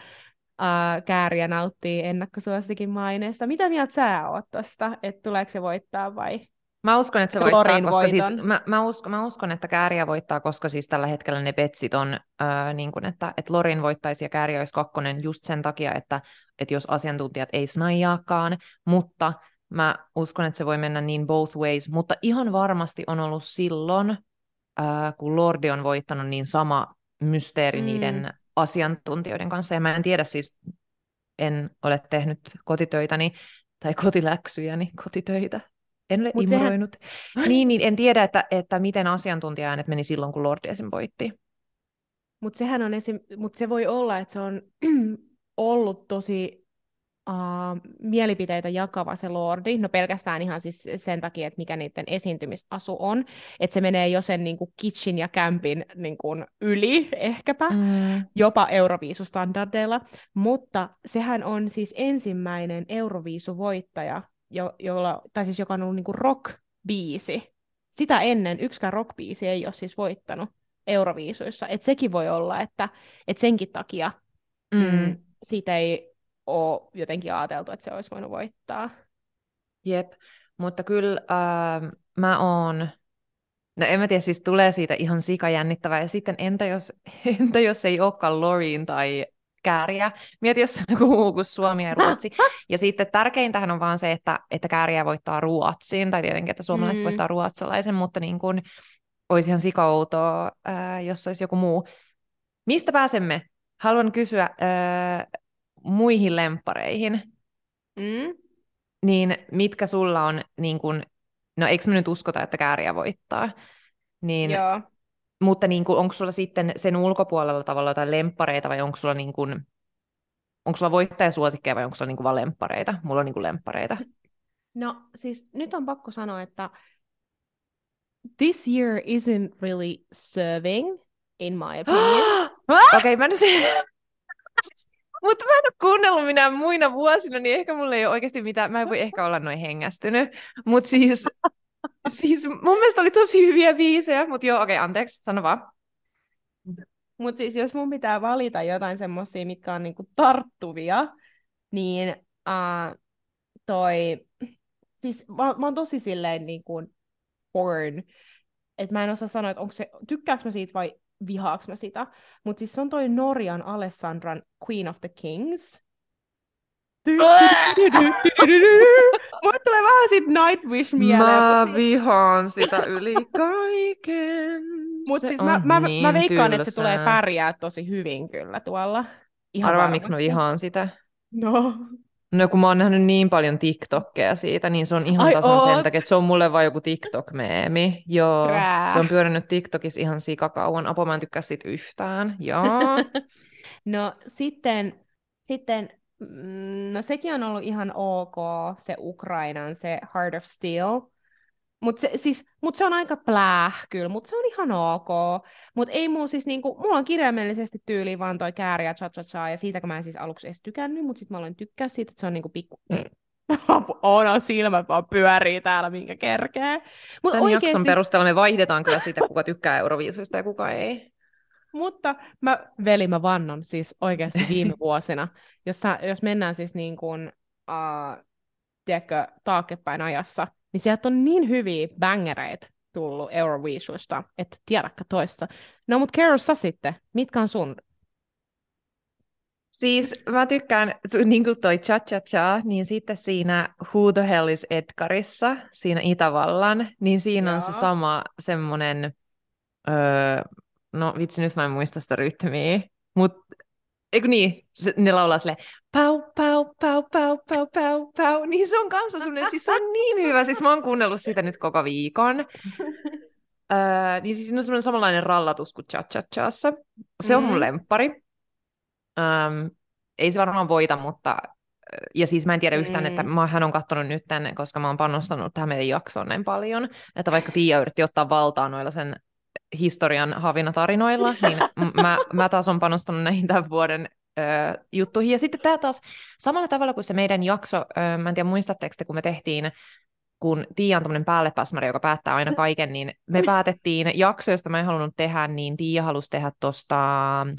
ää, 0.58 1.00
Kääriä 1.00 1.48
nauttii 1.48 2.04
ennakkosuosikin 2.04 2.90
maineesta. 2.90 3.46
Mitä 3.46 3.68
mieltä 3.68 3.94
sä 3.94 4.28
oot 4.28 4.44
tosta, 4.50 4.98
että 5.02 5.22
tuleeko 5.22 5.50
se 5.50 5.62
voittaa 5.62 6.14
vai? 6.14 6.40
Mä 6.82 6.98
uskon, 6.98 7.22
että 7.22 7.34
se 7.34 7.40
voittaa, 7.40 7.82
koska 7.82 8.08
siis, 8.08 8.24
mä, 8.42 8.60
mä, 8.66 8.84
uskon, 8.84 9.10
mä 9.10 9.26
uskon, 9.26 9.52
että 9.52 9.68
Kääriä 9.68 10.06
voittaa, 10.06 10.40
koska 10.40 10.68
siis 10.68 10.88
tällä 10.88 11.06
hetkellä 11.06 11.40
ne 11.40 11.52
petsit 11.52 11.94
on, 11.94 12.20
öö, 12.42 12.72
niin 12.72 12.92
kuin, 12.92 13.04
että, 13.04 13.34
että 13.36 13.52
Lorin 13.52 13.82
voittaisi 13.82 14.24
ja 14.24 14.28
Kääriä 14.28 14.58
olisi 14.58 14.72
kakkonen 14.72 15.22
just 15.22 15.44
sen 15.44 15.62
takia, 15.62 15.94
että, 15.94 16.20
että 16.58 16.74
jos 16.74 16.86
asiantuntijat 16.86 17.48
ei 17.52 17.66
snaijaakaan, 17.66 18.58
mutta 18.86 19.32
mä 19.70 19.94
uskon, 20.16 20.44
että 20.44 20.58
se 20.58 20.66
voi 20.66 20.78
mennä 20.78 21.00
niin 21.00 21.26
both 21.26 21.56
ways, 21.56 21.88
mutta 21.90 22.14
ihan 22.22 22.52
varmasti 22.52 23.04
on 23.06 23.20
ollut 23.20 23.44
silloin, 23.44 24.10
öö, 24.80 24.86
kun 25.18 25.36
Lordi 25.36 25.70
on 25.70 25.84
voittanut, 25.84 26.26
niin 26.26 26.46
sama 26.46 26.94
mysteeri 27.20 27.80
Mm. 27.80 27.86
niiden 27.86 28.32
asiantuntijoiden 28.56 29.48
kanssa, 29.48 29.74
ja 29.74 29.80
mä 29.80 29.96
en 29.96 30.02
tiedä 30.02 30.24
siis, 30.24 30.58
en 31.38 31.70
ole 31.82 32.02
tehnyt 32.10 32.38
kotitöitäni 32.64 33.32
tai 33.80 33.94
kotiläksyjäni, 33.94 34.90
kotitöitä. 35.04 35.60
En 36.10 36.20
ole 36.20 36.32
Mut 36.34 36.48
sehän- 36.48 36.60
imuroinut. 36.62 36.96
Niin, 37.46 37.68
niin, 37.68 37.80
en 37.80 37.96
tiedä, 37.96 38.22
että, 38.22 38.44
että 38.50 38.78
miten 38.78 39.06
asiantuntija-äänet 39.06 39.86
meni 39.88 40.02
silloin, 40.04 40.32
kun 40.32 40.42
Lordi 40.42 40.68
esim. 40.68 40.88
voitti. 40.92 41.32
Mutta 42.40 42.58
sehän 42.58 42.82
on 42.82 42.94
esim... 42.94 43.20
Mut 43.36 43.54
se 43.54 43.68
voi 43.68 43.86
olla, 43.86 44.18
että 44.18 44.32
se 44.32 44.40
on 44.40 44.62
ollut 45.56 46.08
tosi 46.08 46.63
uh, 47.30 47.80
mielipiteitä 48.02 48.68
jakava 48.68 49.16
se 49.16 49.28
Lordi. 49.28 49.78
No 49.78 49.88
pelkästään 49.88 50.42
ihan 50.42 50.60
siis 50.60 50.88
sen 50.96 51.20
takia, 51.20 51.46
että 51.46 51.58
mikä 51.58 51.76
niiden 51.76 52.04
esiintymisasu 52.06 52.96
on. 52.98 53.24
Että 53.60 53.74
se 53.74 53.80
menee 53.80 54.08
jo 54.08 54.22
sen 54.22 54.44
niin 54.44 54.56
kuin 54.56 54.72
kitchen 54.76 55.18
ja 55.18 55.28
campin 55.28 55.84
niin 55.94 56.16
kuin 56.18 56.46
yli 56.60 57.08
ehkäpä. 57.16 57.70
Mm. 57.70 58.26
jopa 58.36 58.68
Euroviisustandardeilla, 58.68 60.00
mutta 60.34 60.88
sehän 61.06 61.44
on 61.44 61.70
siis 61.70 61.94
ensimmäinen 61.96 62.86
Euroviisuvoittaja, 62.88 64.22
jo, 64.50 64.72
jolla, 64.78 65.22
tai 65.32 65.44
siis 65.44 65.58
joka 65.58 65.74
on 65.74 65.82
ollut 65.82 65.96
niinku 65.96 66.12
rock-biisi. 66.12 67.54
Sitä 67.90 68.20
ennen 68.20 68.60
yksikään 68.60 68.92
rock-biisi 68.92 69.46
ei 69.46 69.66
ole 69.66 69.72
siis 69.72 69.96
voittanut 69.96 70.48
Euroviisuissa. 70.86 71.68
Et 71.68 71.82
sekin 71.82 72.12
voi 72.12 72.28
olla, 72.28 72.60
että 72.60 72.88
et 73.28 73.38
senkin 73.38 73.68
takia 73.72 74.10
mm. 74.74 74.80
Mm. 74.80 75.18
siitä 75.42 75.78
ei 75.78 76.13
ole 76.46 76.90
jotenkin 76.94 77.34
ajateltu, 77.34 77.72
että 77.72 77.84
se 77.84 77.94
olisi 77.94 78.10
voinut 78.10 78.30
voittaa. 78.30 78.90
Jep, 79.84 80.12
mutta 80.58 80.82
kyllä 80.82 81.20
äh, 81.30 81.90
mä 82.18 82.38
oon, 82.38 82.88
no 83.76 83.86
en 83.86 84.00
mä 84.00 84.08
tiedä, 84.08 84.20
siis 84.20 84.40
tulee 84.40 84.72
siitä 84.72 84.94
ihan 84.94 85.22
sikajännittävää, 85.22 86.00
ja 86.00 86.08
sitten 86.08 86.34
entä 86.38 86.66
jos, 86.66 86.92
entä 87.40 87.60
jos 87.60 87.84
ei 87.84 88.00
olekaan 88.00 88.40
Loreen 88.40 88.86
tai 88.86 89.26
Kääriä, 89.62 90.12
mieti 90.40 90.60
jos 90.60 90.76
on 90.78 90.84
joku 90.94 91.06
muu 91.06 91.32
kuin 91.32 91.44
Suomi 91.44 91.84
ja 91.84 91.94
Ruotsi, 91.94 92.30
ja 92.68 92.78
sitten 92.78 93.06
tärkeintähän 93.12 93.70
on 93.70 93.80
vaan 93.80 93.98
se, 93.98 94.12
että, 94.12 94.40
että 94.50 94.68
Kääriä 94.68 95.04
voittaa 95.04 95.40
Ruotsin, 95.40 96.10
tai 96.10 96.22
tietenkin, 96.22 96.50
että 96.50 96.62
suomalaiset 96.62 97.02
Mm. 97.02 97.04
voittaa 97.04 97.28
ruotsalaisen, 97.28 97.94
mutta 97.94 98.20
niin 98.20 98.38
kuin, 98.38 98.62
olisi 99.28 99.50
ihan 99.50 99.60
sikoutoa, 99.60 100.50
äh, 100.68 101.04
jos 101.04 101.26
olisi 101.26 101.44
joku 101.44 101.56
muu. 101.56 101.88
Mistä 102.66 102.92
pääsemme? 102.92 103.42
Haluan 103.80 104.12
kysyä 104.12 104.42
äh, 104.42 105.26
muihin 105.84 106.36
lemppareihin 106.36 107.34
Mm? 107.96 108.34
niin 109.06 109.36
mitkä 109.52 109.86
sulla 109.86 110.26
on, 110.26 110.40
niin 110.60 110.78
kun, 110.78 111.02
no 111.56 111.66
eikö 111.66 111.84
me 111.88 111.94
nyt 111.94 112.08
uskota, 112.08 112.42
että 112.42 112.56
kääriä 112.56 112.94
voittaa, 112.94 113.50
niin, 114.20 114.50
Joo. 114.50 114.80
mutta 115.40 115.66
niin 115.66 115.84
kun, 115.84 115.98
onko 115.98 116.14
sulla 116.14 116.32
sitten 116.32 116.72
sen 116.76 116.96
ulkopuolella 116.96 117.64
tavalla 117.64 117.90
jotain 117.90 118.10
lemppareita 118.10 118.68
vai 118.68 118.80
onko 118.80 118.96
sulla, 118.96 119.14
niin 119.14 119.32
kun, 119.32 119.66
onko 120.64 120.76
sulla 120.76 120.90
voittajasuosikkeja 120.90 121.74
vai 121.74 121.84
onko 121.84 121.94
sulla 121.94 122.08
niin 122.08 122.16
kun 122.16 122.24
vaan 122.24 122.36
lemppareita? 122.36 122.94
Mulla 123.02 123.20
on 123.20 123.24
niin 123.24 123.34
kun 123.34 123.42
lemppareita. 123.42 123.96
No 124.74 125.02
siis 125.14 125.48
nyt 125.52 125.74
on 125.74 125.86
pakko 125.86 126.10
sanoa, 126.10 126.42
että 126.42 126.70
this 128.36 128.68
year 128.68 129.00
isn't 129.00 129.62
really 129.62 129.96
serving, 130.12 130.98
in 131.40 131.58
my 131.58 131.80
opinion. 131.80 132.50
Okei, 132.68 132.98
okay, 132.98 133.16
mä 133.16 133.28
nyt 133.28 133.38
Mutta 135.24 135.44
mä 135.44 135.52
en 135.52 135.64
ole 135.64 135.76
kuunnellut 135.80 136.26
minä 136.26 136.50
muina 136.50 136.92
vuosina, 136.92 137.38
niin 137.38 137.56
ehkä 137.58 137.74
mulla 137.74 137.94
ei 137.94 138.06
ole 138.06 138.12
oikeasti 138.12 138.42
mitään, 138.42 138.72
mä 138.72 138.82
en 138.82 138.88
voi 138.88 139.00
ehkä 139.00 139.26
olla 139.26 139.38
noin 139.38 139.58
hengästynyt. 139.58 140.28
Mutta 140.66 140.90
siis, 140.90 141.24
siis 142.08 142.46
mun 142.46 142.78
mielestä 142.78 143.00
oli 143.00 143.10
tosi 143.10 143.46
hyviä 143.46 143.74
biisejä, 143.74 144.26
mutta 144.26 144.46
joo, 144.46 144.62
okei, 144.62 144.76
okay, 144.76 144.84
anteeksi, 144.84 145.22
sano 145.22 145.42
vaan. 145.42 145.70
Mutta 147.18 147.38
siis 147.38 147.56
jos 147.56 147.74
mun 147.74 147.90
pitää 147.90 148.20
valita 148.20 148.62
jotain 148.62 148.98
semmoisia, 148.98 149.46
mitkä 149.46 149.74
on 149.74 149.82
niinku 149.82 150.08
tarttuvia, 150.16 151.08
niin 151.70 152.16
uh, 152.48 152.98
toi, 153.66 154.26
siis 154.98 155.24
mä, 155.28 155.54
mä 155.58 155.66
oon 155.66 155.74
tosi 155.74 156.00
silleen 156.00 156.46
niinku 156.46 156.82
porn, 157.52 158.02
että 158.78 158.92
mä 158.92 159.04
en 159.04 159.10
osaa 159.10 159.28
sanoa, 159.28 159.50
että 159.50 159.60
onko 159.60 159.72
se, 159.72 159.90
tykkääkö 160.08 160.44
mä 160.44 160.50
siitä 160.50 160.74
vai 160.74 160.94
vihaaks 161.26 161.68
mä 161.68 161.76
sitä, 161.76 162.06
mutta 162.44 162.58
siis 162.58 162.72
se 162.72 162.80
on 162.80 162.90
toi 162.90 163.08
Norjan 163.08 163.62
Alessandran 163.62 164.42
Queen 164.70 164.88
of 164.88 165.00
the 165.00 165.08
Kings. 165.08 165.84
Mulle 169.42 169.58
tulee 169.64 169.82
vähän 169.82 170.08
sit 170.08 170.24
Nightwish 170.26 170.94
mieleen. 170.94 171.42
Mä 171.42 171.64
mut- 171.64 171.76
vihaan 171.76 172.50
sitä 172.50 172.78
yli 172.78 173.14
kaiken. 173.36 174.62
Mut 175.08 175.20
Se 175.20 175.28
siis 175.28 175.42
mä, 175.42 175.60
mä, 175.64 175.80
niin 175.80 176.06
mä 176.06 176.12
veikkaan, 176.12 176.52
että 176.52 176.70
se 176.70 176.74
tulee 176.74 176.98
pärjää 177.04 177.52
tosi 177.52 177.88
hyvin 177.88 178.28
kyllä 178.28 178.60
tuolla. 178.60 179.04
Ihan 179.54 179.70
Arvaa, 179.70 179.88
miksi 179.88 180.10
mä 180.10 180.16
vihaan 180.16 180.58
sitä. 180.58 180.88
No. 181.32 181.74
No 182.34 182.48
kun 182.48 182.60
mä 182.60 182.68
oon 182.68 182.78
nähnyt 182.78 183.02
niin 183.02 183.30
paljon 183.30 183.58
TikTokkeja 183.58 184.34
siitä, 184.36 184.70
niin 184.70 184.86
se 184.86 184.94
on 184.94 185.06
ihan 185.06 185.26
Ai 185.26 185.32
tasan 185.32 185.60
sen 185.60 185.70
oot? 185.74 185.82
takia, 185.82 185.98
että 185.98 186.08
se 186.08 186.14
on 186.14 186.24
mulle 186.24 186.52
vaan 186.52 186.64
joku 186.64 186.80
TikTok-meemi. 186.80 188.02
Joo, 188.06 188.46
Krää. 188.46 188.92
se 188.92 188.98
on 188.98 189.08
pyörinyt 189.08 189.48
TikTokissa 189.48 190.00
ihan 190.00 190.20
sikakauan. 190.20 190.86
Apo, 190.86 191.04
mä 191.04 191.14
en 191.14 191.20
tykkää 191.20 191.42
siitä 191.42 191.68
yhtään. 191.68 192.36
Joo. 192.38 192.62
No 193.84 194.14
sitten, 194.28 195.00
sitten 195.42 195.88
mm, 196.18 196.92
no 196.92 197.02
sekin 197.02 197.34
on 197.34 197.42
ollut 197.42 197.62
ihan 197.62 197.92
ok, 197.94 198.34
se 198.80 198.96
Ukrainan, 198.98 199.74
se 199.76 199.98
Heart 200.14 200.34
of 200.34 200.44
Steel. 200.44 201.00
Mutta 201.84 202.00
se, 202.00 202.10
siis, 202.16 202.44
mut 202.62 202.76
se 202.76 202.84
on 202.84 202.92
aika 202.92 203.16
pläh 203.16 203.86
kyllä, 203.90 204.08
mutta 204.08 204.30
se 204.30 204.36
on 204.36 204.44
ihan 204.46 204.72
ok. 204.72 205.08
Mutta 205.74 205.94
ei 205.94 206.08
muu 206.08 206.26
siis 206.26 206.46
niinku, 206.46 206.76
mulla 206.78 206.96
on 206.96 207.04
kirjaimellisesti 207.04 207.78
tyyli 207.86 208.18
vaan 208.18 208.38
toi 208.38 208.52
kääri 208.52 208.84
ja 208.84 208.94
cha 208.94 209.10
cha 209.10 209.24
cha, 209.24 209.48
ja 209.48 209.56
siitä 209.56 209.86
mä 209.86 209.96
en 209.96 210.02
siis 210.02 210.16
aluksi 210.16 210.46
edes 210.46 210.62
tykännyt, 210.62 211.04
mutta 211.04 211.18
sitten 211.18 211.34
mä 211.34 211.38
aloin 211.38 211.56
tykkää 211.56 211.88
siitä, 211.88 212.10
että 212.10 212.20
se 212.20 212.26
on 212.26 212.32
niinku 212.32 212.48
pikku... 212.48 212.80
Oona 214.02 214.40
silmät 214.40 214.88
vaan 214.88 215.04
pyörii 215.10 215.60
täällä, 215.60 215.90
minkä 215.90 216.16
kerkee. 216.16 216.82
Mut 217.22 217.32
Tämän 217.32 217.52
jakson 217.52 217.70
oikeesti- 217.70 217.84
perusteella 217.84 218.24
me 218.24 218.34
vaihdetaan 218.34 218.84
kyllä 218.84 218.98
sitä, 218.98 219.20
kuka 219.28 219.44
tykkää 219.44 219.78
Euroviisuista 219.78 220.36
ja 220.36 220.42
kuka 220.42 220.70
ei. 220.70 221.12
Mutta 221.72 222.14
mä, 222.40 222.66
veli, 222.84 223.06
mä 223.06 223.22
vannon 223.22 223.64
siis 223.64 223.96
oikeasti 224.00 224.46
viime 224.48 224.74
vuosina, 224.80 225.28
jos, 225.66 225.80
sä, 225.80 225.98
jos 226.02 226.22
mennään 226.22 226.54
siis 226.54 226.74
niin 226.74 226.96
kuin, 226.96 227.32
uh, 227.70 228.24
tiedätkö, 228.84 229.26
taaksepäin 229.44 230.02
ajassa, 230.02 230.46
niin 230.74 230.80
sieltä 230.80 231.08
on 231.08 231.24
niin 231.24 231.48
hyviä 231.48 231.88
bangereita 232.00 232.66
tullut 232.92 233.28
Euroviisusta, 233.32 234.22
että 234.38 234.56
tiedäkö 234.66 235.04
toista. 235.08 235.48
No 235.86 235.98
mut 235.98 236.12
Carol, 236.16 236.38
sä 236.38 236.54
sitten, 236.54 236.94
mitkä 237.12 237.40
on 237.40 237.48
sun? 237.48 237.76
Siis 239.70 240.14
mä 240.30 240.46
tykkään, 240.46 240.94
niin 241.24 241.44
kuin 241.44 241.60
toi 241.60 241.78
cha 241.78 242.00
cha 242.00 242.20
cha, 242.20 242.60
niin 242.64 242.86
sitten 242.86 243.16
siinä 243.16 243.74
Who 243.94 244.12
the 244.12 244.28
Hell 244.28 244.48
is 244.48 244.66
Edgarissa, 244.70 245.56
siinä 245.72 246.00
Itävallan, 246.04 246.88
niin 247.00 247.20
siinä 247.20 247.54
on 247.54 247.60
se 247.60 247.70
Joo. 247.70 247.80
sama 247.80 248.24
semmonen, 248.38 249.14
öö, 249.88 250.42
no 250.92 251.14
vitsi 251.18 251.42
nyt 251.42 251.56
mä 251.56 251.64
en 251.64 251.70
muista 251.70 252.00
sitä 252.00 252.16
rytmiä, 252.16 252.80
mut 253.14 253.32
eikö 254.14 254.28
niin, 254.28 254.66
se, 254.72 254.94
ne 254.96 255.12
laulaa 255.12 255.38
silleen 255.38 255.56
pau, 255.92 256.22
pau, 256.36 256.64
pau, 256.80 257.02
pau, 257.12 257.38
pau, 257.48 257.66
pau, 257.74 258.12
pau, 258.16 258.44
niin 258.44 258.68
se 258.68 258.78
on 258.78 258.88
kanssa 258.88 259.18
semmonen, 259.18 259.50
siis 259.50 259.64
se 259.64 259.72
on 259.72 259.92
niin 259.92 260.22
hyvä, 260.22 260.44
siis 260.44 260.60
mä 260.60 260.70
oon 260.70 260.82
kuunnellut 260.82 261.20
sitä 261.20 261.42
nyt 261.42 261.56
koko 261.56 261.84
viikon. 261.84 262.36
Öö, 263.72 264.20
niin 264.22 264.36
siis 264.36 264.52
on 264.52 264.64
semmoinen 264.64 264.82
samanlainen 264.82 265.22
rallatus 265.22 265.72
kuin 265.72 265.84
cha 265.92 266.02
cha 266.12 266.22
chassa. 266.34 266.72
Se 267.22 267.36
on 267.36 267.42
mun 267.42 267.52
Mhm. 267.52 267.60
lemppari. 267.60 268.22
Öm, 269.18 269.70
ei 270.18 270.32
se 270.32 270.40
varmaan 270.40 270.68
voita, 270.68 270.96
mutta 270.96 271.36
ja 272.14 272.26
siis 272.26 272.46
mä 272.46 272.54
en 272.54 272.60
tiedä 272.60 272.76
yhtään, 272.76 273.04
Mm. 273.04 273.08
että 273.10 273.22
mä, 273.22 273.46
hän 273.46 273.62
on 273.62 273.72
katsonut 273.72 274.06
nyt 274.06 274.22
tänne, 274.28 274.54
koska 274.54 274.80
mä 274.80 274.86
oon 274.86 274.96
panostanut 274.96 275.54
tähän 275.54 275.68
meidän 275.68 275.88
jaksoon 275.88 276.28
näin 276.28 276.44
paljon, 276.44 276.88
että 277.16 277.30
vaikka 277.30 277.52
Tiia 277.52 277.80
yritti 277.80 278.02
ottaa 278.02 278.28
valtaa 278.28 278.68
noilla 278.68 278.90
sen 278.90 279.16
historian 279.78 280.32
havinatarinoilla, 280.32 281.34
niin 281.42 281.58
mä, 282.02 282.18
mä 282.32 282.48
taas 282.48 282.68
on 282.68 282.80
panostanut 282.80 283.22
näihin 283.22 283.46
tämän 283.46 283.70
vuoden 283.70 284.08
ö, 284.38 284.42
juttuihin. 284.92 285.32
Ja 285.32 285.38
sitten 285.38 285.60
tämä 285.60 285.78
taas 285.78 286.00
samalla 286.38 286.68
tavalla 286.68 286.94
kuin 286.94 287.04
se 287.04 287.14
meidän 287.14 287.42
jakso, 287.42 287.76
ö, 287.78 288.18
mä 288.18 288.28
en 288.28 288.34
tiedä 288.34 288.48
muistatteko 288.48 288.94
te, 288.98 289.04
kun 289.04 289.16
me 289.16 289.22
tehtiin 289.22 289.72
kun 290.44 290.66
Tiia 290.76 290.96
on 290.96 291.02
tämmöinen 291.02 291.24
päällepäsmäri, 291.24 291.86
joka 291.86 292.00
päättää 292.00 292.34
aina 292.34 292.54
kaiken, 292.54 292.92
niin 292.92 293.12
me 293.26 293.42
päätettiin 293.42 294.12
jakso, 294.14 294.50
josta 294.50 294.70
mä 294.70 294.80
en 294.80 294.86
halunnut 294.86 295.14
tehdä, 295.16 295.48
niin 295.48 295.76
Tiia 295.76 296.02
halusi 296.02 296.30
tehdä 296.30 296.52
tuosta 296.60 296.96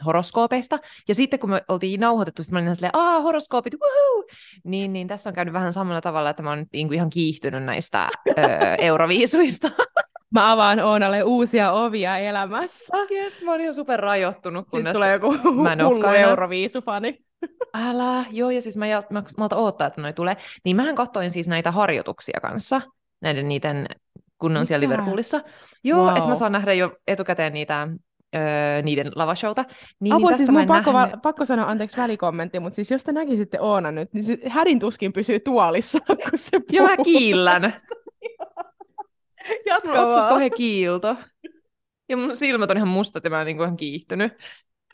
horoskoopeista. 0.05 0.79
Ja 1.07 1.15
sitten 1.15 1.39
kun 1.39 1.49
me 1.49 1.61
oltiin 1.67 1.99
nauhoitettu, 1.99 2.43
sitten 2.43 2.53
mä 2.53 2.57
olin 2.57 2.65
ihan 2.65 2.75
silleen, 2.75 2.95
aah, 2.95 3.23
horoskoopit, 3.23 3.73
woohoo! 3.73 4.23
Niin, 4.63 4.93
niin 4.93 5.07
tässä 5.07 5.29
on 5.29 5.33
käynyt 5.33 5.53
vähän 5.53 5.73
samalla 5.73 6.01
tavalla, 6.01 6.29
että 6.29 6.43
mä 6.43 6.49
oon 6.49 6.59
nyt 6.59 6.67
niinku 6.73 6.93
ihan 6.93 7.09
kiihtynyt 7.09 7.63
näistä 7.63 8.09
ö, 8.29 8.33
euroviisuista. 8.79 9.71
Mä 10.33 10.51
avaan 10.51 10.79
Oonalle 10.79 11.23
uusia 11.23 11.71
ovia 11.71 12.17
elämässä. 12.17 12.97
Jep, 13.09 13.33
mä 13.43 13.51
oon 13.51 13.61
ihan 13.61 13.73
super 13.73 13.99
rajoittunut, 13.99 14.67
kunnes... 14.71 14.93
tulee 14.93 15.13
joku 15.13 15.31
mä 15.63 15.73
en 15.73 15.85
hullu. 15.85 16.07
Euroviisufani. 16.07 17.19
Älä, 17.73 18.25
joo, 18.31 18.49
ja 18.49 18.61
siis 18.61 18.77
mä, 18.77 18.85
jat- 18.85 19.07
mä 19.13 19.23
malta 19.37 19.55
odottaa, 19.55 19.87
että 19.87 20.01
noi 20.01 20.13
tulee. 20.13 20.37
Niin 20.65 20.75
mähän 20.75 20.95
katsoin 20.95 21.31
siis 21.31 21.47
näitä 21.47 21.71
harjoituksia 21.71 22.39
kanssa, 22.41 22.81
näiden 23.21 23.49
niiden, 23.49 23.85
kun 24.37 24.57
on 24.57 24.65
siellä 24.65 24.87
Mitä? 24.87 24.93
Liverpoolissa. 24.93 25.41
Joo, 25.83 26.05
Wow. 26.07 26.17
että 26.17 26.29
mä 26.29 26.35
saan 26.35 26.51
nähdä 26.51 26.73
jo 26.73 26.91
etukäteen 27.07 27.53
niitä 27.53 27.87
öö, 28.35 28.81
niiden 28.81 29.11
lavashowta. 29.15 29.61
Niin, 29.61 29.73
niin 29.99 30.13
Apua, 30.13 30.29
tästä 30.29 30.37
siis 30.37 30.49
mä 30.51 30.59
mun 30.59 30.67
pakko, 30.67 30.93
va- 30.93 31.09
pakko 31.23 31.45
sanoa 31.45 31.65
anteeksi 31.65 31.97
välikommentti, 31.97 32.59
mutta 32.59 32.75
siis 32.75 32.91
jos 32.91 33.03
te 33.03 33.11
näkisitte 33.11 33.59
Oona 33.59 33.91
nyt, 33.91 34.13
niin 34.13 34.23
se 34.23 34.37
hädin 34.47 34.79
tuskin 34.79 35.13
pysyy 35.13 35.39
tuolissa, 35.39 35.99
kun 36.07 36.17
se 36.39 36.59
Ja 36.71 36.81
mä 36.81 36.87
puhuu. 36.97 37.03
kiillän. 37.03 37.63
Jatka 39.65 39.89
Mun 39.89 39.99
otsas 39.99 40.17
vaan. 40.17 40.29
kauhean 40.29 40.51
kiilto. 40.57 41.17
Ja 42.09 42.17
mun 42.17 42.35
silmät 42.35 42.71
on 42.71 42.77
ihan 42.77 42.89
mustat 42.89 43.23
ja 43.23 43.29
mä 43.29 43.37
oon 43.37 43.45
niinku 43.45 43.63
ihan 43.63 43.77
kiihtynyt. 43.77 44.33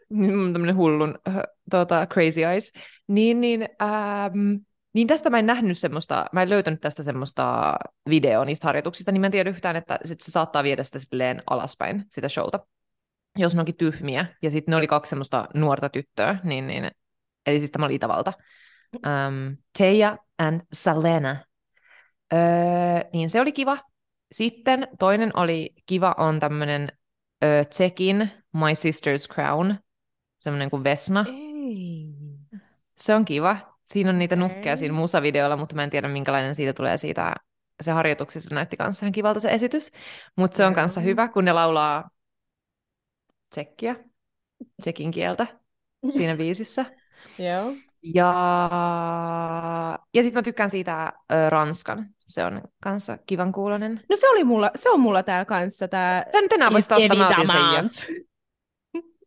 Niin 0.10 0.36
Mun 0.36 0.46
on 0.48 0.54
tämmönen 0.54 0.76
hullun 0.76 1.20
äh, 1.28 1.36
tota, 1.72 2.08
crazy 2.08 2.44
eyes. 2.44 2.74
Niin, 3.08 3.42
niin, 3.42 3.70
ähm, 3.82 4.56
niin 4.94 5.08
tästä 5.08 5.30
mä 5.30 5.40
en 5.40 5.46
nähnyt 5.46 5.78
semmoista, 5.78 6.26
mä 6.32 6.42
en 6.42 6.50
löytänyt 6.50 6.82
tästä 6.82 7.04
semmoista 7.04 7.74
videoa 8.10 8.46
niistä 8.46 8.68
harjoituksista, 8.68 9.12
niin 9.12 9.22
mä 9.22 9.28
en 9.28 9.32
tiedä 9.32 9.50
yhtään, 9.50 9.76
että 9.76 10.00
sit 10.04 10.22
se 10.22 10.32
saattaa 10.32 10.64
viedä 10.64 10.84
sitä 10.84 11.00
silleen 11.00 11.44
alaspäin, 11.50 12.06
sitä 12.10 12.30
showta, 12.30 12.60
jos 13.38 13.56
ne 13.56 13.60
onkin 13.60 13.78
tyhmiä. 13.78 14.26
Ja 14.42 14.52
sitten 14.52 14.72
ne 14.72 14.76
oli 14.76 14.88
kaksi 14.88 15.10
semmoista 15.10 15.48
nuorta 15.54 15.90
tyttöä, 15.90 16.38
niin, 16.44 16.68
niin 16.68 16.92
eli 17.46 17.60
siis 17.60 17.72
tämä 17.72 17.86
oli 17.86 17.96
Itävalta. 17.96 18.34
Um, 18.96 19.58
Teija 19.78 20.18
and 20.38 20.62
Salena. 20.74 21.38
Öö, 22.34 22.40
niin 23.14 23.30
se 23.30 23.42
oli 23.42 23.52
kiva. 23.52 23.78
Sitten 24.32 24.88
toinen 25.00 25.32
oli 25.34 25.74
kiva 25.86 26.16
on 26.18 26.40
tämmönen 26.40 26.92
öö, 27.44 27.66
Tsekin 27.66 28.32
My 28.54 28.72
Sister's 28.74 29.34
Crown, 29.34 29.76
semmoinen 30.38 30.70
kuin 30.70 30.84
Vesna. 30.84 31.26
Ei. 31.28 32.08
Se 32.98 33.16
on 33.16 33.26
kiva. 33.26 33.78
Siinä 33.86 34.10
on 34.10 34.20
niitä 34.20 34.36
Okei. 34.36 34.48
nukkeja 34.48 34.78
siinä 34.78 34.94
musavideolla, 34.94 35.58
mutta 35.58 35.76
mä 35.76 35.84
en 35.84 35.90
tiedä 35.90 36.08
minkälainen 36.08 36.56
siitä 36.56 36.74
tulee 36.74 36.98
siitä. 36.98 37.36
Se 37.82 37.92
harjoituksessa 37.92 38.56
näytti 38.56 38.78
kanssa 38.78 39.06
ihan 39.06 39.12
kivalta 39.12 39.40
se 39.40 39.52
esitys, 39.52 39.92
mutta 40.36 40.58
se 40.58 40.66
on 40.66 40.74
kanssa 40.74 41.02
hyvä, 41.02 41.28
kun 41.28 41.46
ne 41.46 41.54
laulaa 41.54 42.10
tsekkiä, 43.50 43.96
tsekin 44.82 45.12
kieltä 45.12 45.48
siinä 46.10 46.38
biisissä. 46.42 46.86
Joo. 47.40 47.74
Ja, 48.04 48.32
ja 50.14 50.24
sitten 50.24 50.40
mä 50.40 50.44
tykkään 50.44 50.70
siitä 50.70 51.14
ö, 51.34 51.50
Ranskan. 51.50 52.06
Se 52.20 52.46
on 52.46 52.62
kanssa 52.84 53.18
kivan 53.26 53.52
kuulonen. 53.52 54.02
No 54.10 54.16
se, 54.16 54.30
oli 54.30 54.44
mulla, 54.44 54.72
se 54.76 54.90
on 54.90 55.00
mulla 55.00 55.24
täällä 55.24 55.46
kanssa, 55.46 55.88
tää 55.88 56.26
Sen 56.30 56.48
enää 56.52 56.72
voisi 56.72 56.94
ottaa, 56.94 57.18
mä 57.18 57.28
otin 57.28 57.48
sen 57.48 57.58
jo. 57.58 58.22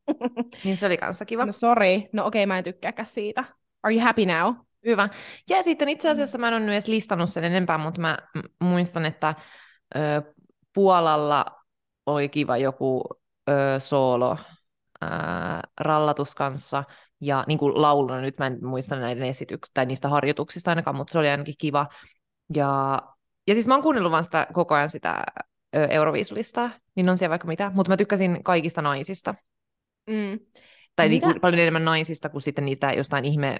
Niin 0.64 0.77
se 0.77 0.87
oli 0.87 0.97
kanssa 0.97 1.25
kiva. 1.25 1.47
No 1.47 1.53
sorry, 1.53 2.03
no 2.12 2.27
okei, 2.27 2.47
mä 2.47 2.59
en 2.59 2.64
tykkääkään 2.64 3.07
siitä. 3.07 3.45
Are 3.83 3.95
you 3.95 4.05
happy 4.05 4.27
now? 4.27 4.55
Hyvä. 4.87 5.09
Ja 5.51 5.62
sitten 5.62 5.89
itse 5.89 6.11
asiassa 6.11 6.39
mä 6.39 6.49
en 6.49 6.55
ole 6.55 6.72
edes 6.72 6.89
listannut 6.89 7.31
sen 7.31 7.45
enempää, 7.45 7.79
mutta 7.79 8.01
mä 8.01 8.18
muistan, 8.61 9.07
että 9.07 9.35
ö, 9.97 10.01
Puolalla 10.75 11.47
oli 12.07 12.29
kiva 12.29 12.57
joku 12.57 13.03
ö, 13.51 13.53
soolo 13.79 14.37
ö, 15.03 15.07
rallatus 15.81 16.35
kanssa 16.35 16.85
ja 17.21 17.45
niin 17.49 17.59
kuin 17.59 17.83
lauluna, 17.83 18.21
nyt 18.21 18.39
mä 18.39 18.47
en 18.47 18.59
muista 18.62 18.97
näiden 18.97 19.29
esityksistä 19.29 19.75
tai 19.75 19.87
niistä 19.87 20.09
harjoituksista 20.09 20.71
ainakaan, 20.71 20.97
mutta 20.97 21.12
se 21.12 21.19
oli 21.19 21.29
ainakin 21.29 21.55
kiva. 21.59 21.87
Ja, 22.55 23.01
ja 23.47 23.55
siis 23.55 23.67
mä 23.67 23.75
oon 23.75 23.83
kuunnellut 23.83 24.12
vaan 24.12 24.25
sitä, 24.25 24.47
koko 24.53 24.75
ajan 24.75 24.89
sitä 24.89 25.25
Euroviisulistaa, 25.73 26.71
niin 26.95 27.09
on 27.09 27.19
siellä 27.19 27.31
vaikka 27.31 27.49
mitä, 27.49 27.73
mutta 27.75 27.91
mä 27.91 27.97
tykkäsin 27.97 28.45
kaikista 28.45 28.83
naisista. 28.83 29.35
Mm. 30.11 30.39
Tai 30.97 31.09
Mitä? 31.09 31.27
niinku 31.27 31.41
paljon 31.41 31.61
enemmän 31.61 31.85
naisista 31.85 32.29
kuin 32.29 32.43
sitten 32.43 32.65
niitä 32.65 32.93
jostain 32.93 33.25
ihme... 33.25 33.59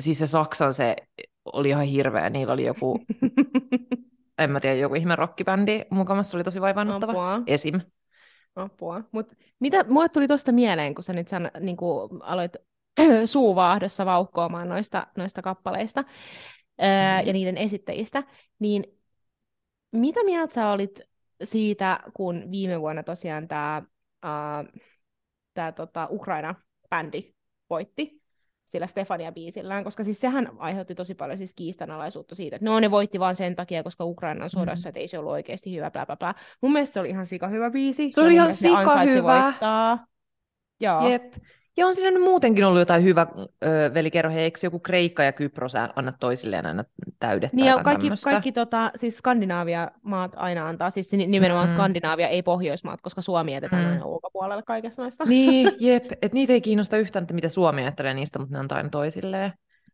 Siis 0.00 0.18
se 0.18 0.26
Saksan 0.26 0.74
se 0.74 0.96
oli 1.44 1.68
ihan 1.68 1.84
hirveä. 1.84 2.30
Niillä 2.30 2.52
oli 2.52 2.66
joku, 2.66 3.04
en 4.38 4.50
mä 4.50 4.60
tiedä, 4.60 4.76
joku 4.76 4.94
ihme 4.94 5.16
rockibändi 5.16 5.84
mukamassa. 5.90 6.30
Se 6.30 6.36
oli 6.36 6.44
tosi 6.44 6.60
vaivaannuttava. 6.60 7.12
Apua. 7.12 7.42
Esim. 7.46 7.80
Apua. 8.58 9.02
Mut 9.12 9.34
mitä 9.60 9.84
mulle 9.84 10.08
tuli 10.08 10.28
tuosta 10.28 10.52
mieleen, 10.52 10.94
kun 10.94 11.04
sä 11.04 11.12
nyt 11.12 11.28
san, 11.28 11.50
niin 11.60 11.76
kuin 11.76 12.22
aloit 12.22 12.56
suuvaahdossa 13.24 14.06
vauhkoamaan 14.06 14.68
noista, 14.68 15.06
noista 15.16 15.42
kappaleista 15.42 16.04
Mhm. 16.78 17.26
ja 17.26 17.32
niiden 17.32 17.56
esittäjistä, 17.56 18.22
niin 18.58 18.84
mitä 19.92 20.24
mieltä 20.24 20.54
sä 20.54 20.70
olit 20.70 21.00
siitä, 21.44 22.00
kun 22.14 22.50
viime 22.50 22.80
vuonna 22.80 23.02
tosiaan 23.02 23.48
tämä 23.48 23.82
tää, 25.54 25.72
tota, 25.72 26.08
Ukraina-bändi 26.10 27.34
voitti 27.70 28.17
sillä 28.68 28.86
Stefania-biisillään, 28.86 29.84
koska 29.84 30.04
siis 30.04 30.20
sehän 30.20 30.50
aiheutti 30.58 30.94
tosi 30.94 31.14
paljon 31.14 31.38
siis 31.38 31.54
kiistanalaisuutta 31.54 32.34
siitä, 32.34 32.56
että 32.56 32.64
no 32.70 32.80
ne 32.80 32.90
voitti 32.90 33.20
vaan 33.20 33.36
sen 33.36 33.56
takia, 33.56 33.82
koska 33.82 34.04
Ukraina 34.04 34.44
on 34.44 34.50
sodassa, 34.50 34.86
Mhm. 34.86 34.88
että 34.88 35.00
ei 35.00 35.08
se 35.08 35.18
ollut 35.18 35.32
oikeasti 35.32 35.76
hyvä, 35.76 35.90
bla 35.90 36.06
bla 36.06 36.16
bla. 36.16 36.34
Mun 36.62 36.72
mielestä 36.72 36.94
se 36.94 37.00
oli 37.00 37.08
ihan 37.08 37.26
sika 37.26 37.48
hyvä 37.48 37.70
biisi. 37.70 38.10
Se 38.10 38.20
oli 38.20 38.34
ihan 38.34 38.54
sika 38.54 39.00
hyvä. 39.04 39.42
Voittaa. 39.44 40.06
Joo. 40.80 41.08
Jep. 41.08 41.34
Ja 41.78 41.86
on 41.86 41.94
siinä 41.94 42.10
nyt 42.10 42.22
muutenkin 42.22 42.64
ollut 42.64 42.78
jotain 42.78 43.02
hyvä 43.04 43.26
ö, 43.64 43.90
velikerho. 43.94 44.32
Hei, 44.34 44.42
Eikö 44.42 44.58
joku 44.62 44.78
Kreikka 44.78 45.22
ja 45.22 45.32
Kypros 45.32 45.72
anna 45.96 46.12
toisilleen 46.20 46.66
aina 46.66 46.84
täydet 47.18 47.52
Niin 47.52 47.66
ja 47.66 47.78
kaikki, 47.84 48.02
tämmöistä? 48.02 48.30
kaikki 48.30 48.52
tota, 48.52 48.90
siis 48.96 49.18
Skandinaavia 49.18 49.90
maat 50.02 50.32
aina 50.36 50.68
antaa, 50.68 50.90
siis 50.90 51.12
ni- 51.12 51.26
nimenomaan 51.26 51.68
Mm. 51.68 51.72
Skandinaavia, 51.74 52.28
ei 52.28 52.42
Pohjoismaat, 52.42 53.00
koska 53.00 53.22
Suomi 53.22 53.52
jätetään 53.52 53.84
Mm. 53.84 53.90
aina 53.90 54.04
ulkopuolelle 54.04 54.62
kaikesta 54.62 55.02
noista. 55.02 55.24
Niin, 55.24 55.70
jep. 55.80 56.04
Et 56.22 56.32
niitä 56.32 56.52
ei 56.52 56.60
kiinnosta 56.60 56.96
yhtään, 56.96 57.22
että 57.22 57.34
mitä 57.34 57.48
Suomi 57.48 57.82
ajattelee 57.82 58.14
niistä, 58.14 58.38
mutta 58.38 58.52
ne 58.54 58.58
antaa 58.58 58.76
aina 58.78 58.88
toisilleen. 58.90 59.52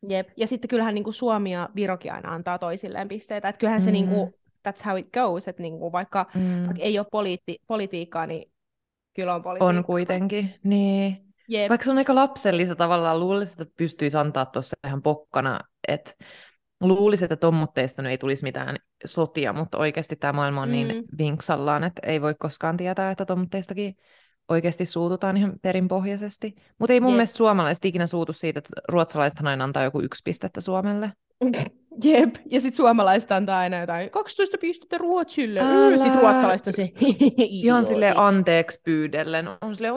Jep. 0.08 0.28
Ja 0.36 0.46
sitten 0.46 0.68
kyllähän 0.68 0.94
niin 0.94 1.04
kuin 1.04 1.14
Suomi 1.14 1.52
ja 1.52 1.68
Virokin 1.76 2.12
aina 2.12 2.34
antaa 2.34 2.58
toisilleen 2.58 3.08
pisteitä. 3.08 3.48
Että 3.48 3.58
kyllähän 3.60 3.82
se 3.82 3.90
Mm. 3.90 3.92
niin 3.92 4.08
kuin, 4.08 4.34
that's 4.68 4.84
how 4.86 4.98
it 4.98 5.08
goes, 5.12 5.48
että 5.48 5.62
niin 5.62 5.78
kuin 5.78 5.92
vaikka, 5.92 6.26
Mm. 6.34 6.66
vaikka 6.66 6.82
ei 6.82 6.98
ole 6.98 7.06
poliitti, 7.12 7.58
politiikkaa, 7.66 8.26
niin 8.26 8.50
kyllä 9.16 9.34
on 9.34 9.42
politiikkaa. 9.42 9.78
On 9.78 9.84
kuitenkin, 9.84 10.54
niin. 10.64 11.23
Jep. 11.48 11.68
Vaikka 11.68 11.84
se 11.84 11.90
on 11.90 11.98
aika 11.98 12.14
lapsellista 12.14 12.76
tavallaan, 12.76 13.20
luulisin, 13.20 13.62
että 13.62 13.74
pystyisi 13.76 14.16
antaa 14.16 14.46
tuossa 14.46 14.76
ihan 14.86 15.02
pokkana, 15.02 15.60
että 15.88 16.12
luulisin, 16.80 17.24
että 17.24 17.36
tommotteista 17.36 18.02
nyt 18.02 18.10
ei 18.10 18.18
tulisi 18.18 18.42
mitään 18.44 18.76
sotia, 19.06 19.52
mutta 19.52 19.78
oikeasti 19.78 20.16
tämä 20.16 20.32
maailma 20.32 20.62
on 20.62 20.72
niin 20.72 20.88
Mm. 20.88 21.02
vinksallaan, 21.18 21.84
että 21.84 22.02
ei 22.06 22.22
voi 22.22 22.34
koskaan 22.38 22.76
tietää, 22.76 23.10
että 23.10 23.24
tommotteistakin 23.24 23.94
oikeasti 24.48 24.86
suututaan 24.86 25.36
ihan 25.36 25.52
perinpohjaisesti. 25.62 26.54
Mutta 26.78 26.92
ei 26.92 27.00
mun 27.00 27.10
Jep. 27.10 27.16
mielestä 27.16 27.36
suomalaiset 27.36 27.84
ikinä 27.84 28.06
suutu 28.06 28.32
siitä, 28.32 28.58
että 28.58 28.80
ruotsalaisethan 28.88 29.46
aina 29.46 29.64
antaa 29.64 29.84
joku 29.84 30.00
yksi 30.00 30.22
pistettä 30.24 30.60
Suomelle. 30.60 31.12
Jep. 32.04 32.34
Ja 32.50 32.60
sitten 32.60 32.76
suomalaiset 32.76 33.32
antaa 33.32 33.58
aina 33.58 33.80
jotain 33.80 34.10
12 34.10 34.58
pistettä 34.58 34.98
Ruotsille. 34.98 35.60
Älä. 35.60 35.98
Sitten 35.98 36.20
ruotsalaiset 36.20 36.66
on 36.66 36.72
se 36.72 36.92
Ihan 37.38 37.84
sille 37.84 38.12
anteeksi 38.16 38.80
pyydellen. 38.84 39.48
On 39.60 39.74
sille, 39.76 39.88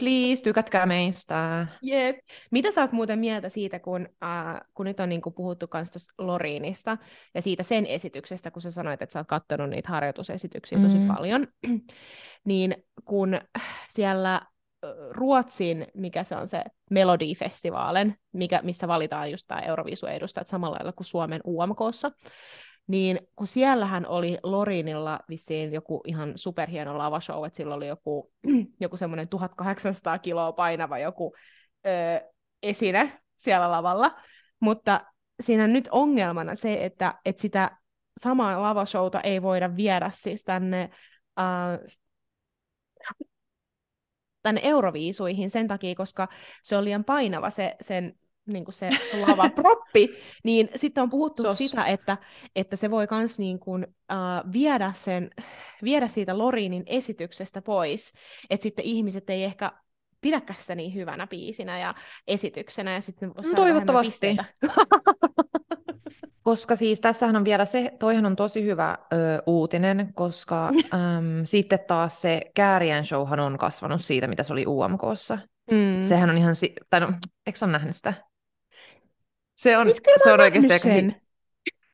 please, 0.00 0.42
tykätkää 0.42 0.86
meistä. 0.86 1.66
Jep. 1.82 2.16
Mitä 2.50 2.72
sä 2.72 2.80
oot 2.80 2.92
muuten 2.92 3.18
mieltä 3.18 3.48
siitä, 3.48 3.78
kun, 3.78 4.08
äh, 4.24 4.60
kun 4.74 4.86
nyt 4.86 5.00
on 5.00 5.08
niinku 5.08 5.30
puhuttu 5.30 5.66
tuosta 5.66 5.98
Loriinista 6.18 6.98
ja 7.34 7.42
siitä 7.42 7.62
sen 7.62 7.86
esityksestä, 7.86 8.50
kun 8.50 8.62
sä 8.62 8.70
sanoit, 8.70 9.02
että 9.02 9.12
sä 9.12 9.18
oot 9.18 9.28
katsonut 9.28 9.70
niitä 9.70 9.88
harjoitusesityksiä 9.88 10.78
tosi 10.78 10.98
Mm. 10.98 11.06
paljon, 11.06 11.46
niin 12.44 12.84
kun 13.04 13.40
siellä 13.90 14.40
Ruotsin, 15.10 15.86
mikä 15.94 16.24
se 16.24 16.36
on 16.36 16.48
se 16.48 16.64
Melodifestivaalen, 16.90 18.14
mikä, 18.32 18.60
missä 18.62 18.88
valitaan 18.88 19.30
just 19.30 19.44
tämä 19.48 19.60
Euroviisujen 19.60 20.16
edustajat 20.16 20.48
samalla 20.48 20.76
lailla 20.76 20.92
kuin 20.92 21.06
Suomen 21.06 21.40
UMKssa, 21.46 22.10
niin 22.90 23.18
kun 23.36 23.46
siellähän 23.46 24.06
oli 24.06 24.38
Lorinilla 24.42 25.20
vissiin 25.28 25.72
joku 25.72 26.00
ihan 26.04 26.32
superhieno 26.36 26.98
lavashow, 26.98 27.46
että 27.46 27.56
sillä 27.56 27.74
oli 27.74 27.88
joku, 27.88 28.32
joku 28.80 28.96
semmoinen 28.96 29.28
1800 29.28 30.18
kiloa 30.18 30.52
painava 30.52 30.98
joku 30.98 31.34
ö, 31.86 31.90
esine 32.62 33.20
siellä 33.36 33.70
lavalla, 33.70 34.20
mutta 34.60 35.00
siinä 35.42 35.64
on 35.64 35.72
nyt 35.72 35.88
ongelmana 35.90 36.54
se, 36.54 36.84
että, 36.84 37.14
että 37.24 37.42
sitä 37.42 37.76
samaa 38.20 38.62
lavashowta 38.62 39.20
ei 39.20 39.42
voida 39.42 39.76
viedä 39.76 40.10
siis 40.14 40.44
tänne, 40.44 40.90
äh, 41.40 41.96
tänne 44.42 44.60
Euroviisuihin 44.64 45.50
sen 45.50 45.68
takia, 45.68 45.94
koska 45.94 46.28
se 46.62 46.76
on 46.76 46.84
liian 46.84 47.04
painava 47.04 47.50
se, 47.50 47.76
sen 47.80 48.18
niin 48.52 48.64
kuin 48.64 48.74
se 48.74 48.90
lavaproppi, 49.26 50.08
niin 50.44 50.68
sitten 50.76 51.02
on 51.02 51.10
puhuttu 51.10 51.42
Sos. 51.42 51.58
sitä, 51.58 51.84
että, 51.84 52.16
että 52.56 52.76
se 52.76 52.90
voi 52.90 53.06
myös 53.10 53.38
niin 53.38 53.58
kuin, 53.58 53.84
uh, 53.84 54.52
viedä, 54.52 54.92
sen, 54.94 55.30
viedä 55.84 56.08
siitä 56.08 56.38
Lorinin 56.38 56.82
esityksestä 56.86 57.62
pois, 57.62 58.12
että 58.50 58.62
sitten 58.62 58.84
ihmiset 58.84 59.30
ei 59.30 59.44
ehkä 59.44 59.72
pidäkään 60.20 60.60
sitä 60.60 60.74
niin 60.74 60.94
hyvänä 60.94 61.26
biisinä 61.26 61.78
ja 61.78 61.94
esityksenä, 62.26 62.92
ja 62.94 63.00
sitten 63.00 63.28
No 63.28 63.42
toivottavasti. 63.56 64.36
Koska 66.42 66.76
siis 66.76 67.00
tässähän 67.00 67.36
on 67.36 67.44
vielä 67.44 67.64
se, 67.64 67.92
toihan 67.98 68.26
on 68.26 68.36
tosi 68.36 68.64
hyvä 68.64 68.98
ö, 69.12 69.16
uutinen, 69.46 70.10
koska 70.14 70.68
äm, 70.94 71.44
sitten 71.44 71.78
taas 71.88 72.22
se 72.22 72.40
Kääriän 72.54 73.04
showhan 73.04 73.40
on 73.40 73.58
kasvanut 73.58 74.00
siitä, 74.00 74.26
mitä 74.26 74.42
se 74.42 74.52
oli 74.52 74.64
UMKssa. 74.66 75.38
mm. 75.70 76.02
Sehän 76.02 76.30
on 76.30 76.38
ihan, 76.38 76.54
si- 76.54 76.74
tai 76.90 77.00
no, 77.00 77.12
eikö 77.46 77.58
sä 77.58 77.66
ole 77.66 77.72
nähnyt 77.72 77.96
sitä? 77.96 78.14
Se 79.60 79.76
on, 79.78 79.86
Siis 79.86 79.98
se 80.24 80.32
on 80.32 80.40
oikeasti 80.40 80.72
aika 80.72 80.82
sen. 80.82 81.16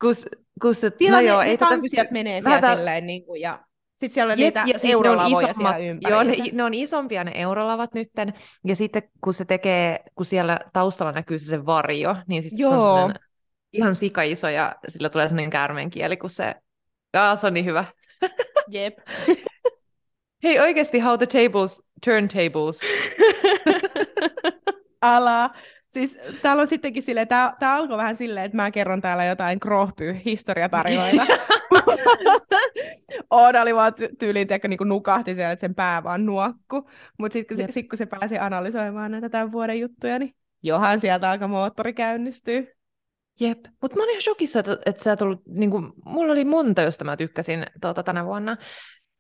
kus, 0.01 0.27
kus, 0.63 0.81
Siellä 0.95 1.17
no 1.17 1.23
ne, 1.23 1.29
joo, 1.29 1.41
ne 1.41 1.47
ei 1.51 1.59
tanssijat 1.59 2.11
menee 2.11 2.43
siellä 2.43 2.61
tää- 2.61 2.77
silleen, 2.77 3.07
niin 3.07 3.25
kuin, 3.27 3.41
ja 3.41 3.61
Sitten 3.97 4.15
siellä 4.15 4.33
on 4.33 4.39
Jep, 4.39 4.47
niitä 4.47 4.61
ja 4.73 4.79
siis 4.79 4.83
ne 4.83 4.97
on 4.97 5.07
eurolavoja 5.07 5.49
isommat, 5.49 5.75
siellä 5.77 5.91
ympärillä. 5.91 6.23
joo, 6.35 6.45
ne, 6.45 6.51
ne 6.53 6.65
on 6.65 6.75
isompia 6.75 7.25
ne 7.25 7.33
eurolavat 7.35 7.95
nytten, 7.95 8.35
ja 8.65 8.77
sitten 8.77 9.03
kun 9.21 9.35
se 9.35 9.45
tekee, 9.45 10.01
kun 10.15 10.27
siellä 10.27 10.61
taustalla 10.73 11.13
näkyy 11.13 11.39
se, 11.39 11.45
se 11.47 11.67
varjo, 11.67 12.17
niin 12.29 12.43
siis 12.43 12.55
se 12.57 12.67
on 12.67 12.81
semmoinen 12.81 13.19
ihan 13.73 13.95
sikaiso, 13.95 14.49
ja 14.49 14.75
sillä 14.89 15.09
tulee 15.09 15.29
semmoinen 15.29 15.51
käärmeen 15.51 15.91
kieli, 15.91 16.17
kun 16.17 16.31
se, 16.31 16.55
Aa, 17.13 17.37
se 17.37 17.47
on 17.47 17.55
niin 17.55 17.65
hyvä. 17.67 17.85
Jep. 18.69 18.99
Hei 20.45 20.61
oikeasti, 20.61 20.99
how 21.01 21.19
the 21.19 21.27
tables, 21.27 21.83
turntables. 22.05 22.81
Ala. 25.01 25.51
Siis 25.97 26.19
täällä 26.43 26.61
on 26.61 26.67
sittenkin 26.67 27.03
silleen, 27.03 27.29
tää, 27.29 27.57
tää 27.59 27.75
alkoi 27.75 27.97
vähän 27.97 28.17
silleen, 28.17 28.47
että 28.47 28.57
mä 28.57 28.71
kerron 28.71 29.01
täällä 29.01 29.25
jotain 29.25 29.61
krohpy-historiatarinoita. 29.61 31.27
Oona 33.31 33.63
oli 33.63 33.75
vaan 33.75 33.93
ty- 33.93 34.17
tyyliin, 34.19 34.49
tiedätkö, 34.49 34.69
niin 34.69 34.79
nukahti 34.85 35.35
siellä, 35.35 35.53
että 35.53 35.61
sen 35.61 35.75
pää 35.75 36.03
vaan 36.03 36.27
nuokku. 36.27 36.91
Mutta 37.19 37.33
sitten 37.33 37.59
Jep. 37.59 37.71
sit, 37.71 37.89
kun 37.89 37.97
se 37.97 38.07
pääsi 38.07 38.39
analysoimaan 38.39 39.11
näitä 39.11 39.29
tämän 39.29 39.53
vuoden 39.53 39.81
juttuja, 39.81 40.19
niin 40.19 40.35
johan 40.63 41.01
sieltä 41.01 41.31
alkaa 41.31 41.49
moottori 41.49 41.93
käynnistyy. 41.93 42.73
Jep, 43.41 43.59
mutta 43.83 43.97
mä 43.97 44.03
olin 44.03 44.13
ihan 44.13 44.23
shokissa, 44.23 44.59
että, 44.59 44.79
että 44.87 45.03
sä 45.03 45.13
et 45.13 45.23
ollut, 45.23 45.43
niin 45.47 45.71
kuin, 45.71 45.93
mulla 46.05 46.33
oli 46.33 46.45
monta, 46.45 46.83
josta 46.83 47.05
mä 47.05 47.17
tykkäsin 47.17 47.67
tuota, 47.81 48.03
tänä 48.03 48.25
vuonna. 48.25 48.57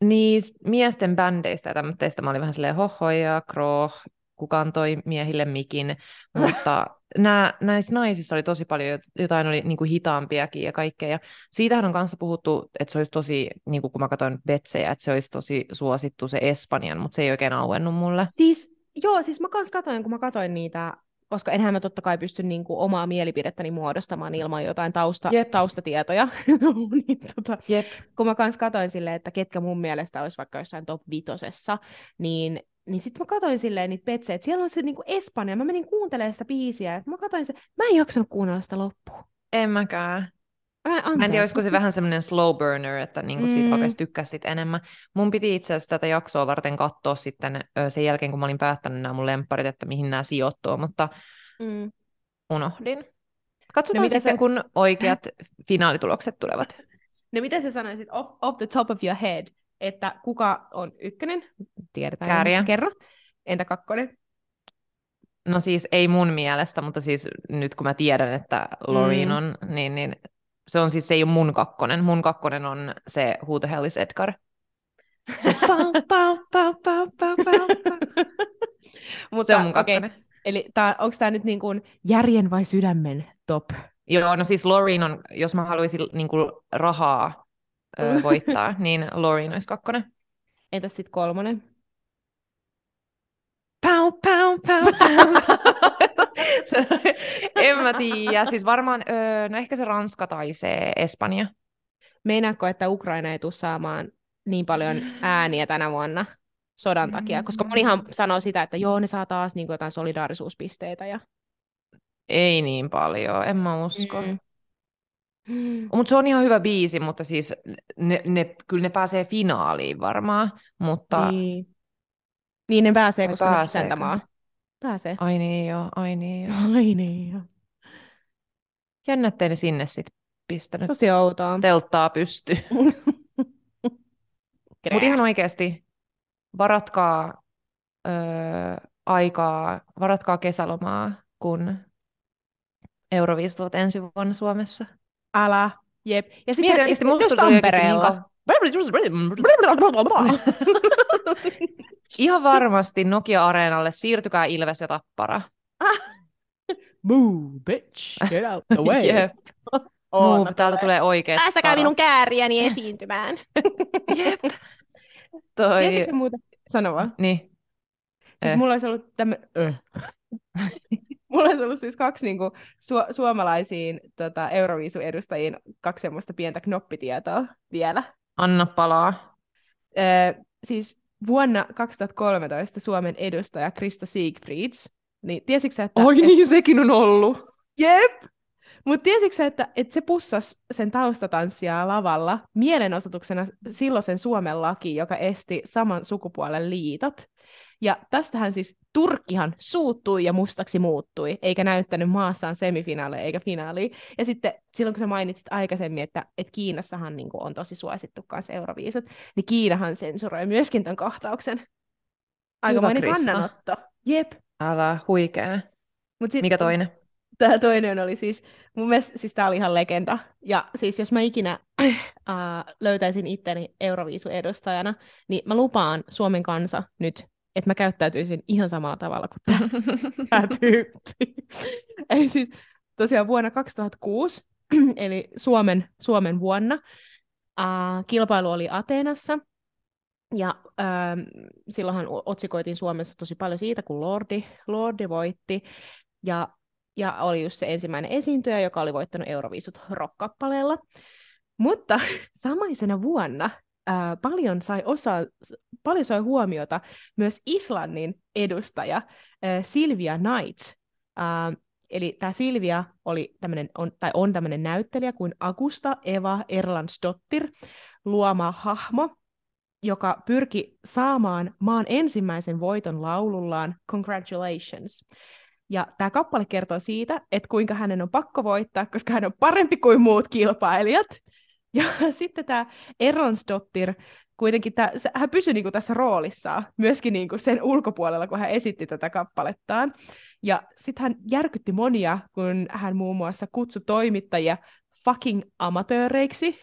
Niin 0.04 0.42
miesten 0.66 1.16
bändeistä 1.16 1.70
ja 1.70 1.74
tämmöistä 1.74 2.22
mä 2.22 2.30
olin 2.30 2.40
vähän 2.40 2.54
silleen 2.54 2.76
hoho 2.76 3.10
ja 3.10 3.42
kroh, 3.50 4.02
kuka 4.36 4.60
antoi 4.60 4.98
miehille 5.04 5.44
mikin, 5.44 5.96
mutta 6.40 6.86
nää, 7.18 7.54
näissä 7.60 7.94
naisissa 7.94 8.34
oli 8.34 8.42
tosi 8.42 8.64
paljon, 8.64 8.98
jot- 8.98 9.12
jotain 9.22 9.46
oli 9.46 9.60
niin 9.60 9.76
kuin 9.76 9.90
hitaampiakin 9.90 10.62
ja 10.62 10.72
kaikkea. 10.72 11.08
Ja 11.08 11.18
siitähän 11.50 11.84
on 11.84 11.92
kanssa 11.92 12.16
puhuttu, 12.16 12.70
että 12.80 12.92
se 12.92 12.98
olisi 12.98 13.10
tosi, 13.10 13.50
niin 13.66 13.82
kuin 13.82 13.92
kun 13.92 14.00
mä 14.00 14.08
katsoin 14.08 14.38
Betsejä, 14.46 14.90
että 14.90 15.04
se 15.04 15.12
olisi 15.12 15.30
tosi 15.30 15.66
suosittu 15.72 16.28
se 16.28 16.38
Espanjan, 16.42 16.98
mutta 16.98 17.16
se 17.16 17.22
ei 17.22 17.30
oikein 17.30 17.52
auennut 17.52 17.94
mulle. 17.94 18.26
Siis, 18.28 18.70
joo, 19.02 19.22
siis 19.22 19.40
mä 19.40 19.48
kans 19.48 19.70
katoin, 19.70 20.02
kun 20.02 20.10
mä 20.12 20.18
katoin 20.18 20.54
niitä, 20.54 20.92
koska 21.28 21.52
enhän 21.52 21.74
mä 21.74 21.80
totta 21.80 22.02
kai 22.02 22.18
pysty 22.18 22.42
niinku 22.42 22.80
omaa 22.80 23.06
mielipidettäni 23.06 23.70
muodostamaan 23.70 24.34
ilman 24.34 24.64
jotain 24.64 24.92
tausta, 24.92 25.28
Jep. 25.32 25.50
taustatietoja. 25.50 26.28
niin, 27.08 27.18
tota, 27.34 27.58
Jep. 27.68 27.86
kun 28.16 28.26
mä 28.26 28.34
kans 28.34 28.56
katoin 28.56 28.90
silleen, 28.90 29.16
että 29.16 29.30
ketkä 29.30 29.60
mun 29.60 29.80
mielestä 29.80 30.22
olisi 30.22 30.38
vaikka 30.38 30.58
jossain 30.58 30.86
top 30.86 31.02
vitosessa, 31.10 31.78
niin, 32.18 32.60
niin 32.86 33.00
sitten 33.00 33.20
mä 33.22 33.26
katoin 33.26 33.58
silleen 33.58 33.90
niitä 33.90 34.04
petsejä, 34.04 34.34
että 34.34 34.44
siellä 34.44 34.62
on 34.62 34.70
se 34.70 34.82
niinku 34.82 35.02
Espanja, 35.06 35.56
mä 35.56 35.64
menin 35.64 35.86
kuuntelemaan 35.88 36.32
sitä 36.32 36.44
biisiä, 36.44 37.02
mä 37.06 37.16
katoin 37.18 37.44
se, 37.46 37.52
mä 37.52 37.84
en 37.90 37.96
jaksanut 37.96 38.28
kuunnella 38.28 38.60
sitä 38.60 38.78
loppuun. 38.78 39.24
En 39.52 39.70
mäkään. 39.70 40.28
Mä 40.88 40.90
en, 40.90 40.92
Mä 40.92 40.96
en 40.98 41.02
tiedä, 41.04 41.12
anteeksi, 41.24 41.40
olisiko 41.40 41.60
se 41.60 41.62
siis- 41.62 41.72
vähän 41.72 41.92
semmoinen 41.92 42.22
slow 42.22 42.56
burner, 42.56 42.96
että 42.98 43.22
niinku 43.22 43.46
siitä 43.48 43.66
Mm. 43.66 43.72
alkaisi 43.72 43.96
tykkää 43.96 44.24
sit 44.24 44.44
enemmän. 44.44 44.80
Mun 45.14 45.30
piti 45.30 45.54
itse 45.54 45.74
asiassa 45.74 45.88
tätä 45.88 46.06
jaksoa 46.06 46.46
varten 46.46 46.76
katsoa 46.76 47.14
sitten 47.14 47.60
sen 47.88 48.04
jälkeen, 48.04 48.30
kun 48.30 48.40
mä 48.40 48.46
olin 48.46 48.58
päättänyt 48.58 49.00
nämä 49.02 49.12
mun 49.12 49.26
lempparit, 49.26 49.66
että 49.66 49.86
mihin 49.86 50.10
nämä 50.10 50.22
sijoittuu, 50.22 50.76
mutta 50.76 51.08
Mm. 51.58 51.90
unohdin. 52.50 53.04
Katsotaan 53.74 54.02
No 54.02 54.08
sitten, 54.08 54.32
se- 54.32 54.38
kun 54.38 54.64
oikeat 54.74 55.26
finaalitulokset 55.68 56.38
tulevat. 56.38 56.68
No 57.32 57.40
mitä 57.40 57.60
sä 57.60 57.70
sanoisit 57.70 58.08
off, 58.10 58.30
off 58.42 58.58
the 58.58 58.66
top 58.66 58.90
of 58.90 59.04
your 59.04 59.16
head, 59.22 59.46
että 59.80 60.14
kuka 60.24 60.68
on 60.74 60.92
ykkönen? 61.00 61.42
Tiedetään. 61.92 62.28
Kääriä. 62.28 62.62
Kerro. 62.64 62.90
Entä 63.46 63.64
kakkonen? 63.64 64.18
No 65.48 65.60
siis 65.60 65.88
ei 65.92 66.08
mun 66.08 66.28
mielestä, 66.28 66.82
mutta 66.82 67.00
siis 67.00 67.28
nyt 67.48 67.74
kun 67.74 67.84
mä 67.86 67.94
tiedän, 67.94 68.32
että 68.32 68.68
Loreen 68.86 69.28
Mm. 69.28 69.34
on, 69.36 69.54
niin, 69.68 69.94
niin 69.94 70.16
se 70.68 70.80
on 70.80 70.90
siis, 70.90 71.08
se 71.08 71.14
ei 71.14 71.22
ole 71.22 71.32
mun 71.32 71.54
kakkonen. 71.54 72.04
Mun 72.04 72.22
kakkonen 72.22 72.64
on 72.64 72.94
se 73.08 73.38
Who 73.42 73.58
the 73.60 73.70
hell 73.70 73.84
is 73.84 73.96
Edgar? 73.96 74.32
Se 75.40 75.56
pau, 75.66 75.92
pau, 76.08 76.38
pau, 76.52 76.74
pau, 76.84 77.06
pau, 77.18 77.36
pau. 77.44 77.54
Mutta, 79.30 79.52
Se 79.52 79.56
on 79.56 79.62
mun 79.62 79.72
kakkonen. 79.72 80.14
Eli 80.44 80.68
onko 80.98 81.16
tämä 81.18 81.30
nyt 81.30 81.44
niin 81.44 81.58
kuin 81.60 81.82
järjen 82.04 82.50
vai 82.50 82.64
sydämen 82.64 83.24
top? 83.46 83.64
Joo, 84.06 84.36
no 84.36 84.44
siis 84.44 84.64
Loreen 84.64 85.02
on, 85.02 85.20
jos 85.30 85.54
mä 85.54 85.64
haluaisin 85.64 86.00
niin 86.12 86.28
kuin 86.28 86.52
rahaa 86.72 87.45
ö, 88.00 88.22
voittaa, 88.22 88.74
niin 88.78 89.06
Loreen 89.12 89.52
olisi 89.52 89.68
kakkonen. 89.68 90.12
Entäs 90.72 90.96
sitten 90.96 91.12
kolmonen? 91.12 91.62
Pau, 93.80 94.12
pau, 94.12 94.58
pau, 94.66 94.92
pau. 94.98 95.42
En 97.56 97.78
mä 97.78 97.92
tiedä, 97.92 98.44
siis 98.44 98.64
varmaan, 98.64 99.02
ö, 99.08 99.48
no 99.48 99.58
ehkä 99.58 99.76
se 99.76 99.84
Ranska 99.84 100.26
tai 100.26 100.52
se 100.52 100.92
Espanja. 100.96 101.46
Meinaatko, 102.24 102.66
että 102.66 102.88
Ukraina 102.88 103.32
ei 103.32 103.38
tule 103.38 103.52
saamaan 103.52 104.08
niin 104.46 104.66
paljon 104.66 105.02
ääniä 105.22 105.66
tänä 105.66 105.90
vuonna 105.90 106.26
sodan 106.76 107.10
takia? 107.10 107.42
Koska 107.42 107.64
monihan 107.64 108.02
sanoo 108.10 108.40
sitä, 108.40 108.62
että 108.62 108.76
joo, 108.76 109.00
ne 109.00 109.06
saa 109.06 109.26
taas 109.26 109.54
niin 109.54 109.66
kuin 109.66 109.74
jotain 109.74 109.92
solidaarisuuspisteitä. 109.92 111.06
Ja... 111.06 111.20
Ei 112.28 112.62
niin 112.62 112.90
paljon, 112.90 113.44
en 113.44 113.56
mä 113.56 113.84
usko. 113.84 114.22
Mm. 114.22 114.38
Mm. 115.48 115.88
Mutta 115.92 116.08
se 116.08 116.16
on 116.16 116.26
ihan 116.26 116.44
hyvä 116.44 116.60
biisi, 116.60 117.00
mutta 117.00 117.24
siis 117.24 117.54
ne, 117.96 118.22
ne, 118.24 118.56
kyllä 118.66 118.82
ne 118.82 118.90
pääsee 118.90 119.24
finaaliin 119.24 120.00
varmaan, 120.00 120.52
mutta... 120.78 121.30
Niin. 121.30 121.66
niin 122.68 122.84
ne 122.84 122.92
pääsee, 122.92 123.28
koska 123.28 123.44
ne 123.44 123.50
on 123.50 123.56
pääseekö? 123.56 123.86
isäntämaa. 123.86 124.20
Pääsee. 124.80 125.16
Ai 125.20 125.38
niin 125.38 125.66
joo, 125.66 125.88
ai 125.96 126.16
niin 126.16 126.48
joo. 126.48 126.56
Ai 126.74 126.94
niin, 126.94 127.32
joo. 127.32 127.42
Jännä, 129.08 129.28
ettei 129.28 129.48
ne 129.48 129.56
sinne 129.56 129.86
sit 129.86 130.06
pistänyt 130.48 130.86
Tosi 130.86 131.10
outoa. 131.10 131.58
telttaa 131.62 132.10
pysty. 132.10 132.56
Mutta 134.92 135.06
ihan 135.06 135.20
oikeasti, 135.20 135.84
varatkaa 136.58 137.42
öö, 138.08 138.12
aikaa, 139.06 139.80
varatkaa 140.00 140.38
kesälomaa, 140.38 141.12
kun 141.38 141.76
Euroviisut 143.12 143.74
ensi 143.74 144.02
vuonna 144.02 144.32
Suomessa. 144.32 144.86
Älä. 145.44 145.70
Jep. 146.04 146.26
Ja 146.46 146.54
sitten 146.54 146.70
Mieti 146.70 146.80
oikeasti, 146.80 147.04
musta 147.04 147.36
tuli 147.36 147.54
oikeasti 147.54 147.76
niin 147.80 148.00
kauan. 148.00 148.24
Ihan 152.18 152.42
varmasti 152.42 153.04
Nokia-areenalle 153.04 153.90
siirtykää 153.92 154.44
Ilves 154.44 154.80
ja 154.80 154.88
Tappara. 154.88 155.40
Move, 157.02 157.60
bitch. 157.66 158.28
Get 158.28 158.44
out 158.44 158.64
the 158.74 158.82
way. 158.84 159.06
Jep. 159.10 159.32
Move, 160.12 160.54
täältä 160.54 160.76
tulee 160.78 161.02
oikeat 161.02 161.36
Päästäkää 161.42 161.70
starat. 161.70 161.78
minun 161.78 161.96
kääriäni 161.96 162.66
esiintymään. 162.66 163.36
Jep. 164.16 164.40
Toi... 165.54 165.82
Tiesitkö 165.82 166.12
muuta? 166.12 166.36
Sano 166.70 166.94
vaan. 166.94 167.14
Niin. 167.18 167.38
Siis 168.42 168.52
Eh. 168.52 168.56
mulla 168.56 168.72
olisi 168.72 168.86
ollut. 168.86 169.06
Öh. 169.58 169.74
Mulla 171.28 171.48
olisi 171.48 171.62
ollut 171.62 171.78
siis 171.78 171.96
kaksi 171.96 172.26
niinku, 172.26 172.50
su- 172.80 173.12
suomalaisiin 173.12 174.00
tota, 174.16 174.50
Euroviisu-edustajiin 174.50 175.56
kaksi 175.80 176.02
semmoista 176.02 176.34
pientä 176.34 176.60
knoppitietoa 176.60 177.46
vielä. 177.72 178.02
Anna 178.36 178.66
palaa. 178.66 179.36
Ö, 179.98 180.44
siis 180.64 181.00
vuonna 181.26 181.66
2013 181.74 182.80
Suomen 182.80 183.14
edustaja 183.18 183.70
Krista 183.70 184.06
Siegfrieds, 184.06 184.90
niin 185.22 185.42
tiesitkö 185.46 185.82
että... 185.82 186.00
Oi 186.00 186.18
et, 186.18 186.24
niin, 186.24 186.46
sekin 186.46 186.80
on 186.80 186.90
ollut. 186.90 187.38
Jep! 187.78 188.12
Mutta 188.84 189.04
tiesitkö 189.04 189.44
että, 189.44 189.68
että 189.76 189.94
se 189.94 190.00
pussasi 190.00 190.58
sen 190.70 190.90
taustatanssijaa 190.90 191.88
lavalla 191.88 192.38
mielenosoituksena 192.54 193.46
silloisen 193.70 194.18
Suomen 194.18 194.62
laki, 194.62 194.94
joka 194.96 195.16
esti 195.16 195.62
saman 195.64 196.04
sukupuolen 196.04 196.70
liitot? 196.70 197.28
Ja 197.80 197.96
tästähän 198.10 198.52
siis 198.52 198.76
Turkkihan 198.92 199.54
suuttui 199.58 200.24
ja 200.24 200.32
mustaksi 200.32 200.78
muuttui, 200.78 201.38
eikä 201.42 201.64
näyttänyt 201.64 202.10
maassaan 202.10 202.56
semifinaaleja 202.56 203.22
eikä 203.22 203.40
finaalia. 203.40 203.88
Ja 204.18 204.24
sitten 204.24 204.54
silloin, 204.76 204.94
kun 204.94 205.00
sä 205.00 205.06
mainitsit 205.06 205.46
aikaisemmin, 205.50 206.02
että, 206.02 206.26
että 206.38 206.52
Kiinassahan 206.52 207.16
niin 207.16 207.28
on 207.32 207.54
tosi 207.54 207.74
suosittu 207.74 208.22
kanssa 208.22 208.52
Euroviisut, 208.52 209.04
niin 209.36 209.46
Kiinahan 209.46 209.96
sensuroi 209.96 210.46
myöskin 210.46 210.84
tämän 210.84 210.96
kohtauksen. 210.96 211.66
Aikamoinen 212.62 213.02
kannanotto. 213.02 213.72
Jep. 214.06 214.32
Älä, 214.60 214.98
huikea. 215.08 215.60
Mut 216.20 216.30
sit, 216.30 216.42
Mikä 216.42 216.58
toinen? 216.58 216.92
Tämä 217.38 217.58
toinen 217.58 217.98
oli 217.98 218.16
siis, 218.16 218.44
mun 218.76 218.88
mielestä 218.88 219.18
siis 219.18 219.34
tämä 219.34 219.48
oli 219.48 219.56
ihan 219.56 219.74
legenda. 219.74 220.18
Ja 220.44 220.68
siis 220.76 220.98
jos 220.98 221.12
mä 221.12 221.20
ikinä 221.20 221.58
äh, 221.82 222.64
löytäisin 222.80 223.26
itteni 223.26 223.74
Euroviisu-edustajana, 223.80 224.94
niin 225.28 225.42
mä 225.44 225.54
lupaan 225.54 226.04
Suomen 226.08 226.42
kansa 226.42 226.82
nyt, 226.98 227.26
että 227.56 227.70
mä 227.70 227.74
käyttäytyisin 227.74 228.42
ihan 228.48 228.68
samalla 228.68 228.96
tavalla 228.96 229.28
kuin 229.28 229.58
tämä, 230.30 230.46
tyyppi. 230.60 231.34
Eli 232.10 232.28
siis 232.28 232.50
tosiaan 232.96 233.26
vuonna 233.26 233.50
2006, 233.50 234.44
eli 234.96 235.28
Suomen, 235.36 235.88
Suomen 236.00 236.40
vuonna, 236.40 236.78
äh, 237.60 238.04
kilpailu 238.06 238.50
oli 238.50 238.68
Ateenassa. 238.70 239.38
Ja 240.34 240.54
ähm, 240.80 241.20
silloinhan 241.68 242.06
otsikoitiin 242.08 242.76
Suomessa 242.76 243.14
tosi 243.18 243.34
paljon 243.34 243.58
siitä, 243.58 243.82
kun 243.82 244.00
Lordi, 244.00 244.44
Lordi 244.66 245.08
voitti. 245.08 245.62
Ja 246.22 246.48
ja 246.96 247.12
oli 247.12 247.42
just 247.42 247.58
se 247.58 247.66
ensimmäinen 247.72 248.12
esiintyjä, 248.12 248.60
joka 248.60 248.80
oli 248.80 248.92
voittanut 248.92 249.28
Euroviisut 249.28 249.80
rock-kappaleella. 249.90 250.78
Mutta 251.56 252.00
samaisena 252.42 253.02
vuonna 253.02 253.50
ää, 253.86 254.16
paljon, 254.16 254.62
sai 254.62 254.82
osa, 254.84 255.12
paljon 255.82 256.04
sai 256.04 256.18
huomiota 256.18 256.80
myös 257.16 257.40
Islannin 257.46 258.14
edustaja 258.36 259.02
ää, 259.42 259.62
Silvia 259.62 260.18
Knight. 260.18 260.60
Ää, 261.16 261.52
eli 261.90 262.16
tämä 262.18 262.32
Silvia 262.32 262.84
oli 263.04 263.36
tämmönen, 263.40 263.68
on, 263.78 263.92
tai 264.00 264.10
on 264.14 264.32
tämmöinen 264.32 264.62
näyttelijä 264.62 265.12
kuin 265.12 265.34
Agusta 265.40 265.96
Eva 266.04 266.44
Erlandsdottir 266.48 267.50
luoma 268.04 268.52
hahmo, 268.52 269.16
joka 269.82 270.22
pyrki 270.26 270.78
saamaan 270.84 271.54
maan 271.58 271.84
ensimmäisen 271.88 272.60
voiton 272.60 273.02
laulullaan 273.02 273.74
Congratulations. 273.90 275.04
Ja 275.70 275.86
tämä 275.98 276.10
kappale 276.10 276.44
kertoo 276.44 276.80
siitä, 276.80 277.20
että 277.32 277.48
kuinka 277.48 277.74
hänen 277.74 278.02
on 278.02 278.10
pakko 278.10 278.44
voittaa, 278.44 278.86
koska 278.86 279.12
hän 279.12 279.24
on 279.24 279.32
parempi 279.38 279.76
kuin 279.76 280.00
muut 280.00 280.28
kilpailijat. 280.28 281.06
Ja 281.76 281.84
sitten 282.10 282.44
tämä 282.44 282.66
Eronsdottir, 283.00 283.94
kuitenkin 284.36 284.72
tää, 284.72 284.92
hän 285.14 285.30
pysyi 285.30 285.54
niinku 285.54 285.70
tässä 285.70 285.94
roolissaan, 285.94 286.66
myöskin 286.76 287.12
niinku 287.12 287.38
sen 287.38 287.62
ulkopuolella, 287.62 288.26
kun 288.26 288.38
hän 288.38 288.50
esitti 288.50 288.86
tätä 288.86 289.10
kappalettaan. 289.10 289.94
Ja 290.42 290.62
sitten 290.76 291.02
hän 291.02 291.14
järkytti 291.30 291.72
monia, 291.72 292.18
kun 292.32 292.66
hän 292.70 292.96
muun 292.96 293.16
muassa 293.16 293.46
kutsui 293.52 293.82
toimittajia 293.86 294.56
fucking 295.04 295.42
amatööreiksi. 295.58 296.58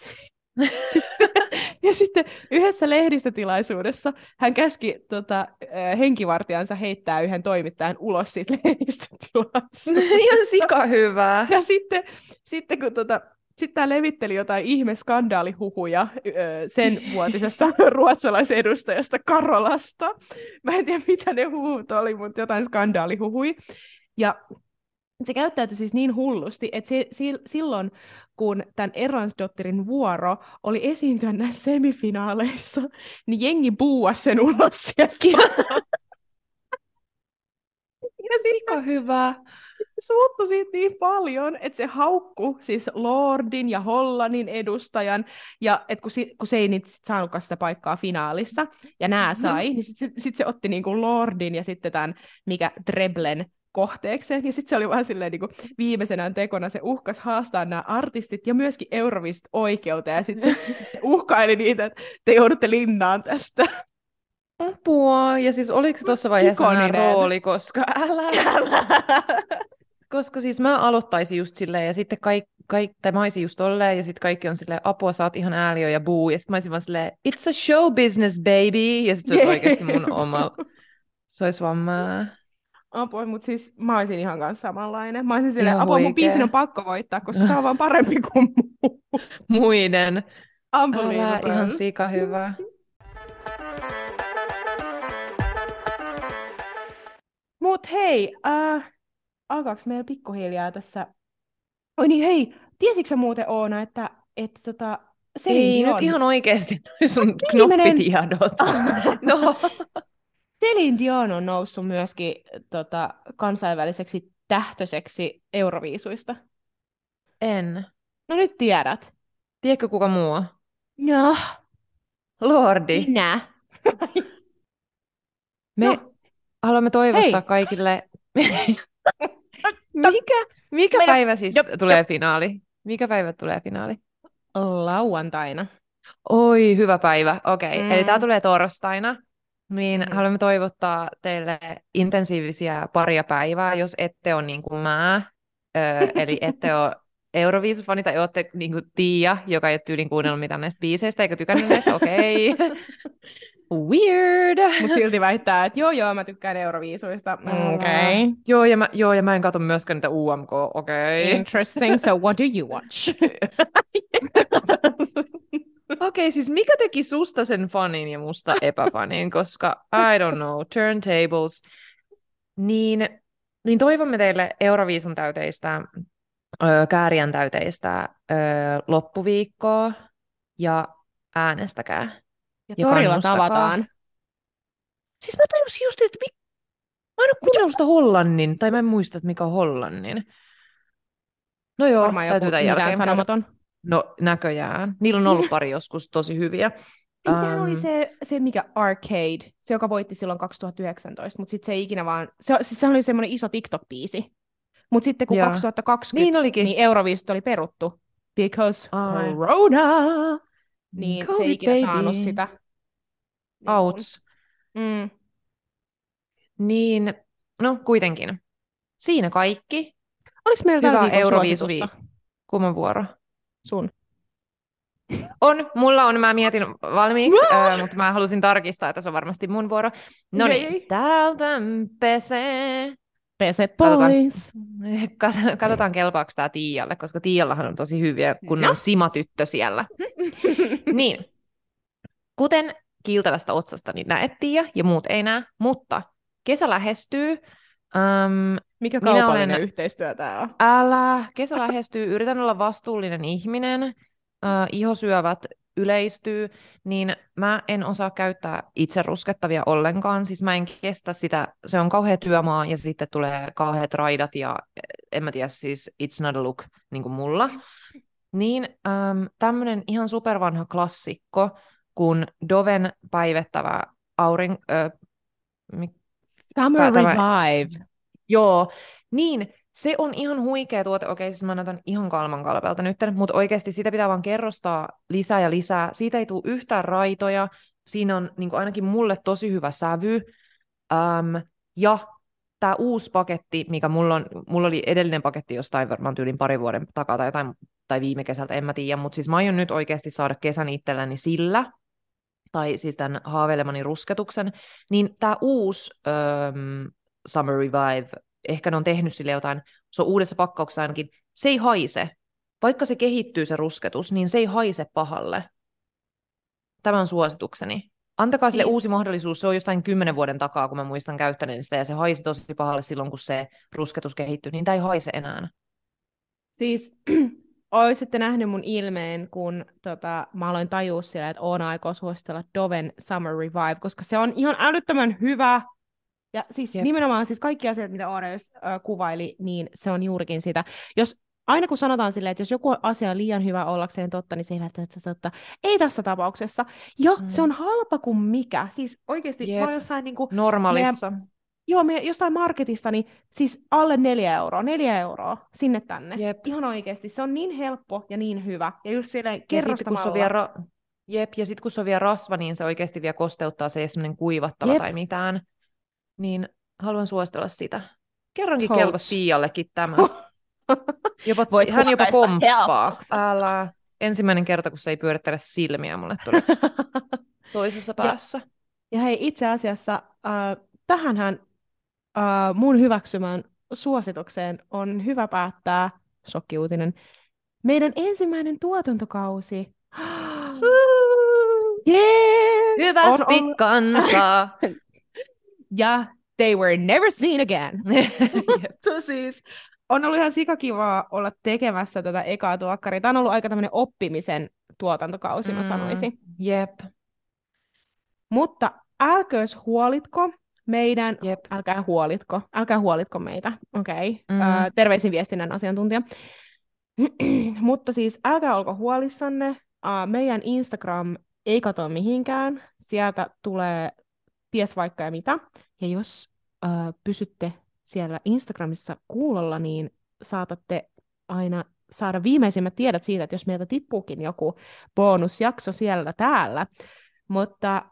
sitten, 0.93 1.30
ja 1.84 1.93
sitten 1.93 2.26
yhdessä 2.51 2.89
lehdistötilaisuudessa 2.89 4.14
hän 4.39 4.53
käski 4.53 4.95
tota, 5.09 5.47
henkivartijansa 5.99 6.76
heittää 6.76 7.22
yhden 7.22 7.43
toimittajan 7.43 7.95
ulos 7.99 8.34
siitä 8.34 8.53
lehdistötilaisuudesta. 8.64 10.36
ja 10.39 10.45
sika 10.49 10.86
hyvää. 10.86 11.47
Ja 11.49 11.61
sitten, 11.61 12.03
sitten 12.43 12.80
kun 12.80 12.93
tota, 12.93 13.22
sitten 13.58 13.74
tämä 13.74 13.89
levitteli 13.89 14.36
jotain 14.36 14.66
ihme 14.66 14.95
skandaalihuhuja 14.95 16.08
sen 16.68 17.01
vuotisesta 17.14 17.66
ruotsalaisedustajasta 17.89 19.18
Karolasta. 19.26 20.16
Mä 20.64 20.72
en 20.76 20.86
tiedä, 20.86 21.04
mitä 21.08 21.34
ne 21.34 21.43
huhut 21.43 21.91
oli, 21.91 22.16
mutta 22.16 22.41
jotain 22.41 22.66
skandaalihuhui. 22.66 23.56
Ja 24.18 24.36
se 25.26 25.34
käyttäytyi 25.34 25.78
siis 25.78 25.93
niin 25.93 26.16
hullusti, 26.16 26.70
että 26.72 26.89
se, 26.89 27.06
si, 27.12 27.34
silloin, 27.45 27.91
kun 28.36 28.64
tämän 28.76 28.91
Eransdotterin 28.93 29.86
vuoro 29.86 30.38
oli 30.64 30.88
esiintyä 30.88 31.34
näissä 31.34 31.64
semifinaaleissa, 31.64 32.82
niin 33.28 33.41
jengi 33.41 33.72
buuasi 33.72 34.22
sen 34.22 34.39
ulos 34.39 34.74
sieltä. 34.74 35.16
ja 38.30 38.39
Sika 38.41 38.82
hyvä. 38.82 39.36
Se 40.04 40.14
suuttui 40.14 40.47
siitä 40.47 40.70
niin 40.74 40.95
paljon, 40.99 41.58
että 41.62 41.78
se 41.78 41.86
haukku 41.86 42.58
siis 42.60 42.89
Lordin 42.93 43.70
ja 43.70 43.80
Hollannin 43.80 44.49
edustajan, 44.49 45.26
ja 45.62 45.86
että 45.88 46.01
kun, 46.01 46.12
si, 46.12 46.36
kun 46.38 46.47
se 46.47 46.58
ei 46.58 46.68
niitä 46.68 46.89
sit 46.89 47.06
saanutkaan 47.06 47.41
sitä 47.41 47.58
paikkaa 47.58 47.97
finaalissa, 47.97 48.68
ja 48.99 49.08
nämä 49.08 49.36
sai, 49.36 49.70
mm. 49.70 49.74
niin 49.74 49.84
sitten 49.84 50.10
se, 50.10 50.22
sit 50.22 50.36
se 50.36 50.45
otti 50.45 50.70
niinku 50.70 51.01
Lordin 51.01 51.56
ja 51.56 51.64
sitten 51.64 51.91
tämän, 51.91 52.14
mikä 52.45 52.72
Dreblen 52.91 53.45
kohteekseen. 53.72 54.45
Ja 54.45 54.54
sitten 54.54 54.70
se 54.70 54.76
oli 54.76 54.89
vaan 54.89 55.06
silleen 55.06 55.32
niin 55.32 55.39
kuin 55.39 55.51
viimeisenä 55.78 56.30
tekona 56.30 56.70
se 56.70 56.80
uhkas 56.84 57.20
haastaa 57.20 57.66
nämä 57.66 57.84
artistit 57.88 58.47
ja 58.47 58.54
myöskin 58.54 58.88
Eurovisit 58.91 59.43
oikeuteen. 59.54 60.18
Ja 60.18 60.24
sitten 60.24 60.56
se, 60.56 60.60
sit 60.74 60.91
se 60.91 60.99
uhkaili 61.04 61.56
niitä, 61.56 61.86
että 61.86 62.01
te 62.26 62.34
joudutte 62.34 62.70
linnaan 62.70 63.24
tästä. 63.24 63.66
Apua. 64.60 65.39
Ja 65.39 65.54
siis 65.54 65.70
oliko 65.70 65.99
se 65.99 66.06
tuossa 66.06 66.30
vaiheessa 66.30 66.88
rooli, 66.91 67.41
koska 67.41 67.84
älä. 67.95 68.30
älä. 68.45 68.86
Koska 70.14 70.41
siis 70.41 70.59
mä 70.59 70.80
aloittaisin 70.80 71.38
just 71.38 71.55
silleen, 71.55 71.88
ja 71.88 71.93
sitten 71.93 72.18
kaikki, 72.22 72.51
kaik, 72.68 72.91
tai 73.01 73.11
mä 73.11 73.22
olisin 73.22 73.43
just 73.43 73.57
tolleen, 73.57 73.97
ja 73.97 74.03
sitten 74.03 74.22
kaikki 74.22 74.47
on 74.47 74.57
silleen, 74.57 74.82
apua, 74.84 75.14
sä 75.14 75.24
oot 75.24 75.36
ihan 75.36 75.53
ääliö 75.53 75.89
ja 75.89 75.99
buu, 75.99 76.30
ja 76.30 76.39
sitten 76.39 76.51
mä 76.53 76.55
olisin 76.55 76.70
vaan 76.70 76.82
silleen, 76.82 77.11
it's 77.30 77.49
a 77.49 77.51
show 77.51 77.93
business, 77.93 78.39
baby, 78.39 78.99
ja 78.99 79.16
sitten 79.16 79.38
se 79.38 79.45
olisi 79.45 79.57
oikeasti 79.57 79.84
mun 79.84 80.11
oma, 80.11 80.51
se 81.28 81.45
olisi 81.45 81.61
vaan 81.61 81.78
mä 81.78 82.28
apua, 82.91 83.26
mutta 83.26 83.45
siis 83.45 83.74
mä 83.78 83.97
olisin 83.97 84.20
ihan 84.20 84.39
kanssa 84.39 84.61
samanlainen. 84.61 85.26
Mä 85.26 85.34
olisin 85.34 85.53
silleen, 85.53 85.80
apua, 85.80 85.99
mun 85.99 86.16
biisin 86.16 86.43
on 86.43 86.49
pakko 86.49 86.86
voittaa, 86.86 87.22
koska 87.22 87.47
tää 87.47 87.57
on 87.57 87.64
vaan 87.64 87.78
parempi 87.78 88.16
kuin 88.16 88.47
muu. 88.57 89.01
muiden. 89.47 90.24
Älä, 90.74 91.41
ihan 91.45 91.72
sika 91.72 92.07
hyvä. 92.07 92.53
Mut 97.59 97.91
hei, 97.91 98.36
äh, 98.47 98.93
alkaako 99.50 99.82
meillä 99.86 100.04
pikkuhiljaa 100.04 100.72
tässä... 100.72 101.08
Oi 101.98 102.08
niin 102.08 102.26
hei, 102.26 102.56
tiesitkö 102.80 103.10
sä 103.10 103.16
muuten 103.16 103.50
Oona, 103.50 103.82
että, 103.82 104.10
että 104.38 104.60
tota, 104.64 105.00
Celine 105.39 105.60
Ei 105.60 105.84
Dion... 105.84 105.94
nyt 105.94 106.04
ihan 106.04 106.22
oikeasti 106.22 106.82
sun 107.14 107.36
knoppitiedot. 107.52 108.54
no. 109.32 109.56
Celine 110.66 110.98
Dion 110.98 111.32
on 111.32 111.46
noussut 111.46 111.88
myöskin 111.88 112.36
tota, 112.70 113.14
kansainväliseksi 113.36 114.34
tähtöiseksi 114.48 115.44
euroviisuista. 115.54 116.36
En. 117.41 117.86
No 118.28 118.36
nyt 118.36 118.58
tiedät. 118.58 119.14
Tiedätkö 119.62 119.89
kuka 119.89 120.08
muu? 120.08 120.44
No. 120.98 121.38
Lordi. 122.41 123.06
Minä. 123.08 123.54
Me 125.76 125.86
no. 125.86 126.14
haluamme 126.64 126.89
toivottaa 126.89 127.39
Hei. 127.39 127.48
kaikille... 127.48 128.10
mikä 129.93 130.45
mikä 130.72 130.97
Meina... 130.97 131.14
päivä 131.14 131.36
siis 131.36 131.56
jop, 131.56 131.68
tulee 131.80 131.97
jop. 131.97 132.08
finaali? 132.08 132.62
Mikä 132.84 133.08
päivä 133.08 133.34
tulee 133.34 133.62
finaali? 133.62 133.95
Lauantaina. 134.56 135.66
Oi, 136.30 136.78
hyvä 136.78 136.99
päivä. 136.99 137.41
Okei, 137.43 137.70
okay. 137.70 137.84
mm. 137.84 137.91
eli 137.91 138.04
tämä 138.04 138.20
tulee 138.20 138.41
torstaina. 138.41 139.18
Niin, 139.70 140.01
mm-hmm. 140.01 140.16
haluamme 140.16 140.38
toivottaa 140.38 141.10
teille 141.22 141.60
intensiivisiä 141.93 142.88
paria 142.93 143.24
päivää, 143.24 143.74
jos 143.74 143.95
ette 143.97 144.36
ole 144.36 144.43
niin 144.43 144.62
kuin 144.62 144.82
mä, 144.82 145.22
öö, 145.78 146.08
eli 146.22 146.38
ette 146.41 146.76
ole 146.76 146.95
Euroviisufani 147.34 148.04
tai 148.04 148.18
olette 148.18 148.49
niin 148.54 148.72
kuin 148.72 148.84
Tiia, 148.95 149.38
joka 149.47 149.70
ei 149.70 149.74
ole 149.74 149.82
tyylin 149.86 150.10
kuunnellut 150.10 150.39
mitään 150.39 150.62
näistä 150.62 150.80
biiseistä 150.80 151.24
eikä 151.24 151.38
tykännyt 151.38 151.70
näistä, 151.70 151.95
okei. 151.95 152.49
Okay. 152.49 152.70
Weird. 153.72 154.82
Mutta 154.82 154.95
silti 155.01 155.20
väittää, 155.20 155.66
että 155.66 155.80
joo 155.80 155.91
joo, 155.91 156.14
mä 156.14 156.24
tykkään 156.24 156.57
Euroviisuista. 156.57 157.34
Okei. 157.34 158.24
Okay. 158.24 158.36
Joo, 158.47 158.66
ja 158.66 158.78
mä, 158.78 158.89
joo, 158.93 159.14
ja 159.14 159.24
mä 159.24 159.36
en 159.36 159.41
katso 159.41 159.59
myöskään 159.59 159.97
niitä 159.97 160.09
UMK, 160.09 160.53
okei. 160.53 161.24
Okay. 161.24 161.39
Interesting, 161.39 161.97
so 161.97 162.18
what 162.18 162.38
do 162.38 162.43
you 162.55 162.70
watch? 162.70 163.09
Okei, 165.89 166.07
okay, 166.07 166.32
siis 166.32 166.49
mikä 166.49 166.74
teki 166.78 167.03
susta 167.03 167.45
sen 167.45 167.68
fanin 167.68 168.07
ja 168.07 168.20
musta 168.20 168.55
epäfanin, 168.61 169.32
koska 169.32 169.86
I 169.93 170.20
don't 170.20 170.36
know, 170.36 170.61
turntables. 170.74 171.61
Niin, 172.55 173.09
niin 173.64 173.80
toivomme 173.80 174.18
teille 174.18 174.49
Euroviisun 174.59 175.16
täyteistä, 175.16 175.82
ö, 176.64 176.66
kääriän 176.89 177.32
täyteistä 177.32 178.09
ö, 178.32 178.36
loppuviikkoa 178.88 179.91
ja 180.59 180.88
äänestäkää. 181.36 182.23
Ja, 182.70 182.76
ja 182.78 182.88
torilla 182.88 183.22
tavataan. 183.22 183.88
Siis 185.26 185.38
mä 185.38 185.43
tajusin 185.51 185.86
just, 185.86 186.01
että 186.01 186.18
mi- 186.22 186.38
mä 187.18 187.24
en 187.26 187.30
ole 187.30 187.39
kuunnellut 187.39 187.72
sitä 187.72 187.86
Hollannin, 187.86 188.59
tai 188.59 188.72
mä 188.72 188.80
en 188.80 188.86
muista, 188.86 189.18
että 189.18 189.28
mikä 189.28 189.43
on 189.43 189.51
Hollannin. 189.51 190.24
No 191.78 191.88
joo, 191.88 192.03
Varmaan 192.03 192.28
täytyy 192.28 192.51
tämän 192.51 192.66
jälkeen 192.66 192.97
sanomaton. 192.97 193.45
No 193.84 194.16
näköjään. 194.22 194.95
Niillä 194.99 195.20
on 195.20 195.28
ollut 195.28 195.49
pari 195.55 195.70
joskus 195.70 196.09
tosi 196.09 196.38
hyviä. 196.38 196.72
Mikä 197.28 197.55
um, 197.55 197.64
oli 197.64 197.76
se, 197.76 198.16
se, 198.24 198.39
mikä 198.39 198.66
Arcade, 198.76 199.51
se 199.61 199.74
joka 199.74 199.89
voitti 199.89 200.16
silloin 200.16 200.39
2019, 200.39 201.41
mutta 201.41 201.51
sitten 201.51 201.66
se 201.66 201.74
ei 201.74 201.84
ikinä 201.84 202.05
vaan, 202.05 202.28
se, 202.41 202.57
siis 202.61 202.80
se 202.80 202.88
oli 202.88 203.01
semmoinen 203.01 203.32
iso 203.32 203.47
TikTok-biisi. 203.47 204.32
Mutta 204.91 205.05
sitten 205.05 205.28
kun 205.28 205.38
ja. 205.38 205.45
2020, 205.45 206.24
niin, 206.24 206.38
olikin. 206.38 206.66
niin 206.66 206.80
Euroviisut 206.80 207.30
oli 207.30 207.41
peruttu, 207.41 208.01
because 208.36 208.89
Ai. 208.91 209.34
Corona, 209.34 210.39
niin 210.94 211.26
COVID, 211.26 211.38
se 211.38 211.44
ei 211.44 211.52
ikinä 211.52 211.74
baby. 211.74 211.86
saanut 211.86 212.16
sitä. 212.16 212.48
Outs. 213.68 214.26
Mm. 214.74 215.10
Niin, 216.58 217.14
no 217.62 217.78
kuitenkin. 217.86 218.41
Siinä 218.98 219.30
kaikki. 219.30 219.96
Oliko 220.46 220.62
meillä 220.66 220.88
Hyvä 220.88 221.10
Euroviisuvi. 221.10 221.80
Kumman 222.48 222.76
vuoro? 222.76 223.06
Sun. 223.66 223.89
On, 225.41 225.72
mulla 225.76 226.04
on, 226.04 226.20
mä 226.20 226.34
mietin 226.34 226.64
valmiiksi, 226.82 227.46
äh, 227.54 227.80
mutta 227.82 227.96
mä 227.96 228.12
halusin 228.12 228.41
tarkistaa, 228.41 228.89
että 228.89 229.02
se 229.02 229.10
on 229.10 229.14
varmasti 229.14 229.48
mun 229.48 229.70
vuoro. 229.70 229.91
No 230.32 230.48
niin, 230.48 230.88
täältä 230.88 231.46
pesee. 232.00 232.94
Pese 233.44 233.68
pois. 233.68 234.52
Katsotaan, 235.18 235.58
katsotaan 235.64 235.91
kelpaako 235.91 236.32
tämä 236.36 236.50
Tiialle, 236.50 236.96
koska 236.96 237.22
Tiiallahan 237.22 237.68
on 237.68 237.76
tosi 237.76 238.00
hyviä, 238.00 238.36
kun 238.48 238.62
no. 238.62 238.70
on 238.70 238.76
simatyttö 238.76 239.46
siellä. 239.46 239.86
niin, 240.94 241.26
kuten 242.36 242.76
kiiltävästä 243.06 243.54
otsasta, 243.54 243.91
niin 243.96 244.08
näet 244.08 244.32
Tiia 244.39 244.64
ja 244.76 244.84
muut 244.84 245.06
ei 245.10 245.24
näe, 245.24 245.44
mutta 245.60 246.02
kesä 246.44 246.70
lähestyy. 246.70 247.32
Um, 247.32 248.58
Mikä 248.80 249.02
kaupallinen 249.02 249.50
olen... 249.50 249.62
yhteistyö 249.62 250.16
tämä 250.16 250.39
on? 250.39 250.56
Älä, 250.60 251.26
kesä 251.36 251.58
lähestyy, 251.58 252.06
yritän 252.06 252.39
olla 252.39 252.58
vastuullinen 252.58 253.26
ihminen. 253.26 253.84
Uh, 253.84 254.68
ihosyövät 254.72 255.46
yleistyy, 255.78 256.50
niin 256.84 257.16
mä 257.36 257.62
en 257.68 257.86
osaa 257.86 258.12
käyttää 258.12 258.64
itse 258.76 259.04
ruskettavia 259.04 259.64
ollenkaan. 259.66 260.26
Siis 260.26 260.44
mä 260.44 260.56
en 260.56 260.66
kestä 260.82 261.14
sitä, 261.14 261.48
se 261.66 261.80
on 261.80 261.90
kauhea 261.90 262.18
työmaa 262.18 262.66
ja 262.66 262.78
sitten 262.78 263.08
tulee 263.12 263.48
kauheat 263.56 263.94
raidat 263.94 264.36
ja 264.36 264.56
en 265.12 265.24
mä 265.24 265.32
tiedä, 265.32 265.48
siis 265.48 265.92
it's 266.04 266.24
not 266.24 266.36
a 266.36 266.44
look 266.44 266.64
niin 266.92 267.04
kuin 267.04 267.14
mulla. 267.14 267.50
Niin 268.32 268.64
ähm, 268.88 269.24
tämmönen 269.40 269.84
ihan 269.88 270.10
supervanha 270.10 270.66
klassikko, 270.66 271.50
kun 271.96 272.26
Doven 272.50 272.94
päivettävä 273.12 273.82
aurin... 274.18 274.58
Äh, 274.72 274.92
Summer 276.60 276.94
Revive. 276.94 277.86
Joo, 278.30 278.72
niin 279.12 279.54
se 279.74 279.96
on 279.98 280.14
ihan 280.14 280.42
huikea 280.42 280.84
tuote. 280.84 281.08
Okei, 281.08 281.32
siis 281.32 281.44
mä 281.44 281.56
näytän 281.56 281.80
ihan 281.86 282.10
kalman 282.10 282.44
kalpelta 282.44 282.84
nyt, 282.84 282.98
mutta 283.14 283.34
oikeasti 283.34 283.72
sitä 283.72 283.92
pitää 283.92 284.10
vaan 284.10 284.22
kerrostaa 284.22 284.90
lisää 285.10 285.42
ja 285.42 285.50
lisää. 285.50 285.90
Siitä 285.94 286.18
ei 286.18 286.26
tule 286.26 286.42
yhtään 286.46 286.86
raitoja. 286.86 287.48
Siinä 287.88 288.18
on 288.18 288.32
niin 288.38 288.56
ainakin 288.56 288.84
mulle 288.84 289.18
tosi 289.24 289.52
hyvä 289.52 289.72
sävy. 289.72 290.22
Um, 290.94 291.42
ja 291.76 291.98
tämä 292.60 292.76
uusi 292.76 293.12
paketti, 293.12 293.66
mikä 293.70 293.90
mulla, 293.90 294.16
on, 294.16 294.26
mulla 294.50 294.68
oli 294.68 294.84
edellinen 294.88 295.22
paketti 295.22 295.56
jostain 295.56 295.90
varmaan 295.90 296.16
tyylin 296.16 296.38
pari 296.38 296.60
vuoden 296.60 296.88
takaa 296.94 297.18
tai 297.18 297.28
jotain, 297.28 297.54
tai 297.88 298.02
viime 298.02 298.24
kesältä, 298.24 298.54
en 298.54 298.66
mä 298.66 298.74
tiedä, 298.74 299.02
mutta 299.02 299.16
siis 299.16 299.30
mä 299.30 299.36
aion 299.36 299.58
nyt 299.58 299.72
oikeasti 299.72 300.12
saada 300.12 300.36
kesän 300.36 300.70
itselläni 300.70 301.18
sillä, 301.18 301.72
tai 302.52 302.78
siis 302.78 302.96
tämän 302.96 303.22
haaveilemani 303.24 303.84
rusketuksen, 303.84 304.52
niin 304.90 305.16
tämä 305.20 305.38
uusi 305.42 305.92
um, 306.08 306.92
Summer 307.28 307.56
Revive 307.56 308.10
ehkä 308.48 308.72
ne 308.72 308.78
on 308.78 308.84
tehnyt 308.84 309.14
sille 309.14 309.32
jotain, 309.32 309.62
se 309.91 310.02
on 310.02 310.08
uudessa 310.08 310.36
pakkauksessa 310.36 310.82
ainakin, 310.82 311.10
se 311.36 311.50
ei 311.50 311.58
haise. 311.58 312.10
Vaikka 312.62 312.86
se 312.86 312.96
kehittyy 312.96 313.46
se 313.46 313.56
rusketus, 313.56 314.12
niin 314.12 314.30
se 314.30 314.38
ei 314.38 314.46
haise 314.46 314.86
pahalle. 314.94 315.44
Tämän 316.84 317.08
suositukseni. 317.08 317.91
Antakaa 318.18 318.52
sille 318.52 318.64
niin. 318.64 318.72
uusi 318.72 318.88
mahdollisuus, 318.88 319.39
se 319.39 319.48
on 319.48 319.54
jostain 319.54 319.84
kymmenen 319.84 320.16
vuoden 320.16 320.38
takaa, 320.38 320.68
kun 320.68 320.78
mä 320.78 320.84
muistan 320.84 321.18
käyttäneen 321.18 321.64
sitä, 321.64 321.76
ja 321.76 321.86
se 321.86 321.94
haisi 321.94 322.24
tosi 322.24 322.54
pahalle 322.58 322.82
silloin, 322.82 323.10
kun 323.10 323.20
se 323.20 323.48
rusketus 323.76 324.16
kehittyy, 324.16 324.52
niin 324.52 324.66
tämä 324.66 324.76
ei 324.76 324.82
haise 324.82 325.12
enää. 325.14 325.50
Siis 326.52 326.98
olisitte 327.72 328.20
nähnyt 328.20 328.50
mun 328.50 328.64
ilmeen, 328.64 329.30
kun 329.30 329.66
tota, 329.82 330.28
mä 330.34 330.50
aloin 330.50 330.70
tajua 330.70 331.02
sillä, 331.02 331.30
että 331.30 331.41
Oona 331.41 331.70
aikoo 331.70 331.94
suositella 331.94 332.44
Doven 332.56 332.94
Summer 333.00 333.38
Revive, 333.38 333.76
koska 333.80 334.04
se 334.04 334.18
on 334.18 334.34
ihan 334.36 334.56
älyttömän 334.60 335.18
hyvä 335.22 335.62
ja 336.34 336.46
siis 336.52 336.76
Jep. 336.76 336.84
nimenomaan 336.84 337.26
siis 337.26 337.40
kaikki 337.40 337.70
asiat, 337.70 337.92
mitä 337.92 338.10
Oona 338.10 338.32
just 338.32 338.56
äh, 338.56 338.82
kuvaili, 338.84 339.36
niin 339.40 339.70
se 339.74 339.92
on 339.92 340.04
juurikin 340.04 340.42
sitä. 340.42 340.64
Jos 340.98 341.18
aina 341.48 341.68
kun 341.68 341.78
sanotaan 341.78 342.12
silleen, 342.12 342.32
että 342.32 342.42
jos 342.42 342.52
joku 342.52 342.76
asia 342.82 343.12
on 343.12 343.18
liian 343.18 343.46
hyvä 343.46 343.66
ollakseen 343.66 344.10
totta, 344.10 344.36
niin 344.36 344.46
se 344.46 344.54
ei 344.54 344.60
välttämättä 344.60 345.00
totta. 345.04 345.32
Ei 345.64 345.80
tässä 345.80 346.04
tapauksessa. 346.04 346.66
Ja 347.00 347.16
mm. 347.16 347.28
se 347.28 347.42
on 347.42 347.52
halpa 347.52 348.00
kuin 348.00 348.18
mikä. 348.18 348.68
Siis 348.72 348.98
oikeasti 349.08 349.52
Jep. 349.52 349.60
mä 349.60 349.66
oon 349.66 349.74
jossain 349.74 350.04
niin 350.04 350.16
kuin, 350.16 350.30
Normaalissa. 350.32 351.12
Meidän, 351.12 351.28
joo, 351.68 351.84
me 351.84 351.98
jostain 351.98 352.34
marketista, 352.34 352.92
niin 352.92 353.06
siis 353.32 353.66
alle 353.72 353.98
neljä 353.98 354.36
euroa, 354.36 354.64
neljä 354.64 355.00
euroa 355.00 355.38
sinne 355.54 355.82
tänne. 355.82 356.16
Jep. 356.16 356.48
Ihan 356.48 356.64
oikeasti. 356.64 357.10
Se 357.10 357.22
on 357.22 357.34
niin 357.34 357.52
helppo 357.52 358.06
ja 358.10 358.18
niin 358.18 358.46
hyvä. 358.46 358.72
Ja 358.84 358.92
just 358.92 359.10
silleen 359.10 359.44
kerrostamalla. 359.48 360.18
Ja 360.18 360.30
ra- 360.30 360.62
Jep, 361.08 361.34
ja 361.38 361.46
sitten 361.46 361.62
kun 361.62 361.72
se 361.72 361.82
on 361.82 361.86
vielä 361.86 362.00
rasva, 362.00 362.38
niin 362.38 362.56
se 362.56 362.66
oikeasti 362.66 363.02
vielä 363.02 363.14
kosteuttaa, 363.14 363.70
se 363.70 363.82
ei 363.82 363.88
semmoinen 363.88 364.18
kuivattava 364.18 364.72
Jep. 364.72 364.82
tai 364.82 364.94
mitään 364.94 365.42
niin 366.18 366.49
haluan 366.80 367.07
suositella 367.07 367.47
sitä. 367.47 367.82
Kerrankin 368.34 368.68
Totes. 368.68 368.84
kelpas 368.84 369.09
Tiiallekin 369.09 369.70
tämä. 369.74 369.97
Jopa, 371.26 371.45
Voit 371.51 371.70
hän 371.70 371.89
jopa 371.89 372.05
komppaa. 372.11 372.97
Älä. 373.11 373.74
Ensimmäinen 374.01 374.45
kerta, 374.45 374.70
kun 374.70 374.80
se 374.80 374.89
ei 374.89 374.97
pyörittele 374.97 375.38
silmiä 375.41 375.97
mulle 375.97 376.16
tuli 376.26 376.41
toisessa 377.53 377.93
päässä. 377.93 378.38
Ja, 378.38 378.47
ja 378.91 379.03
hei, 379.03 379.18
itse 379.20 379.47
asiassa 379.47 379.93
äh, 380.26 380.66
tähänhän 380.88 381.39
äh, 382.18 382.24
mun 382.53 382.80
hyväksymään 382.80 383.43
suositukseen 383.74 384.59
on 384.72 385.05
hyvä 385.05 385.28
päättää, 385.28 385.89
shokkiuutinen, 386.30 386.93
meidän 387.64 387.93
ensimmäinen 387.95 388.59
tuotantokausi. 388.59 389.74
yeah! 391.88 392.78
Hyvästi 392.78 393.34
on, 393.34 393.43
on... 393.43 393.55
kansa! 393.55 394.47
ja 395.78 396.06
they 396.38 396.56
were 396.56 396.78
never 396.78 397.12
seen 397.12 397.42
again. 397.42 397.84
siis, 399.06 399.44
on 399.90 400.06
ollut 400.06 400.18
ihan 400.18 400.32
sikakivaa 400.32 401.08
olla 401.12 401.32
tekemässä 401.44 402.04
tätä 402.04 402.22
ekaa 402.22 402.58
tuokkaria. 402.58 403.02
Tämä 403.02 403.10
on 403.10 403.18
ollut 403.18 403.32
aika 403.32 403.50
tämmöinen 403.50 403.70
oppimisen 403.74 404.50
tuotantokausi, 404.78 405.50
mm, 405.52 405.56
mä 405.56 405.64
sanoisin. 405.64 406.20
Jep. 406.40 406.80
Mutta 408.30 408.72
älköös 409.00 409.58
huolitko 409.66 410.30
meidän, 410.66 411.18
Jep. 411.22 411.40
älkää 411.52 411.84
huolitko, 411.88 412.42
älkää 412.54 412.80
huolitko 412.80 413.20
meitä, 413.20 413.52
okei, 413.74 414.10
okay. 414.10 414.38
mm. 414.38 414.40
uh, 414.40 414.72
terveisin 414.76 415.12
viestinnän 415.12 415.52
asiantuntija. 415.52 416.02
Mutta 417.60 417.94
siis 417.94 418.20
älkää 418.26 418.56
olko 418.58 418.76
huolissanne, 418.76 419.50
uh, 419.50 419.58
meidän 420.06 420.42
Instagram 420.44 421.18
ei 421.46 421.62
katoa 421.62 421.90
mihinkään, 421.90 422.64
sieltä 422.80 423.28
tulee 423.42 423.92
ties 424.54 424.76
vaikka 424.76 425.04
ja 425.04 425.12
mitä. 425.12 425.39
Ja 425.82 425.88
jos 425.88 426.30
äh, 426.66 426.72
pysytte 427.04 427.54
siellä 427.84 428.20
Instagramissa 428.26 428.97
kuulolla, 429.08 429.60
niin 429.60 429.91
saatatte 430.24 430.89
aina 431.28 431.66
saada 431.91 432.24
viimeisimmät 432.24 432.76
tiedot 432.76 433.04
siitä, 433.04 433.24
että 433.24 433.34
jos 433.34 433.45
meiltä 433.45 433.66
tippuukin 433.66 434.22
joku 434.22 434.56
bonusjakso 434.95 435.72
siellä 435.72 436.14
täällä. 436.14 436.68
Mutta 437.28 437.86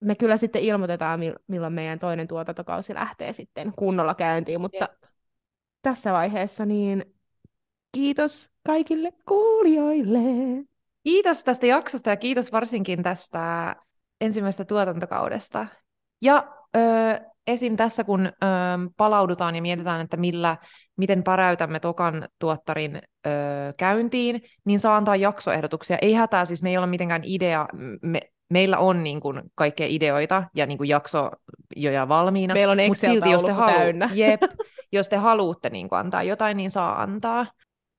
me 0.00 0.14
kyllä 0.14 0.36
sitten 0.36 0.62
ilmoitetaan, 0.62 1.20
milloin 1.46 1.72
meidän 1.72 1.98
toinen 1.98 2.28
tuotantokausi 2.28 2.94
lähtee 2.94 3.32
sitten 3.32 3.72
kunnolla 3.76 4.14
käyntiin, 4.14 4.60
mutta 4.60 4.84
Jep. 4.84 5.12
tässä 5.82 6.12
vaiheessa 6.12 6.66
niin 6.66 7.14
kiitos 7.92 8.50
kaikille 8.66 9.12
kuulijoille. 9.28 10.20
Kiitos 11.04 11.44
tästä 11.44 11.66
jaksosta 11.66 12.10
ja 12.10 12.16
kiitos 12.16 12.52
varsinkin 12.52 13.02
tästä 13.02 13.76
ensimmäisestä 14.20 14.64
tuotantokaudesta. 14.64 15.66
Ja 16.22 16.46
ö, 16.76 16.80
esim. 17.46 17.76
tässä, 17.76 18.04
kun 18.04 18.26
ö, 18.26 18.30
palaudutaan 18.96 19.56
ja 19.56 19.62
mietitään, 19.62 20.00
että 20.00 20.16
millä, 20.16 20.56
miten 20.96 21.22
paräytämme 21.22 21.80
tokan 21.80 22.28
tuottarin 22.38 22.96
ö, 23.26 23.30
käyntiin, 23.78 24.42
niin 24.64 24.78
saa 24.78 24.96
antaa 24.96 25.16
jaksoehdotuksia. 25.16 25.98
Ei 26.02 26.12
hätää, 26.12 26.44
siis 26.44 26.62
me 26.62 26.70
ei 26.70 26.78
ole 26.78 26.86
mitenkään 26.86 27.22
idea, 27.24 27.68
me, 28.02 28.20
meillä 28.50 28.78
on 28.78 29.04
niin 29.04 29.20
kuin, 29.20 29.42
kaikkea 29.54 29.86
ideoita 29.90 30.44
ja 30.54 30.66
niin 30.66 30.78
kuin 30.78 30.88
jaksoja 30.88 32.08
valmiina. 32.08 32.54
Meillä 32.54 32.72
on 32.72 32.80
Excel 32.80 33.12
silti, 33.12 33.30
jos 33.30 33.44
te 33.44 33.52
halu- 33.52 33.72
täynnä. 33.78 34.10
Jep, 34.14 34.42
jos 34.92 35.08
te 35.08 35.16
haluatte 35.16 35.70
niin 35.70 35.88
kuin, 35.88 35.98
antaa 35.98 36.22
jotain, 36.22 36.56
niin 36.56 36.70
saa 36.70 37.02
antaa. 37.02 37.46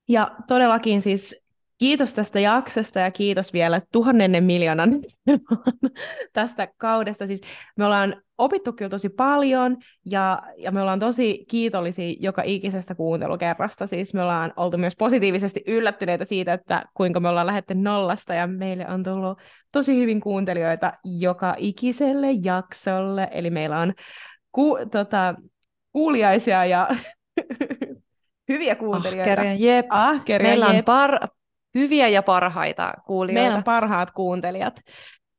Ja 0.10 0.32
todellakin 0.48 1.02
siis 1.02 1.47
Kiitos 1.78 2.14
tästä 2.14 2.40
jaksosta 2.40 3.00
ja 3.00 3.12
kiitos 3.12 3.54
vielä 3.54 3.82
tuhannennen 3.92 4.44
miljoonan 4.44 4.92
tästä 6.34 6.68
kaudesta. 6.78 7.28
Siis 7.28 7.42
me 7.78 7.86
ollaan 7.86 8.22
opittu 8.38 8.74
kyllä 8.74 8.90
tosi 8.90 9.10
paljon 9.10 9.78
ja, 10.06 10.44
ja 10.58 10.72
me 10.72 10.82
ollaan 10.82 11.00
tosi 11.00 11.46
kiitollisia 11.50 12.16
joka 12.20 12.42
ikisestä 12.46 12.96
kuuntelukerrasta. 12.96 13.88
Siis 13.88 14.14
me 14.14 14.22
ollaan 14.22 14.54
oltu 14.56 14.78
myös 14.78 14.96
positiivisesti 14.96 15.64
yllättyneitä 15.68 16.26
siitä, 16.26 16.54
että 16.54 16.86
kuinka 16.94 17.20
me 17.20 17.30
ollaan 17.30 17.48
lähdetty 17.48 17.76
nollasta 17.76 18.34
ja 18.34 18.48
meille 18.48 18.88
on 18.88 19.04
tullut 19.04 19.40
tosi 19.72 19.96
hyvin 19.96 20.22
kuuntelijoita 20.22 20.94
joka 21.04 21.56
ikiselle 21.58 22.28
jaksolle. 22.44 23.28
Eli 23.32 23.50
meillä 23.50 23.80
on 23.80 23.94
ku, 24.52 24.78
tota, 24.92 25.36
kuuliaisia 25.92 26.66
ja 26.66 26.88
hyviä 28.50 28.76
kuuntelijoita. 28.76 29.32
Ahkeria, 29.32 29.56
jep. 29.56 29.86
Ahkeria, 29.90 30.50
Meillä 30.50 30.74
jep. 30.74 30.90
on 30.90 31.10
par- 31.10 31.28
hyviä 31.78 32.08
ja 32.08 32.24
parhaita 32.24 32.94
kuulijoita. 33.06 33.42
Meillä 33.42 33.58
on 33.58 33.64
parhaat 33.64 34.12
kuuntelijat 34.12 34.82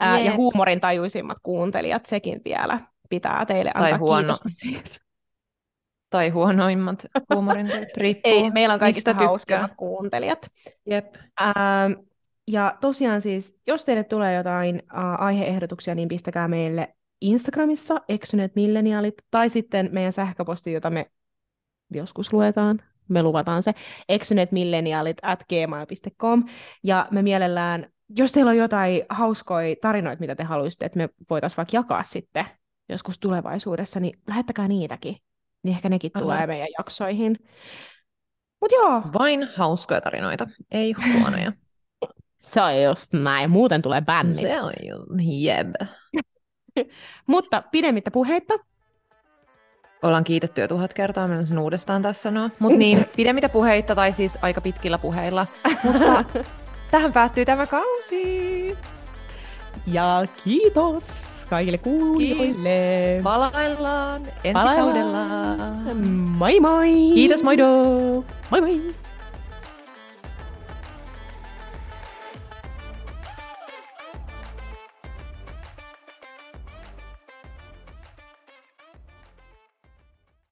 ää, 0.00 0.18
ja 0.18 0.36
huumorin 0.36 0.80
tajuisimmat 0.80 1.38
kuuntelijat, 1.42 2.06
sekin 2.06 2.40
vielä 2.44 2.80
pitää 3.08 3.46
teille 3.46 3.70
antaa 3.74 3.90
tai 3.90 3.98
huono. 3.98 4.20
kiitosta 4.20 4.48
siitä. 4.48 4.90
Tai 6.10 6.28
huonoimmat 6.28 7.06
huumorin 7.34 7.66
riippuu. 7.96 8.32
Ei, 8.32 8.50
meillä 8.50 8.72
on 8.72 8.80
kaikista 8.80 9.14
hauskimmat 9.14 9.72
kuuntelijat. 9.76 10.50
Jep. 10.86 11.14
Ää, 11.40 11.54
ja 12.46 12.76
tosiaan 12.80 13.20
siis, 13.20 13.58
jos 13.66 13.84
teille 13.84 14.04
tulee 14.04 14.34
jotain 14.34 14.82
ää, 14.92 15.14
aiheehdotuksia, 15.14 15.94
niin 15.94 16.08
pistäkää 16.08 16.48
meille 16.48 16.94
Instagramissa 17.20 18.00
eksyneet 18.08 18.56
milleniaalit, 18.56 19.14
tai 19.30 19.48
sitten 19.48 19.88
meidän 19.92 20.12
sähköposti, 20.12 20.72
jota 20.72 20.90
me 20.90 21.10
joskus 21.90 22.32
luetaan, 22.32 22.82
me 23.08 23.22
luvataan 23.22 23.62
se, 23.62 23.74
eksyneetmilleniaalit 24.08 25.16
at 25.22 25.44
gmail.com, 25.48 26.44
ja 26.82 27.08
me 27.10 27.22
mielellään, 27.22 27.86
jos 28.16 28.32
teillä 28.32 28.50
on 28.50 28.56
jotain 28.56 29.02
hauskoja 29.08 29.76
tarinoita, 29.80 30.20
mitä 30.20 30.34
te 30.34 30.44
haluaisitte, 30.44 30.84
että 30.84 30.98
me 30.98 31.08
voitaisiin 31.30 31.56
vaikka 31.56 31.76
jakaa 31.76 32.02
sitten 32.02 32.44
joskus 32.88 33.18
tulevaisuudessa, 33.18 34.00
niin 34.00 34.18
lähettäkää 34.28 34.68
niitäkin, 34.68 35.16
niin 35.62 35.76
ehkä 35.76 35.88
nekin 35.88 36.10
Aha. 36.14 36.22
tulee 36.22 36.46
meidän 36.46 36.68
jaksoihin. 36.78 37.38
Mut 38.60 38.72
joo. 38.72 39.02
Vain 39.18 39.48
hauskoja 39.56 40.00
tarinoita, 40.00 40.46
ei 40.70 40.92
huonoja. 40.92 41.52
Se 42.38 42.60
on 42.60 42.82
just 42.82 43.12
näin, 43.12 43.50
muuten 43.50 43.82
tulee 43.82 44.00
bännit. 44.00 44.36
Se 44.36 44.60
on 44.60 44.72
ju, 44.82 44.96
jeb. 45.20 45.74
Mutta 47.26 47.62
pidemmittä 47.72 48.10
puheitta, 48.10 48.54
Ollaan 50.02 50.24
kiitetty 50.24 50.60
jo 50.60 50.68
tuhat 50.68 50.94
kertaa, 50.94 51.28
mennä 51.28 51.42
sen 51.42 51.58
uudestaan 51.58 52.02
tässä 52.02 52.22
sanoa. 52.22 52.50
Mutta 52.58 52.78
niin, 52.78 53.04
pidemmittä 53.16 53.48
puheitta 53.48 53.94
tai 53.94 54.12
siis 54.12 54.38
aika 54.42 54.60
pitkillä 54.60 54.98
puheilla. 54.98 55.46
Mutta 55.84 56.24
tähän 56.90 57.12
päättyy 57.12 57.44
tämä 57.44 57.66
kausi. 57.66 58.76
ja 59.86 60.26
kiitos 60.44 61.28
kaikille 61.50 61.78
kuulijoille. 61.78 63.20
Palaillaan 63.22 64.22
ensi 64.44 64.52
Palaillaan. 64.52 64.84
kaudella. 64.84 66.04
Moi 66.38 66.60
moi! 66.60 66.90
Kiitos, 67.14 67.42
moido! 67.42 67.66
Moi 68.50 68.60
moi! 68.60 68.94